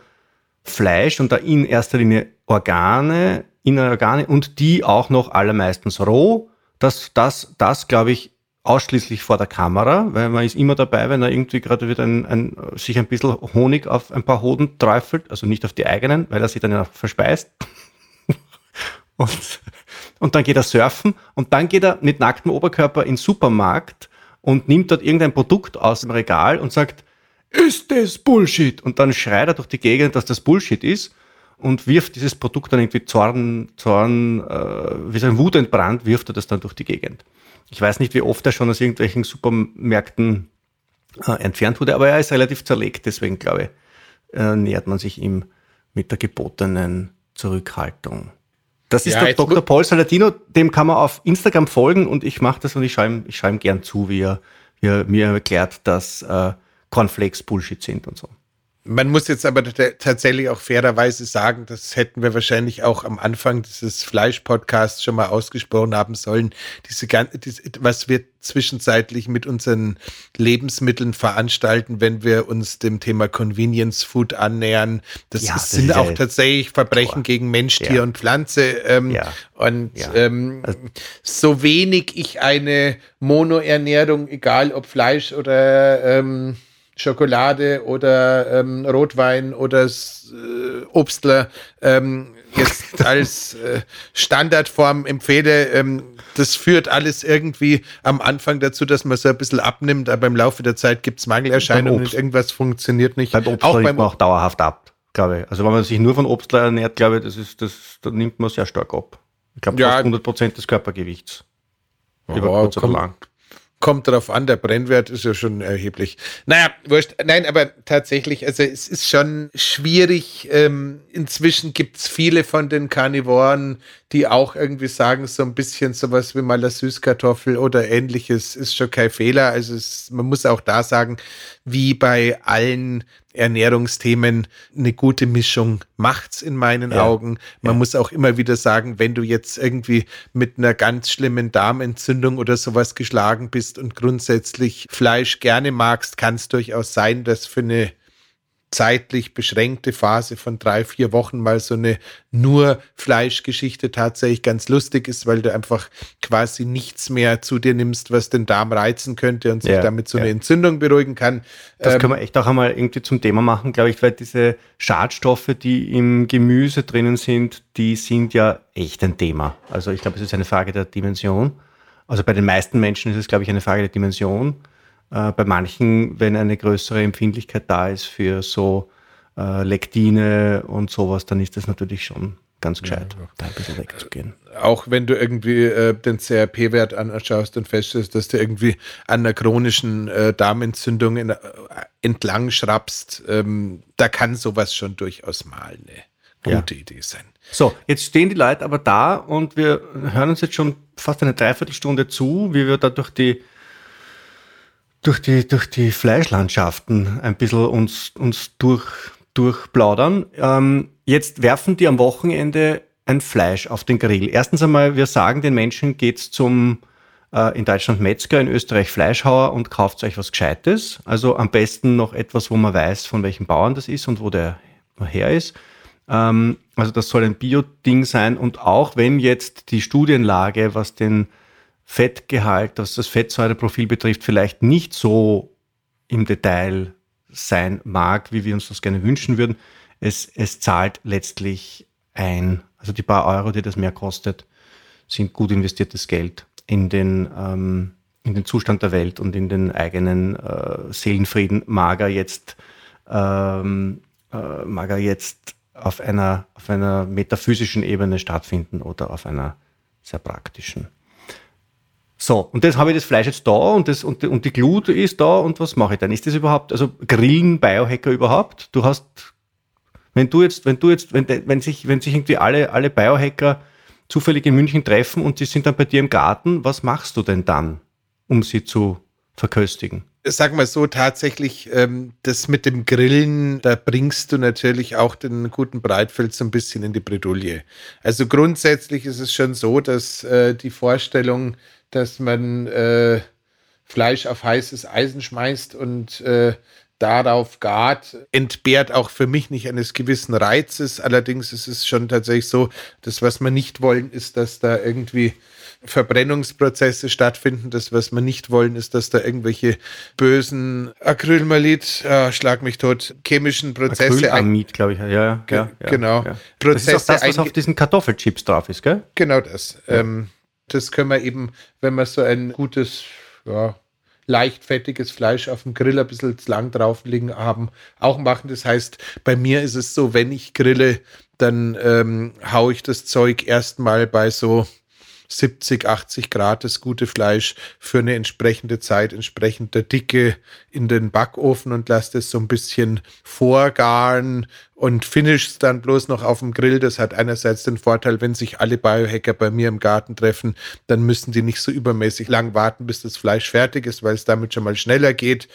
Fleisch 0.62 1.20
und 1.20 1.30
da 1.30 1.36
in 1.36 1.66
erster 1.66 1.98
Linie 1.98 2.28
Organe, 2.46 3.44
innere 3.62 3.90
Organe 3.90 4.26
und 4.26 4.58
die 4.58 4.82
auch 4.82 5.10
noch 5.10 5.30
allermeistens 5.30 6.00
roh. 6.00 6.48
Das, 6.78 7.10
das, 7.14 7.54
das 7.58 7.86
glaube 7.86 8.12
ich, 8.12 8.34
ausschließlich 8.62 9.22
vor 9.22 9.36
der 9.36 9.46
Kamera, 9.46 10.08
weil 10.12 10.30
man 10.30 10.44
ist 10.44 10.56
immer 10.56 10.74
dabei, 10.74 11.10
wenn 11.10 11.22
er 11.22 11.30
irgendwie 11.30 11.60
gerade 11.60 11.86
wieder 11.86 12.02
ein, 12.02 12.24
ein, 12.24 12.56
sich 12.76 12.98
ein 12.98 13.06
bisschen 13.06 13.36
Honig 13.52 13.86
auf 13.86 14.10
ein 14.10 14.22
paar 14.22 14.40
Hoden 14.40 14.78
träufelt, 14.78 15.30
also 15.30 15.46
nicht 15.46 15.66
auf 15.66 15.74
die 15.74 15.86
eigenen, 15.86 16.26
weil 16.30 16.40
er 16.40 16.48
sie 16.48 16.60
dann 16.60 16.72
ja 16.72 16.84
verspeist. 16.84 17.50
und, 19.16 19.60
und 20.24 20.34
dann 20.34 20.42
geht 20.42 20.56
er 20.56 20.62
surfen 20.62 21.14
und 21.34 21.52
dann 21.52 21.68
geht 21.68 21.84
er 21.84 21.98
mit 22.00 22.18
nacktem 22.18 22.50
Oberkörper 22.50 23.02
in 23.02 23.10
den 23.10 23.16
Supermarkt 23.18 24.08
und 24.40 24.68
nimmt 24.68 24.90
dort 24.90 25.02
irgendein 25.02 25.34
Produkt 25.34 25.76
aus 25.76 26.00
dem 26.00 26.10
Regal 26.12 26.58
und 26.58 26.72
sagt, 26.72 27.04
ist 27.50 27.90
das 27.90 28.16
Bullshit? 28.16 28.80
Und 28.80 28.98
dann 28.98 29.12
schreit 29.12 29.48
er 29.48 29.54
durch 29.54 29.68
die 29.68 29.78
Gegend, 29.78 30.16
dass 30.16 30.24
das 30.24 30.40
Bullshit 30.40 30.82
ist 30.82 31.14
und 31.58 31.86
wirft 31.86 32.16
dieses 32.16 32.34
Produkt 32.34 32.72
dann 32.72 32.80
irgendwie 32.80 33.04
Zorn, 33.04 33.68
Zorn, 33.76 34.40
äh, 34.48 35.12
wie 35.12 35.18
so 35.18 35.26
ein 35.26 35.36
Wutentbrannt, 35.36 36.06
wirft 36.06 36.30
er 36.30 36.32
das 36.32 36.46
dann 36.46 36.60
durch 36.60 36.72
die 36.72 36.86
Gegend. 36.86 37.22
Ich 37.70 37.82
weiß 37.82 38.00
nicht, 38.00 38.14
wie 38.14 38.22
oft 38.22 38.46
er 38.46 38.52
schon 38.52 38.70
aus 38.70 38.80
irgendwelchen 38.80 39.24
Supermärkten 39.24 40.48
äh, 41.26 41.32
entfernt 41.32 41.82
wurde, 41.82 41.94
aber 41.94 42.08
er 42.08 42.18
ist 42.18 42.32
relativ 42.32 42.64
zerlegt, 42.64 43.04
deswegen 43.04 43.38
glaube 43.38 43.64
ich, 44.32 44.40
äh, 44.40 44.56
nähert 44.56 44.86
man 44.86 44.98
sich 44.98 45.20
ihm 45.20 45.44
mit 45.92 46.12
der 46.12 46.16
gebotenen 46.16 47.10
Zurückhaltung. 47.34 48.30
Das 48.94 49.06
ist 49.06 49.14
ja, 49.14 49.24
der 49.24 49.34
Dr. 49.34 49.60
Paul 49.60 49.84
Saladino, 49.84 50.30
dem 50.48 50.70
kann 50.70 50.86
man 50.86 50.96
auf 50.96 51.20
Instagram 51.24 51.66
folgen 51.66 52.06
und 52.06 52.22
ich 52.22 52.40
mache 52.40 52.60
das 52.60 52.76
und 52.76 52.82
ich 52.82 52.92
schreibe 52.92 53.24
ich 53.26 53.36
schreib 53.36 53.54
ihm 53.54 53.58
gern 53.58 53.82
zu, 53.82 54.08
wie 54.08 54.20
er, 54.20 54.40
wie 54.80 54.86
er 54.86 55.04
mir 55.04 55.26
erklärt, 55.26 55.80
dass 55.84 56.22
äh, 56.22 56.52
Cornflakes 56.90 57.42
Bullshit 57.42 57.82
sind 57.82 58.06
und 58.06 58.16
so. 58.16 58.28
Man 58.86 59.08
muss 59.08 59.28
jetzt 59.28 59.46
aber 59.46 59.64
tatsächlich 59.64 60.50
auch 60.50 60.60
fairerweise 60.60 61.24
sagen, 61.24 61.64
das 61.64 61.96
hätten 61.96 62.20
wir 62.20 62.34
wahrscheinlich 62.34 62.82
auch 62.82 63.04
am 63.04 63.18
Anfang 63.18 63.62
dieses 63.62 64.04
Fleisch-Podcasts 64.04 65.02
schon 65.02 65.14
mal 65.14 65.28
ausgesprochen 65.28 65.94
haben 65.94 66.14
sollen. 66.14 66.50
Diese, 66.86 67.06
diese, 67.06 67.62
was 67.80 68.10
wir 68.10 68.24
zwischenzeitlich 68.40 69.26
mit 69.26 69.46
unseren 69.46 69.98
Lebensmitteln 70.36 71.14
veranstalten, 71.14 72.02
wenn 72.02 72.22
wir 72.22 72.46
uns 72.46 72.78
dem 72.78 73.00
Thema 73.00 73.26
Convenience 73.26 74.02
Food 74.02 74.34
annähern. 74.34 75.00
Das, 75.30 75.44
ja, 75.44 75.56
ist, 75.56 75.62
das 75.62 75.70
sind 75.70 75.96
auch 75.96 76.10
ja 76.10 76.12
tatsächlich 76.12 76.68
Verbrechen 76.68 77.14
Tor. 77.14 77.22
gegen 77.22 77.50
Mensch, 77.50 77.78
Tier 77.78 77.96
ja. 77.96 78.02
und 78.02 78.18
Pflanze. 78.18 78.82
Ähm, 78.84 79.16
und 79.54 79.92
ähm, 80.14 80.60
also 80.62 80.78
so 81.22 81.62
wenig 81.62 82.18
ich 82.18 82.42
eine 82.42 82.96
Monoernährung, 83.18 84.28
egal 84.28 84.72
ob 84.72 84.84
Fleisch 84.84 85.32
oder 85.32 86.04
ähm, 86.04 86.56
Schokolade 86.96 87.84
oder 87.84 88.60
ähm, 88.60 88.86
Rotwein 88.86 89.52
oder 89.52 89.86
äh, 89.86 90.84
Obstler 90.92 91.48
ähm, 91.82 92.34
jetzt 92.54 93.04
als 93.04 93.54
äh, 93.54 93.80
Standardform 94.12 95.06
empfehle. 95.06 95.70
Ähm, 95.72 96.04
das 96.36 96.54
führt 96.54 96.88
alles 96.88 97.24
irgendwie 97.24 97.84
am 98.02 98.20
Anfang 98.20 98.60
dazu, 98.60 98.84
dass 98.84 99.04
man 99.04 99.16
so 99.16 99.28
ein 99.28 99.36
bisschen 99.36 99.60
abnimmt, 99.60 100.08
aber 100.08 100.26
im 100.26 100.36
Laufe 100.36 100.62
der 100.62 100.76
Zeit 100.76 101.02
gibt 101.02 101.20
es 101.20 101.26
Mangelerscheinungen 101.26 102.00
und 102.00 102.14
irgendwas 102.14 102.52
funktioniert 102.52 103.16
nicht. 103.16 103.32
Beim 103.32 103.46
Obstler 103.46 103.68
auch 103.68 103.82
beim 103.82 104.00
auch 104.00 104.14
dauerhaft 104.14 104.60
ab, 104.60 104.92
glaube 105.12 105.40
ich. 105.40 105.50
Also 105.50 105.64
wenn 105.64 105.72
man 105.72 105.84
sich 105.84 105.98
nur 105.98 106.14
von 106.14 106.26
Obstler 106.26 106.62
ernährt, 106.62 106.96
glaube 106.96 107.18
ich, 107.18 107.24
das 107.24 107.36
ist, 107.36 107.60
das, 107.60 107.98
da 108.02 108.10
nimmt 108.10 108.38
man 108.38 108.50
sehr 108.50 108.66
stark 108.66 108.94
ab. 108.94 109.18
Ich 109.56 109.62
glaube, 109.62 109.80
ja, 109.80 109.88
fast 109.88 109.98
100 110.00 110.22
Prozent 110.22 110.56
des 110.56 110.66
Körpergewichts. 110.66 111.44
Über 112.28 112.48
kurz 112.48 112.76
oder 112.78 112.88
lang 112.88 113.14
kommt 113.84 114.08
darauf 114.08 114.30
an, 114.30 114.46
der 114.46 114.56
Brennwert 114.56 115.10
ist 115.10 115.24
ja 115.26 115.34
schon 115.34 115.60
erheblich. 115.60 116.16
Naja, 116.46 116.70
wurscht. 116.88 117.16
Nein, 117.22 117.44
aber 117.44 117.70
tatsächlich, 117.84 118.46
also 118.46 118.62
es 118.62 118.88
ist 118.88 119.06
schon 119.06 119.50
schwierig. 119.54 120.48
Ähm, 120.50 121.02
inzwischen 121.12 121.74
gibt 121.74 121.98
es 121.98 122.08
viele 122.08 122.44
von 122.44 122.70
den 122.70 122.88
Karnivoren, 122.88 123.82
die 124.14 124.28
auch 124.28 124.54
irgendwie 124.54 124.86
sagen, 124.86 125.26
so 125.26 125.42
ein 125.42 125.54
bisschen 125.54 125.92
sowas 125.92 126.36
wie 126.36 126.42
mal 126.42 126.58
eine 126.58 126.70
Süßkartoffel 126.70 127.56
oder 127.56 127.88
ähnliches 127.90 128.54
ist 128.54 128.76
schon 128.76 128.88
kein 128.88 129.10
Fehler. 129.10 129.50
Also 129.50 129.74
es, 129.74 130.08
man 130.12 130.26
muss 130.26 130.46
auch 130.46 130.60
da 130.60 130.84
sagen, 130.84 131.16
wie 131.64 131.94
bei 131.94 132.40
allen 132.44 133.02
Ernährungsthemen 133.32 134.46
eine 134.76 134.92
gute 134.92 135.26
Mischung 135.26 135.84
macht's 135.96 136.42
in 136.42 136.54
meinen 136.54 136.92
ja, 136.92 137.02
Augen. 137.02 137.40
Man 137.60 137.72
ja. 137.72 137.78
muss 137.78 137.96
auch 137.96 138.12
immer 138.12 138.36
wieder 138.36 138.54
sagen, 138.54 139.00
wenn 139.00 139.16
du 139.16 139.22
jetzt 139.22 139.58
irgendwie 139.58 140.04
mit 140.32 140.58
einer 140.58 140.74
ganz 140.74 141.10
schlimmen 141.10 141.50
Darmentzündung 141.50 142.38
oder 142.38 142.56
sowas 142.56 142.94
geschlagen 142.94 143.50
bist 143.50 143.78
und 143.78 143.96
grundsätzlich 143.96 144.86
Fleisch 144.90 145.40
gerne 145.40 145.72
magst, 145.72 146.16
kann 146.18 146.36
es 146.36 146.46
durchaus 146.46 146.94
sein, 146.94 147.24
dass 147.24 147.46
für 147.46 147.60
eine 147.60 147.90
zeitlich 148.74 149.34
beschränkte 149.34 149.92
Phase 149.92 150.36
von 150.36 150.58
drei, 150.58 150.84
vier 150.84 151.12
Wochen 151.12 151.38
mal 151.38 151.60
so 151.60 151.74
eine 151.74 151.98
nur 152.32 152.82
Fleischgeschichte 152.96 153.92
tatsächlich 153.92 154.42
ganz 154.42 154.68
lustig 154.68 155.06
ist, 155.06 155.26
weil 155.26 155.42
du 155.42 155.54
einfach 155.54 155.88
quasi 156.20 156.64
nichts 156.64 157.08
mehr 157.08 157.40
zu 157.40 157.60
dir 157.60 157.72
nimmst, 157.72 158.10
was 158.10 158.30
den 158.30 158.46
Darm 158.46 158.72
reizen 158.72 159.14
könnte 159.14 159.52
und 159.52 159.62
sich 159.62 159.70
ja, 159.70 159.80
damit 159.80 160.08
so 160.08 160.18
ja. 160.18 160.24
eine 160.24 160.32
Entzündung 160.32 160.80
beruhigen 160.80 161.14
kann. 161.14 161.42
Das 161.78 161.94
ähm, 161.94 162.00
können 162.00 162.12
wir 162.14 162.20
echt 162.20 162.36
auch 162.36 162.48
einmal 162.48 162.72
irgendwie 162.72 163.02
zum 163.02 163.20
Thema 163.20 163.42
machen, 163.42 163.72
glaube 163.72 163.90
ich, 163.90 164.02
weil 164.02 164.10
diese 164.10 164.56
Schadstoffe, 164.78 165.50
die 165.62 165.92
im 165.92 166.26
Gemüse 166.26 166.82
drinnen 166.82 167.16
sind, 167.16 167.62
die 167.76 167.94
sind 167.94 168.34
ja 168.34 168.58
echt 168.74 169.04
ein 169.04 169.16
Thema. 169.16 169.56
Also 169.70 169.92
ich 169.92 170.00
glaube, 170.00 170.16
es 170.16 170.22
ist 170.22 170.34
eine 170.34 170.44
Frage 170.44 170.72
der 170.72 170.84
Dimension. 170.84 171.52
Also 172.08 172.24
bei 172.24 172.32
den 172.32 172.44
meisten 172.44 172.80
Menschen 172.80 173.12
ist 173.12 173.18
es, 173.18 173.28
glaube 173.28 173.44
ich, 173.44 173.50
eine 173.50 173.60
Frage 173.60 173.82
der 173.82 173.88
Dimension. 173.88 174.56
Äh, 175.10 175.32
bei 175.32 175.44
manchen, 175.44 176.18
wenn 176.18 176.36
eine 176.36 176.56
größere 176.56 177.02
Empfindlichkeit 177.02 177.64
da 177.68 177.88
ist 177.88 178.04
für 178.04 178.42
so 178.42 178.90
äh, 179.36 179.62
Lektine 179.62 180.64
und 180.66 180.90
sowas, 180.90 181.26
dann 181.26 181.40
ist 181.40 181.56
das 181.56 181.66
natürlich 181.66 182.04
schon 182.04 182.36
ganz 182.64 182.80
gescheit, 182.80 183.14
ja, 183.18 183.28
da 183.36 183.46
ein 183.46 183.52
bisschen 183.52 183.76
wegzugehen. 183.76 184.32
Auch 184.58 184.88
wenn 184.88 185.06
du 185.06 185.14
irgendwie 185.14 185.64
äh, 185.64 185.92
den 185.92 186.18
CRP-Wert 186.18 186.94
anschaust 186.94 187.58
und 187.58 187.68
feststellst, 187.68 188.14
dass 188.14 188.28
du 188.28 188.38
irgendwie 188.38 188.76
an 189.06 189.20
einer 189.20 189.34
chronischen 189.34 190.08
äh, 190.08 190.32
Darmentzündung 190.32 191.18
in, 191.18 191.30
äh, 191.30 191.36
entlang 192.00 192.50
schrappst, 192.50 193.24
ähm, 193.28 193.82
da 193.98 194.08
kann 194.08 194.34
sowas 194.34 194.74
schon 194.74 194.96
durchaus 194.96 195.44
mal 195.44 195.76
eine 195.76 196.04
gute 196.42 196.74
ja. 196.74 196.80
Idee 196.80 197.00
sein. 197.02 197.24
So, 197.50 197.74
jetzt 197.86 198.04
stehen 198.04 198.30
die 198.30 198.34
Leute 198.34 198.64
aber 198.64 198.78
da 198.78 199.16
und 199.16 199.58
wir 199.58 199.82
hören 200.12 200.30
uns 200.30 200.40
jetzt 200.40 200.54
schon 200.54 200.76
fast 200.96 201.22
eine 201.22 201.34
Dreiviertelstunde 201.34 202.08
zu, 202.08 202.54
wie 202.54 202.66
wir 202.66 202.78
da 202.78 202.88
durch 202.88 203.10
die 203.10 203.42
durch 205.04 205.20
die, 205.20 205.46
durch 205.46 205.70
die 205.70 205.92
Fleischlandschaften 205.92 207.20
ein 207.20 207.36
bisschen 207.36 207.66
uns, 207.66 208.12
uns 208.18 208.56
durch, 208.58 208.86
durchplaudern. 209.34 210.26
Ähm, 210.36 210.88
jetzt 211.04 211.42
werfen 211.42 211.76
die 211.76 211.86
am 211.86 211.98
Wochenende 211.98 212.82
ein 213.06 213.20
Fleisch 213.20 213.66
auf 213.66 213.84
den 213.84 213.98
Grill. 213.98 214.28
Erstens 214.28 214.62
einmal, 214.62 214.96
wir 214.96 215.06
sagen 215.06 215.42
den 215.42 215.54
Menschen, 215.54 215.96
geht's 215.96 216.30
zum 216.30 216.78
äh, 217.32 217.56
in 217.56 217.66
Deutschland 217.66 218.00
Metzger, 218.00 218.40
in 218.40 218.48
Österreich 218.48 218.90
Fleischhauer 218.90 219.52
und 219.52 219.70
kauft 219.70 220.02
euch 220.04 220.16
was 220.16 220.32
Gescheites. 220.32 221.00
Also 221.04 221.36
am 221.36 221.50
besten 221.50 221.96
noch 221.96 222.14
etwas, 222.14 222.50
wo 222.50 222.56
man 222.56 222.72
weiß, 222.72 223.06
von 223.06 223.22
welchem 223.22 223.46
Bauern 223.46 223.74
das 223.74 223.88
ist 223.88 224.08
und 224.08 224.20
wo 224.20 224.30
der 224.30 224.58
her 224.98 225.30
ist. 225.30 225.54
Ähm, 226.08 226.56
also 226.76 226.92
das 226.92 227.10
soll 227.10 227.24
ein 227.24 227.34
Bio-Ding 227.34 228.06
sein. 228.06 228.38
Und 228.38 228.58
auch 228.58 228.96
wenn 228.96 229.18
jetzt 229.18 229.70
die 229.70 229.82
Studienlage, 229.82 230.74
was 230.74 230.94
den 230.94 231.26
Fettgehalt, 231.84 232.72
was 232.76 232.94
das 232.94 233.06
Fettsäureprofil 233.06 233.86
betrifft, 233.86 234.24
vielleicht 234.24 234.62
nicht 234.62 234.94
so 234.94 235.54
im 236.08 236.24
Detail 236.24 236.94
sein 237.30 237.80
mag, 237.84 238.32
wie 238.32 238.44
wir 238.44 238.54
uns 238.54 238.68
das 238.68 238.82
gerne 238.82 239.02
wünschen 239.02 239.38
würden. 239.38 239.56
Es, 240.00 240.26
es 240.34 240.60
zahlt 240.60 241.00
letztlich 241.04 241.86
ein. 242.14 242.62
Also 242.78 242.92
die 242.92 243.02
paar 243.02 243.26
Euro, 243.26 243.52
die 243.52 243.62
das 243.62 243.76
mehr 243.76 243.92
kostet, 243.92 244.46
sind 245.08 245.32
gut 245.32 245.50
investiertes 245.50 246.08
Geld 246.08 246.46
in 246.66 246.88
den, 246.88 247.28
ähm, 247.36 247.92
in 248.22 248.34
den 248.34 248.44
Zustand 248.44 248.82
der 248.82 248.92
Welt 248.92 249.20
und 249.20 249.36
in 249.36 249.48
den 249.48 249.72
eigenen 249.72 250.36
äh, 250.36 250.92
Seelenfrieden. 250.92 251.62
Mag 251.66 252.00
er 252.00 252.08
jetzt, 252.08 252.56
ähm, 253.08 254.02
äh, 254.32 254.64
mag 254.64 254.90
er 254.90 254.98
jetzt 254.98 255.54
auf 255.74 256.00
einer, 256.00 256.46
auf 256.54 256.70
einer 256.70 257.04
metaphysischen 257.04 257.82
Ebene 257.82 258.18
stattfinden 258.18 258.80
oder 258.80 259.10
auf 259.10 259.26
einer 259.26 259.56
sehr 260.02 260.20
praktischen. 260.20 260.88
So, 262.16 262.40
und 262.40 262.64
das 262.64 262.76
habe 262.76 262.90
ich 262.90 262.96
das 262.96 263.04
Fleisch 263.04 263.26
jetzt 263.26 263.46
da 263.46 263.52
und, 263.52 263.88
das, 263.88 264.04
und, 264.04 264.24
und 264.24 264.44
die 264.44 264.52
Glut 264.52 264.88
ist 264.88 265.20
da 265.20 265.38
und 265.38 265.58
was 265.60 265.76
mache 265.76 265.94
ich 265.94 266.00
dann? 266.00 266.12
Ist 266.12 266.26
das 266.26 266.34
überhaupt, 266.34 266.72
also 266.72 266.92
grillen 267.06 267.58
Biohacker 267.58 268.10
überhaupt? 268.10 268.68
Du 268.72 268.84
hast, 268.84 269.34
wenn 270.14 270.30
du 270.30 270.42
jetzt, 270.42 270.64
wenn 270.64 270.78
du 270.78 270.90
jetzt, 270.90 271.12
wenn, 271.12 271.26
wenn 271.28 271.60
sich, 271.60 271.88
wenn 271.88 272.00
sich 272.00 272.14
irgendwie 272.14 272.36
alle, 272.36 272.70
alle 272.70 272.88
Biohacker 272.88 273.60
zufällig 274.08 274.46
in 274.46 274.54
München 274.54 274.84
treffen 274.84 275.24
und 275.24 275.38
sie 275.38 275.44
sind 275.44 275.66
dann 275.66 275.74
bei 275.74 275.84
dir 275.84 276.00
im 276.00 276.10
Garten, 276.10 276.64
was 276.64 276.82
machst 276.82 277.16
du 277.16 277.22
denn 277.22 277.44
dann, 277.44 277.80
um 278.28 278.42
sie 278.42 278.64
zu 278.64 278.98
verköstigen? 279.36 280.04
Sag 280.26 280.54
mal 280.54 280.66
so, 280.66 280.86
tatsächlich, 280.86 281.68
ähm, 281.70 282.14
das 282.22 282.48
mit 282.48 282.64
dem 282.64 282.86
Grillen, 282.86 283.60
da 283.60 283.74
bringst 283.76 284.32
du 284.32 284.38
natürlich 284.38 284.96
auch 284.96 285.16
den 285.16 285.50
guten 285.50 285.82
Breitfeld 285.82 286.34
so 286.34 286.44
ein 286.46 286.50
bisschen 286.50 286.82
in 286.82 286.94
die 286.94 287.00
Bredouille. 287.00 287.62
Also 288.02 288.26
grundsätzlich 288.26 289.04
ist 289.04 289.20
es 289.20 289.34
schon 289.34 289.52
so, 289.52 289.80
dass 289.80 290.24
äh, 290.24 290.54
die 290.54 290.70
Vorstellung, 290.70 291.58
dass 291.90 292.20
man 292.20 292.66
äh, 292.68 293.20
Fleisch 293.84 294.24
auf 294.24 294.44
heißes 294.44 294.86
Eisen 294.86 295.20
schmeißt 295.20 295.74
und 295.74 296.22
äh, 296.22 296.54
darauf 296.98 297.60
gart, 297.60 298.16
entbehrt 298.32 298.92
auch 298.92 299.10
für 299.10 299.26
mich 299.26 299.50
nicht 299.50 299.68
eines 299.68 299.92
gewissen 299.92 300.34
Reizes. 300.34 301.00
Allerdings 301.00 301.52
ist 301.52 301.68
es 301.68 301.86
schon 301.86 302.08
tatsächlich 302.08 302.48
so, 302.48 302.70
das, 303.02 303.20
was 303.20 303.40
wir 303.40 303.50
nicht 303.50 303.82
wollen, 303.82 304.10
ist, 304.10 304.38
dass 304.38 304.58
da 304.58 304.78
irgendwie 304.78 305.34
Verbrennungsprozesse 305.84 307.08
stattfinden. 307.08 307.70
Das, 307.70 307.92
was 307.92 308.12
wir 308.12 308.20
nicht 308.20 308.50
wollen, 308.50 308.76
ist, 308.76 308.94
dass 308.94 309.10
da 309.10 309.20
irgendwelche 309.20 309.76
bösen 310.16 310.92
Acrylmalit, 311.00 312.04
oh, 312.08 312.32
schlag 312.32 312.62
mich 312.62 312.78
tot, 312.78 313.14
chemischen 313.26 313.74
Prozesse. 313.74 314.30
Acrylamid, 314.30 314.72
glaube 314.72 314.94
ich, 314.94 314.98
ja, 314.98 315.08
ja, 315.08 315.44
ja, 315.50 315.70
Genau. 315.80 316.24
Ja. 316.24 316.36
Prozesse 316.58 316.92
das 316.92 317.02
ist 317.02 317.10
auch 317.10 317.14
das, 317.14 317.28
was 317.28 317.38
auf 317.38 317.52
diesen 317.52 317.74
Kartoffelchips 317.74 318.44
drauf 318.44 318.68
ist, 318.68 318.82
gell? 318.82 319.02
Genau 319.14 319.40
das. 319.40 319.78
Ja. 319.86 319.96
Ähm, 319.96 320.28
das 320.68 320.90
können 320.90 321.10
wir 321.10 321.20
eben, 321.20 321.52
wenn 321.80 321.94
wir 321.94 322.06
so 322.06 322.22
ein 322.22 322.52
gutes, 322.52 323.04
ja, 323.44 323.76
leicht 324.26 324.64
fettiges 324.64 325.10
Fleisch 325.10 325.48
auf 325.48 325.64
dem 325.64 325.74
Grill 325.74 325.98
ein 325.98 326.06
bisschen 326.06 326.38
zu 326.38 326.50
lang 326.50 326.70
drauf 326.70 327.02
liegen 327.04 327.34
haben, 327.34 327.68
auch 327.98 328.18
machen. 328.18 328.48
Das 328.48 328.64
heißt, 328.64 328.98
bei 329.22 329.36
mir 329.36 329.62
ist 329.62 329.74
es 329.74 329.94
so, 329.94 330.14
wenn 330.14 330.32
ich 330.32 330.54
grille, 330.54 331.00
dann 331.38 331.76
ähm, 331.82 332.32
haue 332.50 332.72
ich 332.72 332.82
das 332.82 333.04
Zeug 333.04 333.46
erstmal 333.46 334.06
bei 334.06 334.30
so 334.30 334.66
70, 335.28 335.86
80 335.86 336.30
Grad 336.30 336.64
das 336.64 336.80
gute 336.80 337.06
Fleisch 337.06 337.54
für 337.78 337.98
eine 337.98 338.14
entsprechende 338.14 338.78
Zeit, 338.78 339.12
entsprechend 339.12 339.74
der 339.74 339.82
Dicke 339.82 340.36
in 340.70 340.88
den 340.88 341.10
Backofen 341.10 341.72
und 341.72 341.88
lasst 341.88 342.14
es 342.14 342.30
so 342.30 342.38
ein 342.38 342.48
bisschen 342.48 343.00
vorgaren 343.22 344.46
und 344.74 345.04
finish 345.04 345.58
dann 345.58 345.80
bloß 345.80 346.08
noch 346.08 346.22
auf 346.22 346.40
dem 346.40 346.52
Grill. 346.52 346.78
Das 346.78 346.98
hat 346.98 347.14
einerseits 347.14 347.62
den 347.62 347.78
Vorteil, 347.78 348.20
wenn 348.20 348.34
sich 348.34 348.60
alle 348.60 348.78
Biohacker 348.78 349.32
bei 349.32 349.50
mir 349.50 349.68
im 349.68 349.78
Garten 349.78 350.16
treffen, 350.16 350.56
dann 350.86 351.02
müssen 351.02 351.32
die 351.32 351.42
nicht 351.42 351.60
so 351.60 351.70
übermäßig 351.70 352.28
lang 352.28 352.54
warten, 352.54 352.86
bis 352.86 353.02
das 353.02 353.16
Fleisch 353.16 353.50
fertig 353.50 353.86
ist, 353.86 354.02
weil 354.02 354.14
es 354.14 354.24
damit 354.24 354.54
schon 354.54 354.64
mal 354.64 354.76
schneller 354.76 355.14
geht 355.14 355.48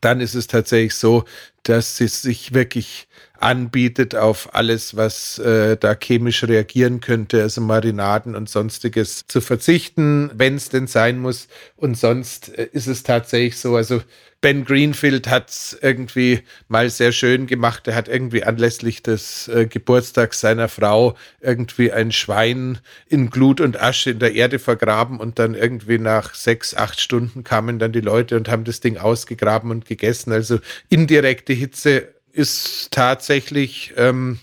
dann 0.00 0.20
ist 0.20 0.34
es 0.34 0.46
tatsächlich 0.46 0.94
so, 0.94 1.24
dass 1.68 2.00
es 2.00 2.22
sich 2.22 2.54
wirklich 2.54 3.08
anbietet 3.38 4.14
auf 4.14 4.54
alles, 4.54 4.96
was 4.96 5.38
äh, 5.38 5.76
da 5.76 5.94
chemisch 5.94 6.44
reagieren 6.44 7.00
könnte, 7.00 7.42
also 7.42 7.60
Marinaden 7.60 8.34
und 8.34 8.48
sonstiges 8.48 9.26
zu 9.26 9.40
verzichten, 9.40 10.30
wenn 10.34 10.56
es 10.56 10.68
denn 10.68 10.86
sein 10.86 11.18
muss. 11.18 11.48
Und 11.76 11.98
sonst 11.98 12.56
äh, 12.56 12.68
ist 12.72 12.86
es 12.86 13.02
tatsächlich 13.02 13.58
so, 13.58 13.76
also 13.76 14.00
Ben 14.42 14.64
Greenfield 14.64 15.28
hat 15.28 15.50
es 15.50 15.76
irgendwie 15.80 16.42
mal 16.68 16.90
sehr 16.90 17.10
schön 17.10 17.46
gemacht. 17.46 17.88
Er 17.88 17.94
hat 17.94 18.06
irgendwie 18.06 18.44
anlässlich 18.44 19.02
des 19.02 19.48
äh, 19.48 19.66
Geburtstags 19.66 20.40
seiner 20.40 20.68
Frau 20.68 21.16
irgendwie 21.40 21.90
ein 21.90 22.12
Schwein 22.12 22.78
in 23.08 23.30
Glut 23.30 23.60
und 23.60 23.80
Asche 23.80 24.10
in 24.10 24.18
der 24.18 24.34
Erde 24.34 24.58
vergraben 24.58 25.18
und 25.18 25.38
dann 25.38 25.54
irgendwie 25.54 25.98
nach 25.98 26.34
sechs, 26.34 26.74
acht 26.74 27.00
Stunden 27.00 27.44
kamen 27.44 27.78
dann 27.78 27.92
die 27.92 28.00
Leute 28.00 28.36
und 28.36 28.48
haben 28.48 28.64
das 28.64 28.80
Ding 28.80 28.98
ausgegraben 28.98 29.70
und 29.70 29.86
gegessen. 29.86 30.32
Also 30.32 30.60
indirekte 30.90 31.52
Hitze 31.56 32.14
ist 32.32 32.90
tatsächlich 32.92 33.94
ähm, 33.96 34.38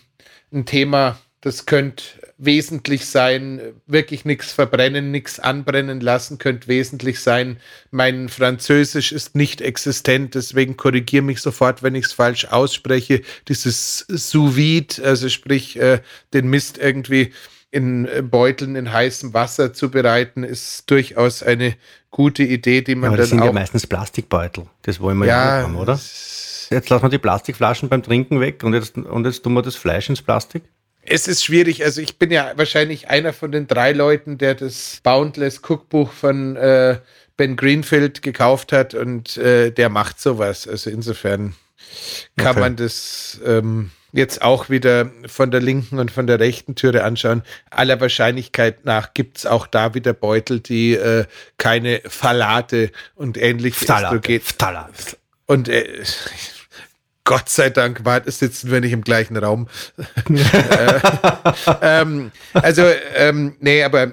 ein 0.52 0.66
Thema, 0.66 1.18
das 1.42 1.66
könnte 1.66 2.04
wesentlich 2.38 3.06
sein, 3.06 3.62
wirklich 3.86 4.26
nichts 4.26 4.52
verbrennen, 4.52 5.12
nichts 5.12 5.40
anbrennen 5.40 6.02
lassen, 6.02 6.38
könnte 6.38 6.68
wesentlich 6.68 7.20
sein. 7.20 7.58
Mein 7.92 8.30
Französisch 8.30 9.12
ist 9.12 9.36
nicht 9.36 9.62
existent, 9.62 10.36
deswegen 10.36 10.78
korrigiere 10.78 11.24
mich 11.24 11.42
sofort, 11.42 11.84
wenn 11.84 11.96
ich 11.96 12.06
es 12.06 12.14
falsch 12.14 12.46
ausspreche. 12.46 13.22
Dieses 13.48 14.06
sous 14.10 14.56
vide, 14.56 15.04
also 15.04 15.30
sprich 15.30 15.80
äh, 15.80 16.02
den 16.34 16.48
Mist 16.48 16.78
irgendwie 16.78 17.32
in 17.72 18.06
äh, 18.08 18.22
Beuteln 18.22 18.76
in 18.76 18.92
heißem 18.92 19.34
Wasser 19.34 19.74
zu 19.74 19.90
bereiten, 19.90 20.44
ist 20.44 20.90
durchaus 20.90 21.44
eine 21.44 21.76
gute 22.12 22.44
Idee, 22.44 22.82
die 22.82 22.96
man 22.96 23.10
Aber 23.10 23.18
das 23.18 23.30
dann 23.30 23.40
sind 23.40 23.42
auch. 23.42 23.48
Ja 23.48 23.54
meistens 23.54 23.88
Plastikbeutel. 23.88 24.68
Das 24.84 25.00
wollen 25.00 25.18
wir 25.18 25.28
ja, 25.28 25.60
ja 25.60 25.64
haben, 25.64 25.76
oder? 25.76 26.00
Jetzt 26.74 26.90
lassen 26.90 27.04
wir 27.04 27.10
die 27.10 27.18
Plastikflaschen 27.18 27.90
beim 27.90 28.04
Trinken 28.04 28.40
weg 28.40 28.64
und 28.64 28.74
jetzt, 28.74 28.98
und 28.98 29.26
jetzt 29.26 29.44
tun 29.44 29.54
wir 29.54 29.62
das 29.62 29.76
Fleisch 29.76 30.10
ins 30.10 30.22
Plastik? 30.22 30.64
Es 31.06 31.28
ist 31.28 31.44
schwierig. 31.44 31.84
Also 31.84 32.02
ich 32.02 32.18
bin 32.18 32.32
ja 32.32 32.54
wahrscheinlich 32.56 33.10
einer 33.10 33.34
von 33.34 33.52
den 33.52 33.68
drei 33.68 33.92
Leuten, 33.92 34.38
der 34.38 34.56
das 34.56 35.00
Boundless 35.04 35.62
Cookbuch 35.68 36.12
von 36.12 36.56
äh, 36.56 36.98
Ben 37.36 37.56
Greenfield 37.56 38.22
gekauft 38.22 38.72
hat 38.72 38.94
und 38.94 39.38
äh, 39.38 39.72
der 39.72 39.90
macht 39.90 40.20
sowas. 40.20 40.68
Also 40.68 40.90
insofern 40.90 41.56
kann 42.38 42.52
okay. 42.52 42.60
man 42.60 42.76
das 42.78 43.42
ähm, 43.46 43.92
jetzt 44.14 44.42
auch 44.42 44.70
wieder 44.70 45.12
von 45.26 45.52
der 45.52 45.60
linken 45.60 46.00
und 46.00 46.12
von 46.12 46.28
der 46.28 46.40
rechten 46.40 46.76
Türe 46.76 47.04
anschauen. 47.04 47.44
Aller 47.70 48.00
Wahrscheinlichkeit 48.00 48.86
nach 48.86 49.14
gibt 49.14 49.40
es 49.40 49.46
auch 49.46 49.68
da 49.68 49.94
wieder 49.94 50.14
Beutel, 50.14 50.60
die 50.60 50.94
äh, 50.94 51.26
keine 51.58 52.02
Phthalate 52.08 52.92
und 53.16 53.38
ähnliche 53.38 53.86
Phthalate. 53.86 54.16
Östrogen. 54.16 54.42
Phthalate. 54.42 55.18
Und 55.48 55.68
äh, 55.68 56.04
Gott 57.26 57.50
sei 57.50 57.70
Dank 57.70 58.02
sitzen 58.26 58.72
wir 58.72 58.82
nicht 58.82 58.92
im 58.92 59.04
gleichen 59.04 59.38
Raum. 59.38 59.68
äh, 60.30 61.00
ähm, 61.82 62.32
also, 62.54 62.84
ähm, 63.16 63.56
nee, 63.60 63.84
aber 63.84 64.12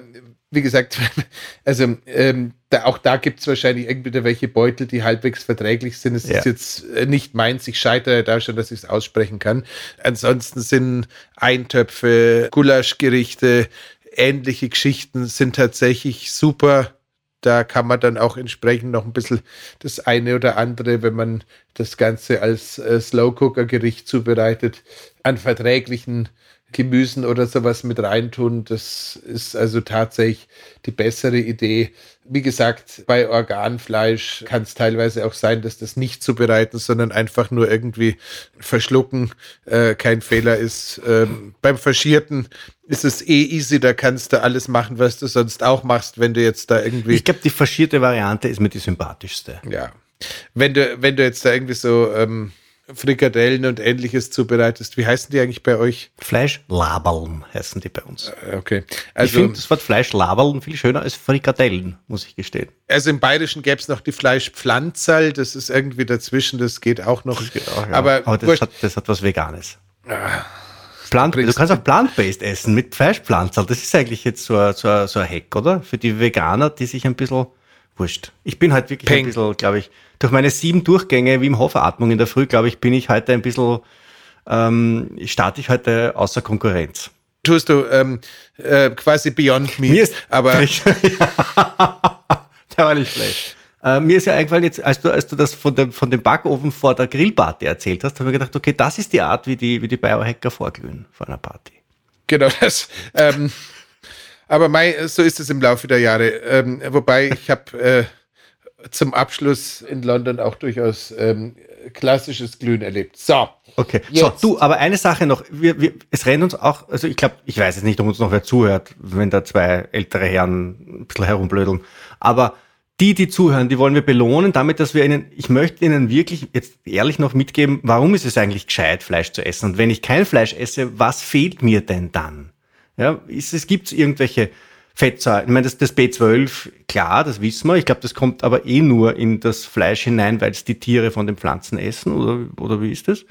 wie 0.51 0.61
gesagt, 0.61 0.97
also 1.65 1.97
ähm, 2.05 2.53
da, 2.69 2.83
auch 2.83 2.97
da 2.97 3.17
gibt 3.17 3.39
es 3.39 3.47
wahrscheinlich 3.47 3.89
irgendwie 3.89 4.23
welche 4.23 4.47
Beutel, 4.47 4.87
die 4.87 5.03
halbwegs 5.03 5.43
verträglich 5.43 5.97
sind. 5.97 6.15
Es 6.15 6.27
ja. 6.27 6.37
ist 6.37 6.45
jetzt 6.45 6.85
äh, 6.95 7.05
nicht 7.05 7.33
meins, 7.33 7.67
ich 7.67 7.79
scheitere 7.79 8.23
da 8.23 8.39
schon, 8.39 8.55
dass 8.55 8.71
ich 8.71 8.79
es 8.79 8.89
aussprechen 8.89 9.39
kann. 9.39 9.65
Ansonsten 10.03 10.61
sind 10.61 11.07
Eintöpfe, 11.35 12.49
Gulaschgerichte, 12.51 13.67
ähnliche 14.13 14.69
Geschichten 14.69 15.25
sind 15.25 15.55
tatsächlich 15.55 16.31
super 16.31 16.93
da 17.41 17.63
kann 17.63 17.87
man 17.87 17.99
dann 17.99 18.17
auch 18.17 18.37
entsprechend 18.37 18.91
noch 18.91 19.05
ein 19.05 19.13
bisschen 19.13 19.41
das 19.79 19.99
eine 19.99 20.35
oder 20.35 20.57
andere, 20.57 21.01
wenn 21.01 21.15
man 21.15 21.43
das 21.73 21.97
Ganze 21.97 22.41
als 22.41 22.77
äh, 22.77 22.99
Slow-Cooker-Gericht 22.99 24.07
zubereitet, 24.07 24.83
an 25.23 25.37
verträglichen 25.37 26.29
Gemüsen 26.71 27.25
oder 27.25 27.47
sowas 27.47 27.83
mit 27.83 27.99
reintun. 27.99 28.63
Das 28.65 29.15
ist 29.15 29.55
also 29.55 29.81
tatsächlich 29.81 30.47
die 30.85 30.91
bessere 30.91 31.37
Idee. 31.37 31.91
Wie 32.23 32.41
gesagt, 32.41 33.03
bei 33.07 33.27
Organfleisch 33.27 34.45
kann 34.45 34.63
es 34.63 34.73
teilweise 34.73 35.25
auch 35.25 35.33
sein, 35.33 35.61
dass 35.61 35.77
das 35.77 35.97
nicht 35.97 36.23
zubereiten, 36.23 36.77
sondern 36.79 37.11
einfach 37.11 37.51
nur 37.51 37.69
irgendwie 37.69 38.17
verschlucken 38.59 39.31
äh, 39.65 39.95
kein 39.95 40.21
Fehler 40.21 40.57
ist. 40.57 41.01
Ähm, 41.05 41.55
beim 41.61 41.77
Verschierten 41.77 42.47
ist 42.87 43.05
es 43.05 43.21
eh 43.21 43.43
easy, 43.43 43.79
da 43.79 43.93
kannst 43.93 44.33
du 44.33 44.41
alles 44.41 44.67
machen, 44.67 44.99
was 44.99 45.17
du 45.17 45.27
sonst 45.27 45.63
auch 45.63 45.83
machst, 45.83 46.19
wenn 46.19 46.33
du 46.33 46.41
jetzt 46.41 46.71
da 46.71 46.81
irgendwie. 46.81 47.15
Ich 47.15 47.23
glaube, 47.23 47.41
die 47.43 47.49
faschierte 47.49 48.01
Variante 48.01 48.47
ist 48.47 48.59
mir 48.59 48.69
die 48.69 48.79
sympathischste. 48.79 49.61
Ja. 49.69 49.91
Wenn 50.53 50.73
du, 50.73 51.01
wenn 51.01 51.15
du 51.15 51.23
jetzt 51.23 51.43
da 51.43 51.53
irgendwie 51.53 51.73
so 51.73 52.13
ähm, 52.13 52.51
Frikadellen 52.93 53.65
und 53.65 53.79
ähnliches 53.79 54.31
zubereitest. 54.31 54.97
Wie 54.97 55.05
heißen 55.05 55.31
die 55.31 55.39
eigentlich 55.39 55.63
bei 55.63 55.77
euch? 55.77 56.11
Fleischlaberln 56.19 57.45
heißen 57.53 57.81
die 57.81 57.89
bei 57.89 58.01
uns. 58.03 58.31
Äh, 58.49 58.55
okay. 58.55 58.83
Also, 59.13 59.25
ich 59.25 59.31
finde 59.33 59.55
das 59.55 59.69
Wort 59.69 59.81
Fleischlaberln 59.81 60.61
viel 60.61 60.75
schöner 60.75 61.01
als 61.01 61.15
Frikadellen, 61.15 61.97
muss 62.07 62.25
ich 62.25 62.35
gestehen. 62.35 62.69
Also 62.87 63.09
im 63.09 63.19
Bayerischen 63.19 63.61
gäbe 63.61 63.79
es 63.79 63.87
noch 63.87 64.01
die 64.01 64.11
Fleischpflanzerl, 64.11 65.33
das 65.33 65.55
ist 65.55 65.69
irgendwie 65.69 66.05
dazwischen, 66.05 66.59
das 66.59 66.81
geht 66.81 67.01
auch 67.01 67.25
noch. 67.25 67.41
Geht 67.51 67.67
auch, 67.69 67.87
ja. 67.87 67.93
Aber, 67.93 68.21
Aber 68.25 68.37
das, 68.37 68.61
hat, 68.61 68.69
das, 68.81 68.97
hat, 68.97 69.07
was 69.07 69.21
Veganes. 69.21 69.77
Ah. 70.07 70.45
Plant, 71.09 71.35
du 71.35 71.53
kannst 71.53 71.73
auch 71.73 71.83
plant-based 71.83 72.41
essen 72.41 72.73
mit 72.73 72.95
Fleischpflanzerl. 72.95 73.65
Das 73.65 73.83
ist 73.83 73.93
eigentlich 73.93 74.23
jetzt 74.23 74.45
so 74.45 74.57
ein, 74.57 74.73
so, 74.73 74.87
ein, 74.87 75.07
so 75.07 75.19
ein 75.19 75.29
Hack, 75.29 75.53
oder? 75.55 75.81
Für 75.81 75.97
die 75.97 76.19
Veganer, 76.19 76.69
die 76.69 76.85
sich 76.85 77.05
ein 77.05 77.15
bisschen 77.15 77.47
wurscht. 77.97 78.31
Ich 78.43 78.59
bin 78.59 78.73
halt 78.73 78.89
wirklich 78.89 79.07
Peng. 79.07 79.19
ein 79.19 79.25
bisschen, 79.27 79.55
glaube 79.57 79.79
ich, 79.79 79.89
durch 80.19 80.31
meine 80.31 80.49
sieben 80.49 80.83
Durchgänge 80.83 81.41
wie 81.41 81.47
im 81.47 81.57
Hoferatmung 81.57 82.11
in 82.11 82.17
der 82.17 82.27
Früh, 82.27 82.45
glaube 82.45 82.67
ich, 82.67 82.79
bin 82.79 82.93
ich 82.93 83.09
heute 83.09 83.33
ein 83.33 83.41
bisschen, 83.41 83.79
ähm, 84.47 85.17
starte 85.25 85.61
ich 85.61 85.69
heute 85.69 86.13
außer 86.15 86.41
Konkurrenz. 86.41 87.11
Tust 87.43 87.69
du 87.69 87.85
ähm, 87.91 88.19
äh, 88.57 88.91
quasi 88.91 89.31
Beyond 89.31 89.79
Me. 89.79 89.89
Mir 89.89 90.03
ist, 90.03 90.13
aber 90.29 90.53
der 90.53 90.67
war 92.77 92.93
nicht 92.93 93.13
schlecht. 93.13 93.55
Äh, 93.83 93.99
mir 93.99 94.17
ist 94.17 94.25
ja 94.25 94.35
eingefallen, 94.35 94.63
jetzt, 94.63 94.83
als 94.83 95.01
du, 95.01 95.09
als 95.09 95.25
du 95.25 95.35
das 95.35 95.55
von 95.55 95.73
dem, 95.73 95.91
von 95.91 96.11
dem 96.11 96.21
Backofen 96.21 96.71
vor 96.71 96.93
der 96.93 97.07
Grillparty 97.07 97.65
erzählt 97.65 98.03
hast, 98.03 98.19
habe 98.19 98.29
ich 98.29 98.33
gedacht, 98.33 98.55
okay, 98.55 98.73
das 98.73 98.99
ist 98.99 99.11
die 99.11 99.21
Art, 99.21 99.47
wie 99.47 99.55
die, 99.55 99.81
wie 99.81 99.87
die 99.87 99.97
Biohacker 99.97 100.51
vorglühen 100.51 101.07
vor 101.11 101.27
einer 101.27 101.37
Party. 101.37 101.73
Genau 102.27 102.49
das. 102.59 102.87
Ähm, 103.15 103.51
aber 104.51 104.67
Mai, 104.69 105.07
so 105.07 105.21
ist 105.21 105.39
es 105.39 105.49
im 105.49 105.61
Laufe 105.61 105.87
der 105.87 105.99
Jahre. 105.99 106.27
Ähm, 106.27 106.81
wobei 106.89 107.29
ich 107.29 107.49
habe 107.49 107.79
äh, 107.79 108.03
zum 108.89 109.13
Abschluss 109.13 109.81
in 109.81 110.03
London 110.03 110.39
auch 110.39 110.55
durchaus 110.55 111.13
ähm, 111.17 111.55
klassisches 111.93 112.59
Glühen 112.59 112.81
erlebt. 112.81 113.17
So. 113.17 113.47
Okay. 113.77 114.01
Jetzt. 114.09 114.41
So, 114.41 114.55
du, 114.55 114.59
aber 114.59 114.77
eine 114.77 114.97
Sache 114.97 115.25
noch. 115.25 115.43
Wir, 115.49 115.79
wir, 115.79 115.93
es 116.11 116.25
rennt 116.25 116.43
uns 116.43 116.55
auch, 116.55 116.89
also 116.89 117.07
ich 117.07 117.15
glaube, 117.15 117.35
ich 117.45 117.57
weiß 117.57 117.75
jetzt 117.75 117.85
nicht, 117.85 117.99
ob 118.01 118.07
uns 118.07 118.19
noch 118.19 118.31
wer 118.31 118.43
zuhört, 118.43 118.93
wenn 118.99 119.29
da 119.29 119.45
zwei 119.45 119.87
ältere 119.93 120.25
Herren 120.25 121.01
ein 121.01 121.05
bisschen 121.07 121.25
herumblödeln. 121.25 121.81
Aber 122.19 122.55
die, 122.99 123.13
die 123.13 123.29
zuhören, 123.29 123.69
die 123.69 123.79
wollen 123.79 123.95
wir 123.95 124.05
belohnen, 124.05 124.51
damit, 124.51 124.79
dass 124.79 124.93
wir 124.93 125.05
ihnen, 125.05 125.31
ich 125.35 125.49
möchte 125.49 125.85
ihnen 125.85 126.09
wirklich 126.09 126.49
jetzt 126.53 126.85
ehrlich 126.85 127.19
noch 127.19 127.33
mitgeben, 127.33 127.79
warum 127.83 128.13
ist 128.15 128.25
es 128.25 128.37
eigentlich 128.37 128.67
gescheit, 128.67 129.01
Fleisch 129.01 129.31
zu 129.31 129.45
essen? 129.45 129.71
Und 129.71 129.77
wenn 129.77 129.89
ich 129.89 130.01
kein 130.01 130.25
Fleisch 130.25 130.53
esse, 130.53 130.99
was 130.99 131.21
fehlt 131.21 131.63
mir 131.63 131.81
denn 131.81 132.11
dann? 132.11 132.50
Ja, 133.01 133.19
ist, 133.25 133.51
es 133.55 133.65
gibt 133.65 133.91
irgendwelche 133.91 134.51
Fettsäuren. 134.93 135.45
Ich 135.45 135.49
meine, 135.49 135.63
das, 135.63 135.75
das 135.79 135.97
B12, 135.97 136.69
klar, 136.87 137.23
das 137.23 137.41
wissen 137.41 137.67
wir. 137.67 137.75
Ich 137.77 137.85
glaube, 137.85 138.01
das 138.01 138.13
kommt 138.13 138.43
aber 138.43 138.67
eh 138.67 138.81
nur 138.81 139.15
in 139.15 139.39
das 139.39 139.65
Fleisch 139.65 140.03
hinein, 140.03 140.39
weil 140.39 140.51
es 140.51 140.65
die 140.65 140.79
Tiere 140.79 141.09
von 141.09 141.25
den 141.25 141.35
Pflanzen 141.35 141.79
essen, 141.79 142.13
oder, 142.13 142.47
oder 142.61 142.79
wie 142.79 142.91
ist 142.91 143.07
das? 143.07 143.25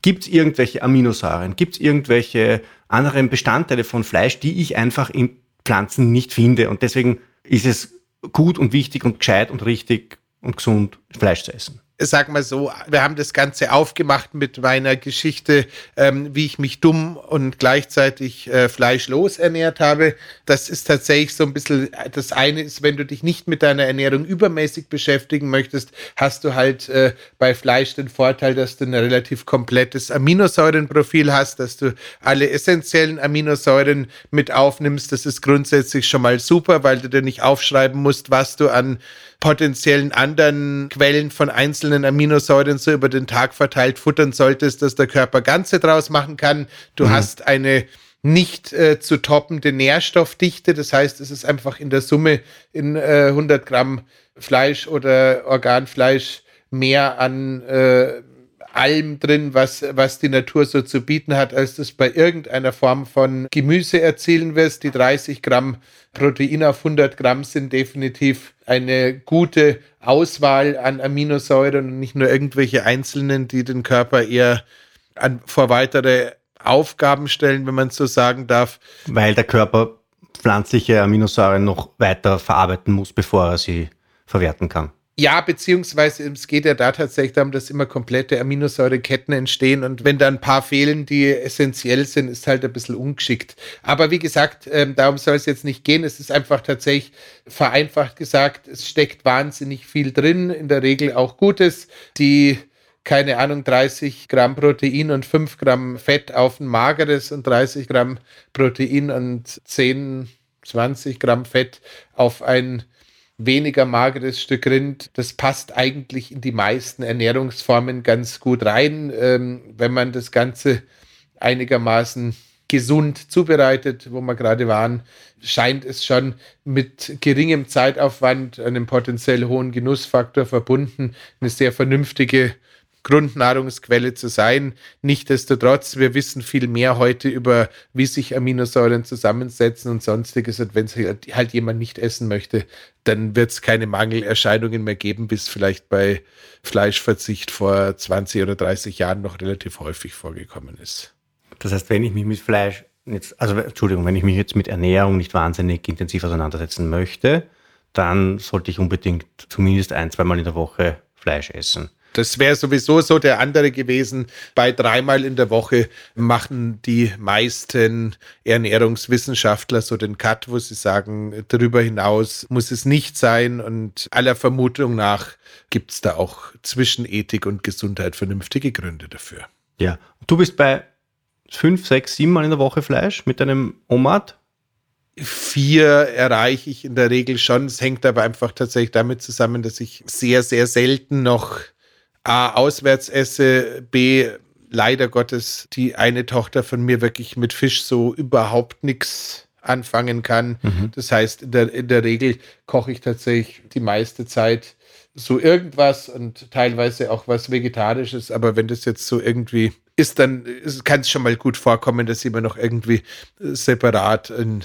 Gibt 0.00 0.22
es 0.22 0.28
irgendwelche 0.28 0.80
Aminosäuren? 0.80 1.56
Gibt 1.56 1.74
es 1.74 1.80
irgendwelche 1.80 2.62
anderen 2.86 3.28
Bestandteile 3.28 3.82
von 3.82 4.04
Fleisch, 4.04 4.38
die 4.38 4.60
ich 4.60 4.76
einfach 4.76 5.10
in 5.10 5.38
Pflanzen 5.64 6.12
nicht 6.12 6.32
finde? 6.32 6.70
Und 6.70 6.82
deswegen 6.82 7.18
ist 7.42 7.66
es 7.66 7.98
gut 8.32 8.60
und 8.60 8.72
wichtig 8.72 9.04
und 9.04 9.18
gescheit 9.18 9.50
und 9.50 9.66
richtig 9.66 10.18
und 10.40 10.56
gesund, 10.56 11.00
Fleisch 11.18 11.42
zu 11.42 11.52
essen 11.52 11.80
sag 11.98 12.28
mal 12.28 12.42
so, 12.42 12.70
wir 12.88 13.02
haben 13.02 13.16
das 13.16 13.32
Ganze 13.32 13.72
aufgemacht 13.72 14.34
mit 14.34 14.58
meiner 14.58 14.96
Geschichte, 14.96 15.66
ähm, 15.96 16.34
wie 16.34 16.44
ich 16.44 16.58
mich 16.58 16.80
dumm 16.80 17.16
und 17.16 17.58
gleichzeitig 17.58 18.48
äh, 18.48 18.68
fleischlos 18.68 19.38
ernährt 19.38 19.80
habe. 19.80 20.14
Das 20.44 20.68
ist 20.68 20.86
tatsächlich 20.86 21.34
so 21.34 21.44
ein 21.44 21.54
bisschen, 21.54 21.88
das 22.12 22.32
eine 22.32 22.60
ist, 22.60 22.82
wenn 22.82 22.98
du 22.98 23.06
dich 23.06 23.22
nicht 23.22 23.48
mit 23.48 23.62
deiner 23.62 23.84
Ernährung 23.84 24.26
übermäßig 24.26 24.88
beschäftigen 24.88 25.48
möchtest, 25.48 25.90
hast 26.16 26.44
du 26.44 26.54
halt 26.54 26.88
äh, 26.90 27.14
bei 27.38 27.54
Fleisch 27.54 27.94
den 27.94 28.08
Vorteil, 28.08 28.54
dass 28.54 28.76
du 28.76 28.84
ein 28.84 28.94
relativ 28.94 29.46
komplettes 29.46 30.10
Aminosäurenprofil 30.10 31.32
hast, 31.32 31.60
dass 31.60 31.78
du 31.78 31.94
alle 32.20 32.50
essentiellen 32.50 33.18
Aminosäuren 33.18 34.08
mit 34.30 34.52
aufnimmst. 34.52 35.12
Das 35.12 35.24
ist 35.24 35.40
grundsätzlich 35.40 36.06
schon 36.06 36.22
mal 36.22 36.40
super, 36.40 36.82
weil 36.84 36.98
du 36.98 37.08
dir 37.08 37.22
nicht 37.22 37.40
aufschreiben 37.40 38.02
musst, 38.02 38.30
was 38.30 38.56
du 38.56 38.68
an 38.68 38.98
potenziellen 39.40 40.12
anderen 40.12 40.88
Quellen 40.88 41.30
von 41.30 41.50
einzelnen 41.50 42.04
Aminosäuren 42.04 42.78
so 42.78 42.92
über 42.92 43.08
den 43.08 43.26
Tag 43.26 43.54
verteilt 43.54 43.98
futtern 43.98 44.32
solltest, 44.32 44.82
dass 44.82 44.94
der 44.94 45.06
Körper 45.06 45.42
Ganze 45.42 45.78
draus 45.78 46.10
machen 46.10 46.36
kann. 46.36 46.66
Du 46.94 47.04
mhm. 47.04 47.10
hast 47.10 47.46
eine 47.46 47.84
nicht 48.22 48.72
äh, 48.72 48.98
zu 48.98 49.18
toppende 49.18 49.72
Nährstoffdichte. 49.72 50.74
Das 50.74 50.92
heißt, 50.92 51.20
es 51.20 51.30
ist 51.30 51.44
einfach 51.44 51.78
in 51.78 51.90
der 51.90 52.00
Summe 52.00 52.40
in 52.72 52.96
äh, 52.96 53.26
100 53.28 53.64
Gramm 53.64 54.02
Fleisch 54.36 54.86
oder 54.86 55.44
Organfleisch 55.46 56.42
mehr 56.70 57.18
an 57.20 57.62
äh, 57.62 58.22
allem 58.76 59.18
drin, 59.18 59.54
was, 59.54 59.84
was 59.92 60.18
die 60.18 60.28
Natur 60.28 60.66
so 60.66 60.82
zu 60.82 61.00
bieten 61.00 61.36
hat, 61.36 61.54
als 61.54 61.76
das 61.76 61.92
bei 61.92 62.10
irgendeiner 62.10 62.72
Form 62.72 63.06
von 63.06 63.48
Gemüse 63.50 64.00
erzielen 64.00 64.54
wirst. 64.54 64.82
Die 64.82 64.90
30 64.90 65.42
Gramm 65.42 65.78
Protein 66.12 66.62
auf 66.62 66.78
100 66.78 67.16
Gramm 67.16 67.44
sind 67.44 67.72
definitiv 67.72 68.54
eine 68.66 69.18
gute 69.18 69.80
Auswahl 70.00 70.76
an 70.76 71.00
Aminosäuren 71.00 71.86
und 71.88 72.00
nicht 72.00 72.14
nur 72.14 72.28
irgendwelche 72.28 72.84
einzelnen, 72.84 73.48
die 73.48 73.64
den 73.64 73.82
Körper 73.82 74.22
eher 74.22 74.62
an, 75.14 75.40
vor 75.46 75.68
weitere 75.68 76.32
Aufgaben 76.62 77.28
stellen, 77.28 77.66
wenn 77.66 77.74
man 77.74 77.90
so 77.90 78.06
sagen 78.06 78.46
darf. 78.46 78.80
Weil 79.06 79.34
der 79.34 79.44
Körper 79.44 79.98
pflanzliche 80.34 81.02
Aminosäuren 81.02 81.64
noch 81.64 81.90
weiter 81.98 82.38
verarbeiten 82.38 82.92
muss, 82.92 83.12
bevor 83.12 83.50
er 83.50 83.58
sie 83.58 83.88
verwerten 84.26 84.68
kann. 84.68 84.90
Ja, 85.18 85.40
beziehungsweise 85.40 86.30
es 86.30 86.46
geht 86.46 86.66
ja 86.66 86.74
da 86.74 86.92
tatsächlich 86.92 87.32
darum, 87.32 87.50
dass 87.50 87.70
immer 87.70 87.86
komplette 87.86 88.38
Aminosäureketten 88.38 89.32
entstehen 89.32 89.82
und 89.82 90.04
wenn 90.04 90.18
da 90.18 90.28
ein 90.28 90.42
paar 90.42 90.60
fehlen, 90.60 91.06
die 91.06 91.32
essentiell 91.34 92.04
sind, 92.04 92.28
ist 92.28 92.46
halt 92.46 92.62
ein 92.66 92.72
bisschen 92.72 92.96
ungeschickt. 92.96 93.56
Aber 93.82 94.10
wie 94.10 94.18
gesagt, 94.18 94.68
ähm, 94.70 94.94
darum 94.94 95.16
soll 95.16 95.36
es 95.36 95.46
jetzt 95.46 95.64
nicht 95.64 95.84
gehen. 95.84 96.04
Es 96.04 96.20
ist 96.20 96.30
einfach 96.30 96.60
tatsächlich 96.60 97.12
vereinfacht 97.46 98.16
gesagt, 98.16 98.68
es 98.68 98.86
steckt 98.86 99.24
wahnsinnig 99.24 99.86
viel 99.86 100.12
drin, 100.12 100.50
in 100.50 100.68
der 100.68 100.82
Regel 100.82 101.14
auch 101.14 101.38
Gutes. 101.38 101.88
Die 102.18 102.58
keine 103.04 103.38
Ahnung, 103.38 103.64
30 103.64 104.28
Gramm 104.28 104.56
Protein 104.56 105.12
und 105.12 105.24
5 105.24 105.56
Gramm 105.58 105.96
Fett 105.96 106.34
auf 106.34 106.60
ein 106.60 106.66
mageres 106.66 107.32
und 107.32 107.46
30 107.46 107.88
Gramm 107.88 108.18
Protein 108.52 109.10
und 109.10 109.62
10, 109.64 110.28
20 110.62 111.20
Gramm 111.20 111.44
Fett 111.46 111.80
auf 112.14 112.42
ein 112.42 112.82
weniger 113.38 113.84
mageres 113.84 114.40
Stück 114.40 114.66
Rind, 114.66 115.10
das 115.14 115.34
passt 115.34 115.76
eigentlich 115.76 116.32
in 116.32 116.40
die 116.40 116.52
meisten 116.52 117.02
Ernährungsformen 117.02 118.02
ganz 118.02 118.40
gut 118.40 118.64
rein, 118.64 119.12
ähm, 119.18 119.62
wenn 119.76 119.92
man 119.92 120.12
das 120.12 120.30
Ganze 120.32 120.82
einigermaßen 121.38 122.34
gesund 122.68 123.30
zubereitet, 123.30 124.10
wo 124.10 124.20
wir 124.20 124.34
gerade 124.34 124.66
waren, 124.68 125.02
scheint 125.40 125.84
es 125.84 126.04
schon 126.04 126.34
mit 126.64 127.18
geringem 127.20 127.68
Zeitaufwand, 127.68 128.58
einem 128.58 128.86
potenziell 128.86 129.44
hohen 129.44 129.70
Genussfaktor 129.70 130.46
verbunden, 130.46 131.14
eine 131.40 131.50
sehr 131.50 131.72
vernünftige 131.72 132.54
Grundnahrungsquelle 133.06 134.14
zu 134.14 134.26
sein. 134.26 134.74
Nichtsdestotrotz, 135.00 135.96
wir 135.96 136.12
wissen 136.14 136.42
viel 136.42 136.66
mehr 136.66 136.98
heute 136.98 137.28
über, 137.28 137.68
wie 137.92 138.06
sich 138.06 138.36
Aminosäuren 138.36 139.04
zusammensetzen 139.04 139.92
und 139.92 140.02
sonstiges. 140.02 140.58
Und 140.58 140.74
wenn 140.74 140.86
es 140.86 140.96
halt, 140.96 141.32
halt 141.32 141.52
jemand 141.52 141.78
nicht 141.78 142.00
essen 142.00 142.26
möchte, 142.26 142.64
dann 143.04 143.36
wird 143.36 143.52
es 143.52 143.62
keine 143.62 143.86
Mangelerscheinungen 143.86 144.82
mehr 144.82 144.96
geben, 144.96 145.28
bis 145.28 145.46
vielleicht 145.46 145.88
bei 145.88 146.22
Fleischverzicht 146.64 147.52
vor 147.52 147.96
20 147.96 148.42
oder 148.42 148.56
30 148.56 148.98
Jahren 148.98 149.22
noch 149.22 149.40
relativ 149.40 149.78
häufig 149.78 150.12
vorgekommen 150.12 150.76
ist. 150.82 151.14
Das 151.60 151.70
heißt, 151.70 151.88
wenn 151.90 152.02
ich 152.02 152.12
mich 152.12 152.24
mit 152.24 152.40
Fleisch 152.40 152.84
jetzt, 153.04 153.40
also 153.40 153.56
Entschuldigung, 153.56 154.04
wenn 154.04 154.16
ich 154.16 154.24
mich 154.24 154.34
jetzt 154.34 154.56
mit 154.56 154.66
Ernährung 154.66 155.16
nicht 155.16 155.32
wahnsinnig 155.32 155.86
intensiv 155.88 156.24
auseinandersetzen 156.24 156.90
möchte, 156.90 157.44
dann 157.92 158.40
sollte 158.40 158.72
ich 158.72 158.80
unbedingt 158.80 159.26
zumindest 159.48 159.92
ein, 159.92 160.10
zweimal 160.10 160.38
in 160.38 160.44
der 160.44 160.56
Woche 160.56 160.98
Fleisch 161.14 161.50
essen. 161.50 161.88
Das 162.16 162.38
wäre 162.38 162.56
sowieso 162.56 163.02
so 163.02 163.18
der 163.18 163.40
andere 163.40 163.70
gewesen. 163.70 164.26
Bei 164.54 164.72
dreimal 164.72 165.24
in 165.24 165.36
der 165.36 165.50
Woche 165.50 165.90
machen 166.14 166.80
die 166.82 167.12
meisten 167.18 168.16
Ernährungswissenschaftler 168.44 169.82
so 169.82 169.98
den 169.98 170.16
Cut, 170.16 170.48
wo 170.48 170.58
sie 170.58 170.74
sagen, 170.74 171.44
darüber 171.48 171.82
hinaus 171.82 172.46
muss 172.48 172.70
es 172.70 172.86
nicht 172.86 173.18
sein. 173.18 173.60
Und 173.60 174.08
aller 174.12 174.34
Vermutung 174.34 174.94
nach 174.94 175.32
gibt 175.68 175.90
es 175.90 176.00
da 176.00 176.14
auch 176.14 176.52
zwischen 176.62 177.04
Ethik 177.04 177.44
und 177.44 177.62
Gesundheit 177.62 178.16
vernünftige 178.16 178.72
Gründe 178.72 179.08
dafür. 179.08 179.46
Ja. 179.78 179.98
Du 180.26 180.38
bist 180.38 180.56
bei 180.56 180.84
fünf, 181.50 181.86
sechs, 181.86 182.16
sieben 182.16 182.32
Mal 182.32 182.44
in 182.44 182.50
der 182.50 182.58
Woche 182.58 182.80
Fleisch 182.80 183.26
mit 183.26 183.40
deinem 183.40 183.74
Omat? 183.88 184.38
Vier 185.18 185.86
erreiche 185.86 186.70
ich 186.70 186.86
in 186.86 186.94
der 186.94 187.10
Regel 187.10 187.36
schon. 187.36 187.66
Es 187.66 187.80
hängt 187.82 188.06
aber 188.06 188.22
einfach 188.22 188.52
tatsächlich 188.52 188.90
damit 188.90 189.20
zusammen, 189.20 189.62
dass 189.62 189.80
ich 189.80 190.02
sehr, 190.06 190.42
sehr 190.42 190.66
selten 190.66 191.22
noch 191.22 191.60
A, 192.26 192.54
auswärts 192.54 193.08
esse, 193.08 193.82
B, 193.90 194.28
leider 194.70 195.08
Gottes 195.08 195.68
die 195.72 195.94
eine 195.94 196.26
Tochter 196.26 196.62
von 196.62 196.82
mir 196.82 197.00
wirklich 197.00 197.36
mit 197.36 197.52
Fisch 197.52 197.84
so 197.84 198.14
überhaupt 198.14 198.82
nichts 198.82 199.46
anfangen 199.62 200.22
kann. 200.22 200.58
Mhm. 200.62 200.90
Das 200.94 201.12
heißt, 201.12 201.42
in 201.42 201.50
der, 201.50 201.72
in 201.72 201.88
der 201.88 202.04
Regel 202.04 202.38
koche 202.66 202.92
ich 202.92 203.00
tatsächlich 203.00 203.62
die 203.72 203.80
meiste 203.80 204.26
Zeit 204.26 204.76
so 205.14 205.40
irgendwas 205.40 206.08
und 206.08 206.50
teilweise 206.50 207.10
auch 207.10 207.26
was 207.26 207.50
Vegetarisches. 207.50 208.30
Aber 208.30 208.54
wenn 208.54 208.68
das 208.68 208.84
jetzt 208.84 209.06
so 209.06 209.20
irgendwie 209.20 209.72
ist, 209.96 210.18
dann 210.18 210.44
kann 210.84 211.00
es 211.00 211.10
schon 211.10 211.22
mal 211.22 211.36
gut 211.36 211.56
vorkommen, 211.56 212.06
dass 212.06 212.24
ich 212.24 212.32
mir 212.32 212.42
noch 212.42 212.56
irgendwie 212.56 213.02
separat 213.38 214.30
ein 214.30 214.64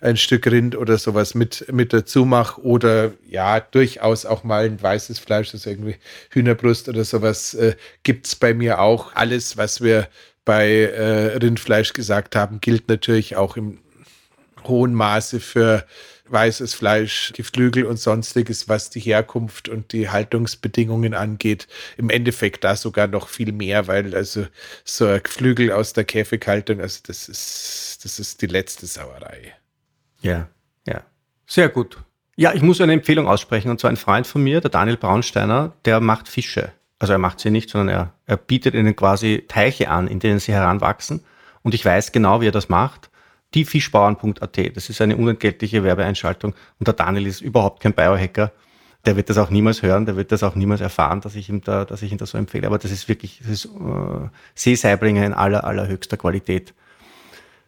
ein 0.00 0.16
Stück 0.16 0.46
Rind 0.46 0.76
oder 0.76 0.98
sowas 0.98 1.34
mit, 1.34 1.66
mit 1.72 1.92
dazu 1.92 2.24
mache 2.24 2.60
oder 2.62 3.12
ja, 3.28 3.60
durchaus 3.60 4.26
auch 4.26 4.44
mal 4.44 4.64
ein 4.64 4.80
weißes 4.80 5.18
Fleisch, 5.18 5.52
das 5.52 5.66
irgendwie 5.66 5.96
Hühnerbrust 6.30 6.88
oder 6.88 7.04
sowas 7.04 7.54
äh, 7.54 7.74
gibt 8.02 8.26
es 8.26 8.36
bei 8.36 8.54
mir 8.54 8.80
auch. 8.80 9.14
Alles, 9.14 9.56
was 9.56 9.80
wir 9.80 10.08
bei 10.44 10.68
äh, 10.68 11.36
Rindfleisch 11.36 11.92
gesagt 11.92 12.36
haben, 12.36 12.60
gilt 12.60 12.88
natürlich 12.88 13.36
auch 13.36 13.56
im 13.56 13.78
hohen 14.64 14.94
Maße 14.94 15.40
für 15.40 15.84
weißes 16.30 16.74
Fleisch, 16.74 17.32
Geflügel 17.34 17.84
und 17.84 17.98
sonstiges, 17.98 18.68
was 18.68 18.90
die 18.90 19.00
Herkunft 19.00 19.68
und 19.68 19.92
die 19.92 20.10
Haltungsbedingungen 20.10 21.14
angeht. 21.14 21.66
Im 21.96 22.10
Endeffekt 22.10 22.64
da 22.64 22.76
sogar 22.76 23.06
noch 23.06 23.28
viel 23.28 23.52
mehr, 23.52 23.86
weil 23.86 24.14
also 24.14 24.46
so 24.84 25.06
ein 25.06 25.22
Geflügel 25.22 25.72
aus 25.72 25.92
der 25.92 26.04
Käfighaltung, 26.04 26.80
also 26.80 27.00
das 27.06 27.28
ist, 27.28 28.00
das 28.04 28.18
ist 28.18 28.42
die 28.42 28.46
letzte 28.46 28.86
Sauerei. 28.86 29.57
Ja, 30.20 30.48
ja. 30.86 31.02
Sehr 31.46 31.68
gut. 31.68 31.98
Ja, 32.36 32.52
ich 32.52 32.62
muss 32.62 32.80
eine 32.80 32.92
Empfehlung 32.92 33.26
aussprechen. 33.26 33.70
Und 33.70 33.80
zwar 33.80 33.90
ein 33.90 33.96
Freund 33.96 34.26
von 34.26 34.42
mir, 34.42 34.60
der 34.60 34.70
Daniel 34.70 34.96
Braunsteiner, 34.96 35.72
der 35.84 36.00
macht 36.00 36.28
Fische. 36.28 36.72
Also 36.98 37.12
er 37.12 37.18
macht 37.18 37.40
sie 37.40 37.50
nicht, 37.50 37.70
sondern 37.70 37.88
er, 37.88 38.12
er 38.26 38.36
bietet 38.36 38.74
ihnen 38.74 38.94
quasi 38.94 39.44
Teiche 39.48 39.90
an, 39.90 40.08
in 40.08 40.20
denen 40.20 40.38
sie 40.38 40.52
heranwachsen. 40.52 41.24
Und 41.62 41.74
ich 41.74 41.84
weiß 41.84 42.12
genau, 42.12 42.40
wie 42.40 42.48
er 42.48 42.52
das 42.52 42.68
macht. 42.68 43.10
Diefischbauern.at. 43.54 44.76
Das 44.76 44.90
ist 44.90 45.00
eine 45.00 45.16
unentgeltliche 45.16 45.82
Werbeeinschaltung. 45.82 46.54
Und 46.78 46.86
der 46.86 46.94
Daniel 46.94 47.26
ist 47.26 47.40
überhaupt 47.40 47.82
kein 47.82 47.94
Biohacker. 47.94 48.52
Der 49.06 49.16
wird 49.16 49.30
das 49.30 49.38
auch 49.38 49.50
niemals 49.50 49.82
hören, 49.82 50.06
der 50.06 50.16
wird 50.16 50.32
das 50.32 50.42
auch 50.42 50.54
niemals 50.54 50.80
erfahren, 50.80 51.20
dass 51.20 51.36
ich 51.36 51.48
ihm 51.48 51.62
da, 51.62 51.84
dass 51.84 52.02
ich 52.02 52.10
ihm 52.12 52.18
das 52.18 52.30
so 52.30 52.38
empfehle. 52.38 52.66
Aber 52.66 52.78
das 52.78 52.90
ist 52.90 53.08
wirklich, 53.08 53.38
das 53.38 53.48
ist 53.48 53.64
äh, 53.66 54.28
Seesaibringer 54.54 55.24
in 55.24 55.32
aller, 55.32 55.64
allerhöchster 55.64 56.16
Qualität. 56.16 56.74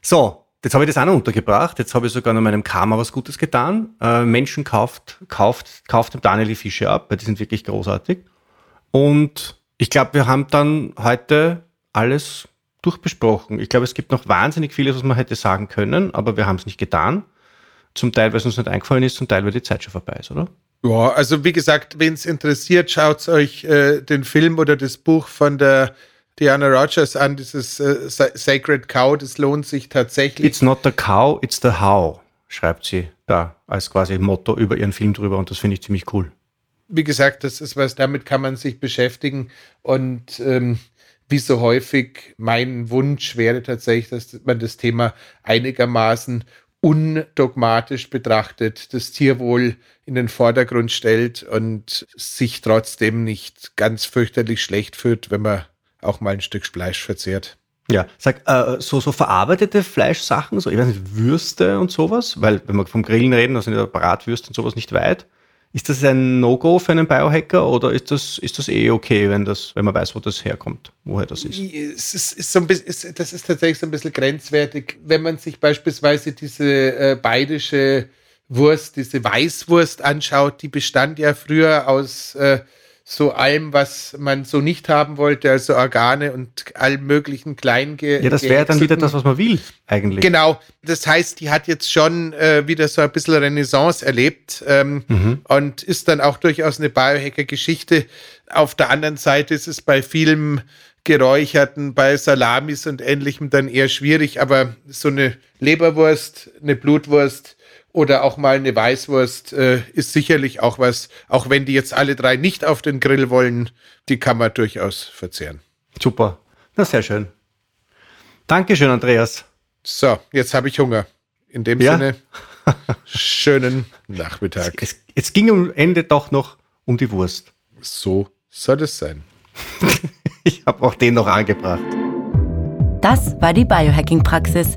So, 0.03 0.40
Jetzt 0.63 0.75
habe 0.75 0.85
ich 0.85 0.89
das 0.89 0.99
auch 0.99 1.07
noch 1.07 1.15
untergebracht. 1.15 1.79
Jetzt 1.79 1.95
habe 1.95 2.07
ich 2.07 2.13
sogar 2.13 2.35
noch 2.35 2.43
meinem 2.43 2.63
Karma 2.63 2.99
was 2.99 3.13
Gutes 3.13 3.39
getan. 3.39 3.95
Äh, 4.01 4.25
Menschen 4.25 4.65
kauft, 4.65 5.19
kauft, 5.29 5.89
kauft 5.89 6.15
dem 6.15 6.21
Daniel 6.21 6.49
die 6.49 6.55
Fische 6.55 6.91
ab, 6.91 7.07
weil 7.09 7.17
die 7.17 7.25
sind 7.25 7.41
wirklich 7.41 7.65
großartig. 7.65 8.19
Und 8.91 9.59
ich 9.79 9.89
glaube, 9.89 10.13
wir 10.13 10.27
haben 10.27 10.47
dann 10.51 10.93
heute 10.99 11.65
alles 11.95 12.47
durchbesprochen. 12.83 13.59
Ich 13.59 13.69
glaube, 13.69 13.85
es 13.85 13.95
gibt 13.95 14.13
noch 14.13 14.29
wahnsinnig 14.29 14.75
vieles, 14.75 14.97
was 14.97 15.03
man 15.03 15.17
hätte 15.17 15.35
sagen 15.35 15.69
können, 15.69 16.15
aber 16.15 16.37
wir 16.37 16.47
haben 16.47 16.57
es 16.57 16.67
nicht 16.67 16.79
getan. 16.79 17.25
Zum 17.95 18.13
Teil, 18.13 18.33
weil 18.33 18.39
es 18.39 18.47
uns 18.47 18.57
nicht 18.57 18.69
eingefallen 18.69 19.03
ist, 19.03 19.17
zum 19.17 19.27
Teil, 19.27 19.45
weil 19.45 19.51
die 19.53 19.63
Zeit 19.63 19.83
schon 19.83 19.91
vorbei 19.91 20.17
ist, 20.21 20.31
oder? 20.31 20.47
Ja, 20.85 21.11
also 21.11 21.45
wie 21.45 21.53
gesagt, 21.53 21.99
wenn 21.99 22.15
es 22.15 22.25
interessiert, 22.25 22.91
schaut 22.91 23.29
euch 23.29 23.65
äh, 23.65 24.01
den 24.01 24.25
Film 24.25 24.59
oder 24.59 24.77
das 24.77 24.97
Buch 24.97 25.27
von 25.29 25.59
der 25.59 25.95
Diana 26.41 26.69
Rogers 26.69 27.17
an, 27.17 27.37
dieses 27.37 27.79
äh, 27.81 28.09
Sacred 28.09 28.89
Cow, 28.89 29.17
das 29.19 29.37
lohnt 29.37 29.67
sich 29.67 29.91
tatsächlich. 29.91 30.47
It's 30.47 30.63
not 30.63 30.79
the 30.83 30.91
cow, 30.91 31.39
it's 31.43 31.61
the 31.61 31.69
how, 31.81 32.21
schreibt 32.49 32.87
sie 32.87 33.09
da 33.27 33.57
als 33.67 33.91
quasi 33.91 34.19
Motto 34.19 34.57
über 34.57 34.77
ihren 34.79 34.93
Film 34.93 35.13
drüber 35.13 35.37
und 35.37 35.51
das 35.51 35.59
finde 35.59 35.75
ich 35.75 35.83
ziemlich 35.83 36.13
cool. 36.15 36.33
Wie 36.89 37.05
gesagt, 37.05 37.45
das 37.45 37.61
ist 37.61 37.77
was, 37.77 37.95
damit 37.95 38.25
kann 38.25 38.41
man 38.41 38.57
sich 38.57 38.81
beschäftigen 38.81 39.51
und 39.83 40.41
ähm, 40.41 40.79
wie 41.29 41.39
so 41.39 41.61
häufig 41.61 42.35
mein 42.39 42.91
Wunsch 42.91 43.37
wäre 43.37 43.63
tatsächlich, 43.63 44.09
dass 44.09 44.41
man 44.45 44.59
das 44.59 44.79
Thema 44.79 45.15
einigermaßen 45.43 46.45
undogmatisch 46.81 48.09
betrachtet, 48.09 48.95
das 48.95 49.13
Tierwohl 49.13 49.77
in 50.07 50.15
den 50.15 50.29
Vordergrund 50.29 50.91
stellt 50.91 51.43
und 51.43 52.07
sich 52.17 52.63
trotzdem 52.63 53.25
nicht 53.25 53.77
ganz 53.77 54.07
fürchterlich 54.07 54.63
schlecht 54.63 54.97
fühlt, 54.97 55.31
wenn 55.31 55.43
man 55.43 55.67
auch 56.03 56.21
mal 56.21 56.35
ein 56.35 56.41
Stück 56.41 56.67
Fleisch 56.67 57.03
verzehrt. 57.03 57.57
Ja, 57.91 58.07
sag, 58.19 58.43
äh, 58.47 58.81
so, 58.81 59.01
so 59.01 59.13
verarbeitete 59.13 59.83
Fleischsachen, 59.83 60.61
so, 60.61 60.71
ich 60.71 60.79
weiß 60.79 60.87
nicht, 60.87 61.17
Würste 61.17 61.79
und 61.81 61.91
sowas, 61.91 62.41
weil, 62.41 62.63
wenn 62.67 62.77
wir 62.77 62.87
vom 62.87 63.03
Grillen 63.03 63.33
reden, 63.33 63.55
da 63.55 63.63
sind 63.63 63.75
ja 63.75 63.85
Bratwürste 63.87 64.49
und 64.49 64.55
sowas 64.55 64.77
nicht 64.77 64.93
weit. 64.93 65.27
Ist 65.73 65.89
das 65.89 66.03
ein 66.03 66.41
No-Go 66.41 66.81
für 66.81 66.91
einen 66.91 67.07
Biohacker 67.07 67.69
oder 67.69 67.93
ist 67.93 68.11
das, 68.11 68.39
ist 68.39 68.59
das 68.59 68.69
eh 68.69 68.91
okay, 68.91 69.31
wenn, 69.31 69.45
das, 69.45 69.75
wenn 69.77 69.85
man 69.85 69.95
weiß, 69.95 70.17
wo 70.17 70.21
das 70.21 70.45
herkommt, 70.45 70.93
woher 71.05 71.27
das 71.27 71.45
ist? 71.45 71.61
Es 71.61 72.13
ist, 72.13 72.33
ist 72.33 72.53
so 72.53 72.59
ein 72.59 72.67
bisschen, 72.67 72.87
ist, 72.87 73.19
das 73.21 73.33
ist 73.33 73.47
tatsächlich 73.47 73.79
so 73.79 73.87
ein 73.87 73.93
bisschen 73.93 74.13
grenzwertig. 74.13 74.99
Wenn 75.05 75.23
man 75.23 75.39
sich 75.39 75.61
beispielsweise 75.61 76.33
diese 76.33 76.65
äh, 76.65 77.19
bayerische 77.21 78.09
Wurst, 78.49 78.97
diese 78.97 79.23
Weißwurst 79.23 80.03
anschaut, 80.03 80.61
die 80.61 80.69
bestand 80.69 81.21
ja 81.21 81.35
früher 81.35 81.87
aus 81.87 82.35
äh, 82.35 82.61
so 83.13 83.33
allem, 83.33 83.73
was 83.73 84.15
man 84.21 84.45
so 84.45 84.61
nicht 84.61 84.89
haben 84.89 85.17
wollte, 85.17 85.51
also 85.51 85.75
Organe 85.75 86.33
und 86.33 86.67
allen 86.77 87.05
möglichen 87.05 87.57
Kleinge. 87.57 88.23
Ja, 88.23 88.31
das 88.31 88.45
wäre 88.45 88.65
dann 88.65 88.79
wieder 88.79 88.97
das, 88.97 89.13
was 89.13 89.25
man 89.25 89.37
will, 89.37 89.59
eigentlich. 89.89 90.21
Genau. 90.21 90.61
Das 90.85 91.09
heißt, 91.09 91.41
die 91.41 91.51
hat 91.51 91.67
jetzt 91.67 91.91
schon 91.91 92.33
äh, 92.35 92.69
wieder 92.69 92.87
so 92.87 93.03
ein 93.03 93.11
bisschen 93.11 93.35
Renaissance 93.35 94.07
erlebt 94.07 94.63
ähm, 94.65 95.03
mhm. 95.09 95.41
und 95.49 95.83
ist 95.83 96.07
dann 96.07 96.21
auch 96.21 96.37
durchaus 96.37 96.79
eine 96.79 96.89
Biohacker-Geschichte. 96.89 98.07
Auf 98.49 98.77
der 98.77 98.91
anderen 98.91 99.17
Seite 99.17 99.55
ist 99.55 99.67
es 99.67 99.83
bei 99.83 100.03
vielen 100.03 100.61
geräucherten, 101.03 101.95
bei 101.95 102.17
Salamis 102.17 102.87
und 102.87 103.03
ähnlichem 103.03 103.51
dann 103.51 103.67
eher 103.67 103.89
schwierig, 103.89 104.41
aber 104.41 104.77
so 104.87 105.09
eine 105.09 105.37
Leberwurst, 105.59 106.51
eine 106.63 106.77
Blutwurst, 106.77 107.57
oder 107.93 108.23
auch 108.23 108.37
mal 108.37 108.57
eine 108.57 108.75
Weißwurst 108.75 109.53
äh, 109.53 109.83
ist 109.93 110.13
sicherlich 110.13 110.61
auch 110.61 110.79
was, 110.79 111.09
auch 111.29 111.51
wenn 111.51 111.65
die 111.65 111.73
jetzt 111.73 111.93
alle 111.93 112.17
drei 112.17 112.37
nicht 112.37 112.65
auf 112.65 112.83
den 112.83 113.01
Grill 113.01 113.31
wollen, 113.31 113.71
die 114.09 114.19
kann 114.19 114.39
man 114.39 114.53
durchaus 114.55 115.03
verzehren. 115.03 115.61
Super, 116.01 116.39
na 116.77 116.85
sehr 116.85 117.03
schön. 117.03 117.29
Dankeschön, 118.47 118.91
Andreas. 118.91 119.45
So, 119.83 120.19
jetzt 120.33 120.55
habe 120.55 120.69
ich 120.69 120.79
Hunger. 120.79 121.07
In 121.49 121.65
dem 121.65 121.81
ja? 121.81 121.93
Sinne, 121.93 122.17
schönen 123.05 123.87
Nachmittag. 124.07 124.75
Es, 124.81 124.93
es, 124.93 124.99
es 125.15 125.33
ging 125.33 125.51
am 125.51 125.73
Ende 125.73 126.05
doch 126.05 126.31
noch 126.31 126.57
um 126.85 126.97
die 126.97 127.11
Wurst. 127.11 127.53
So 127.81 128.29
soll 128.49 128.83
es 128.83 128.99
sein. 128.99 129.23
ich 130.45 130.65
habe 130.67 130.83
auch 130.83 130.95
den 130.95 131.15
noch 131.15 131.27
angebracht. 131.27 131.83
Das 133.01 133.41
war 133.41 133.53
die 133.53 133.65
Biohacking-Praxis 133.65 134.77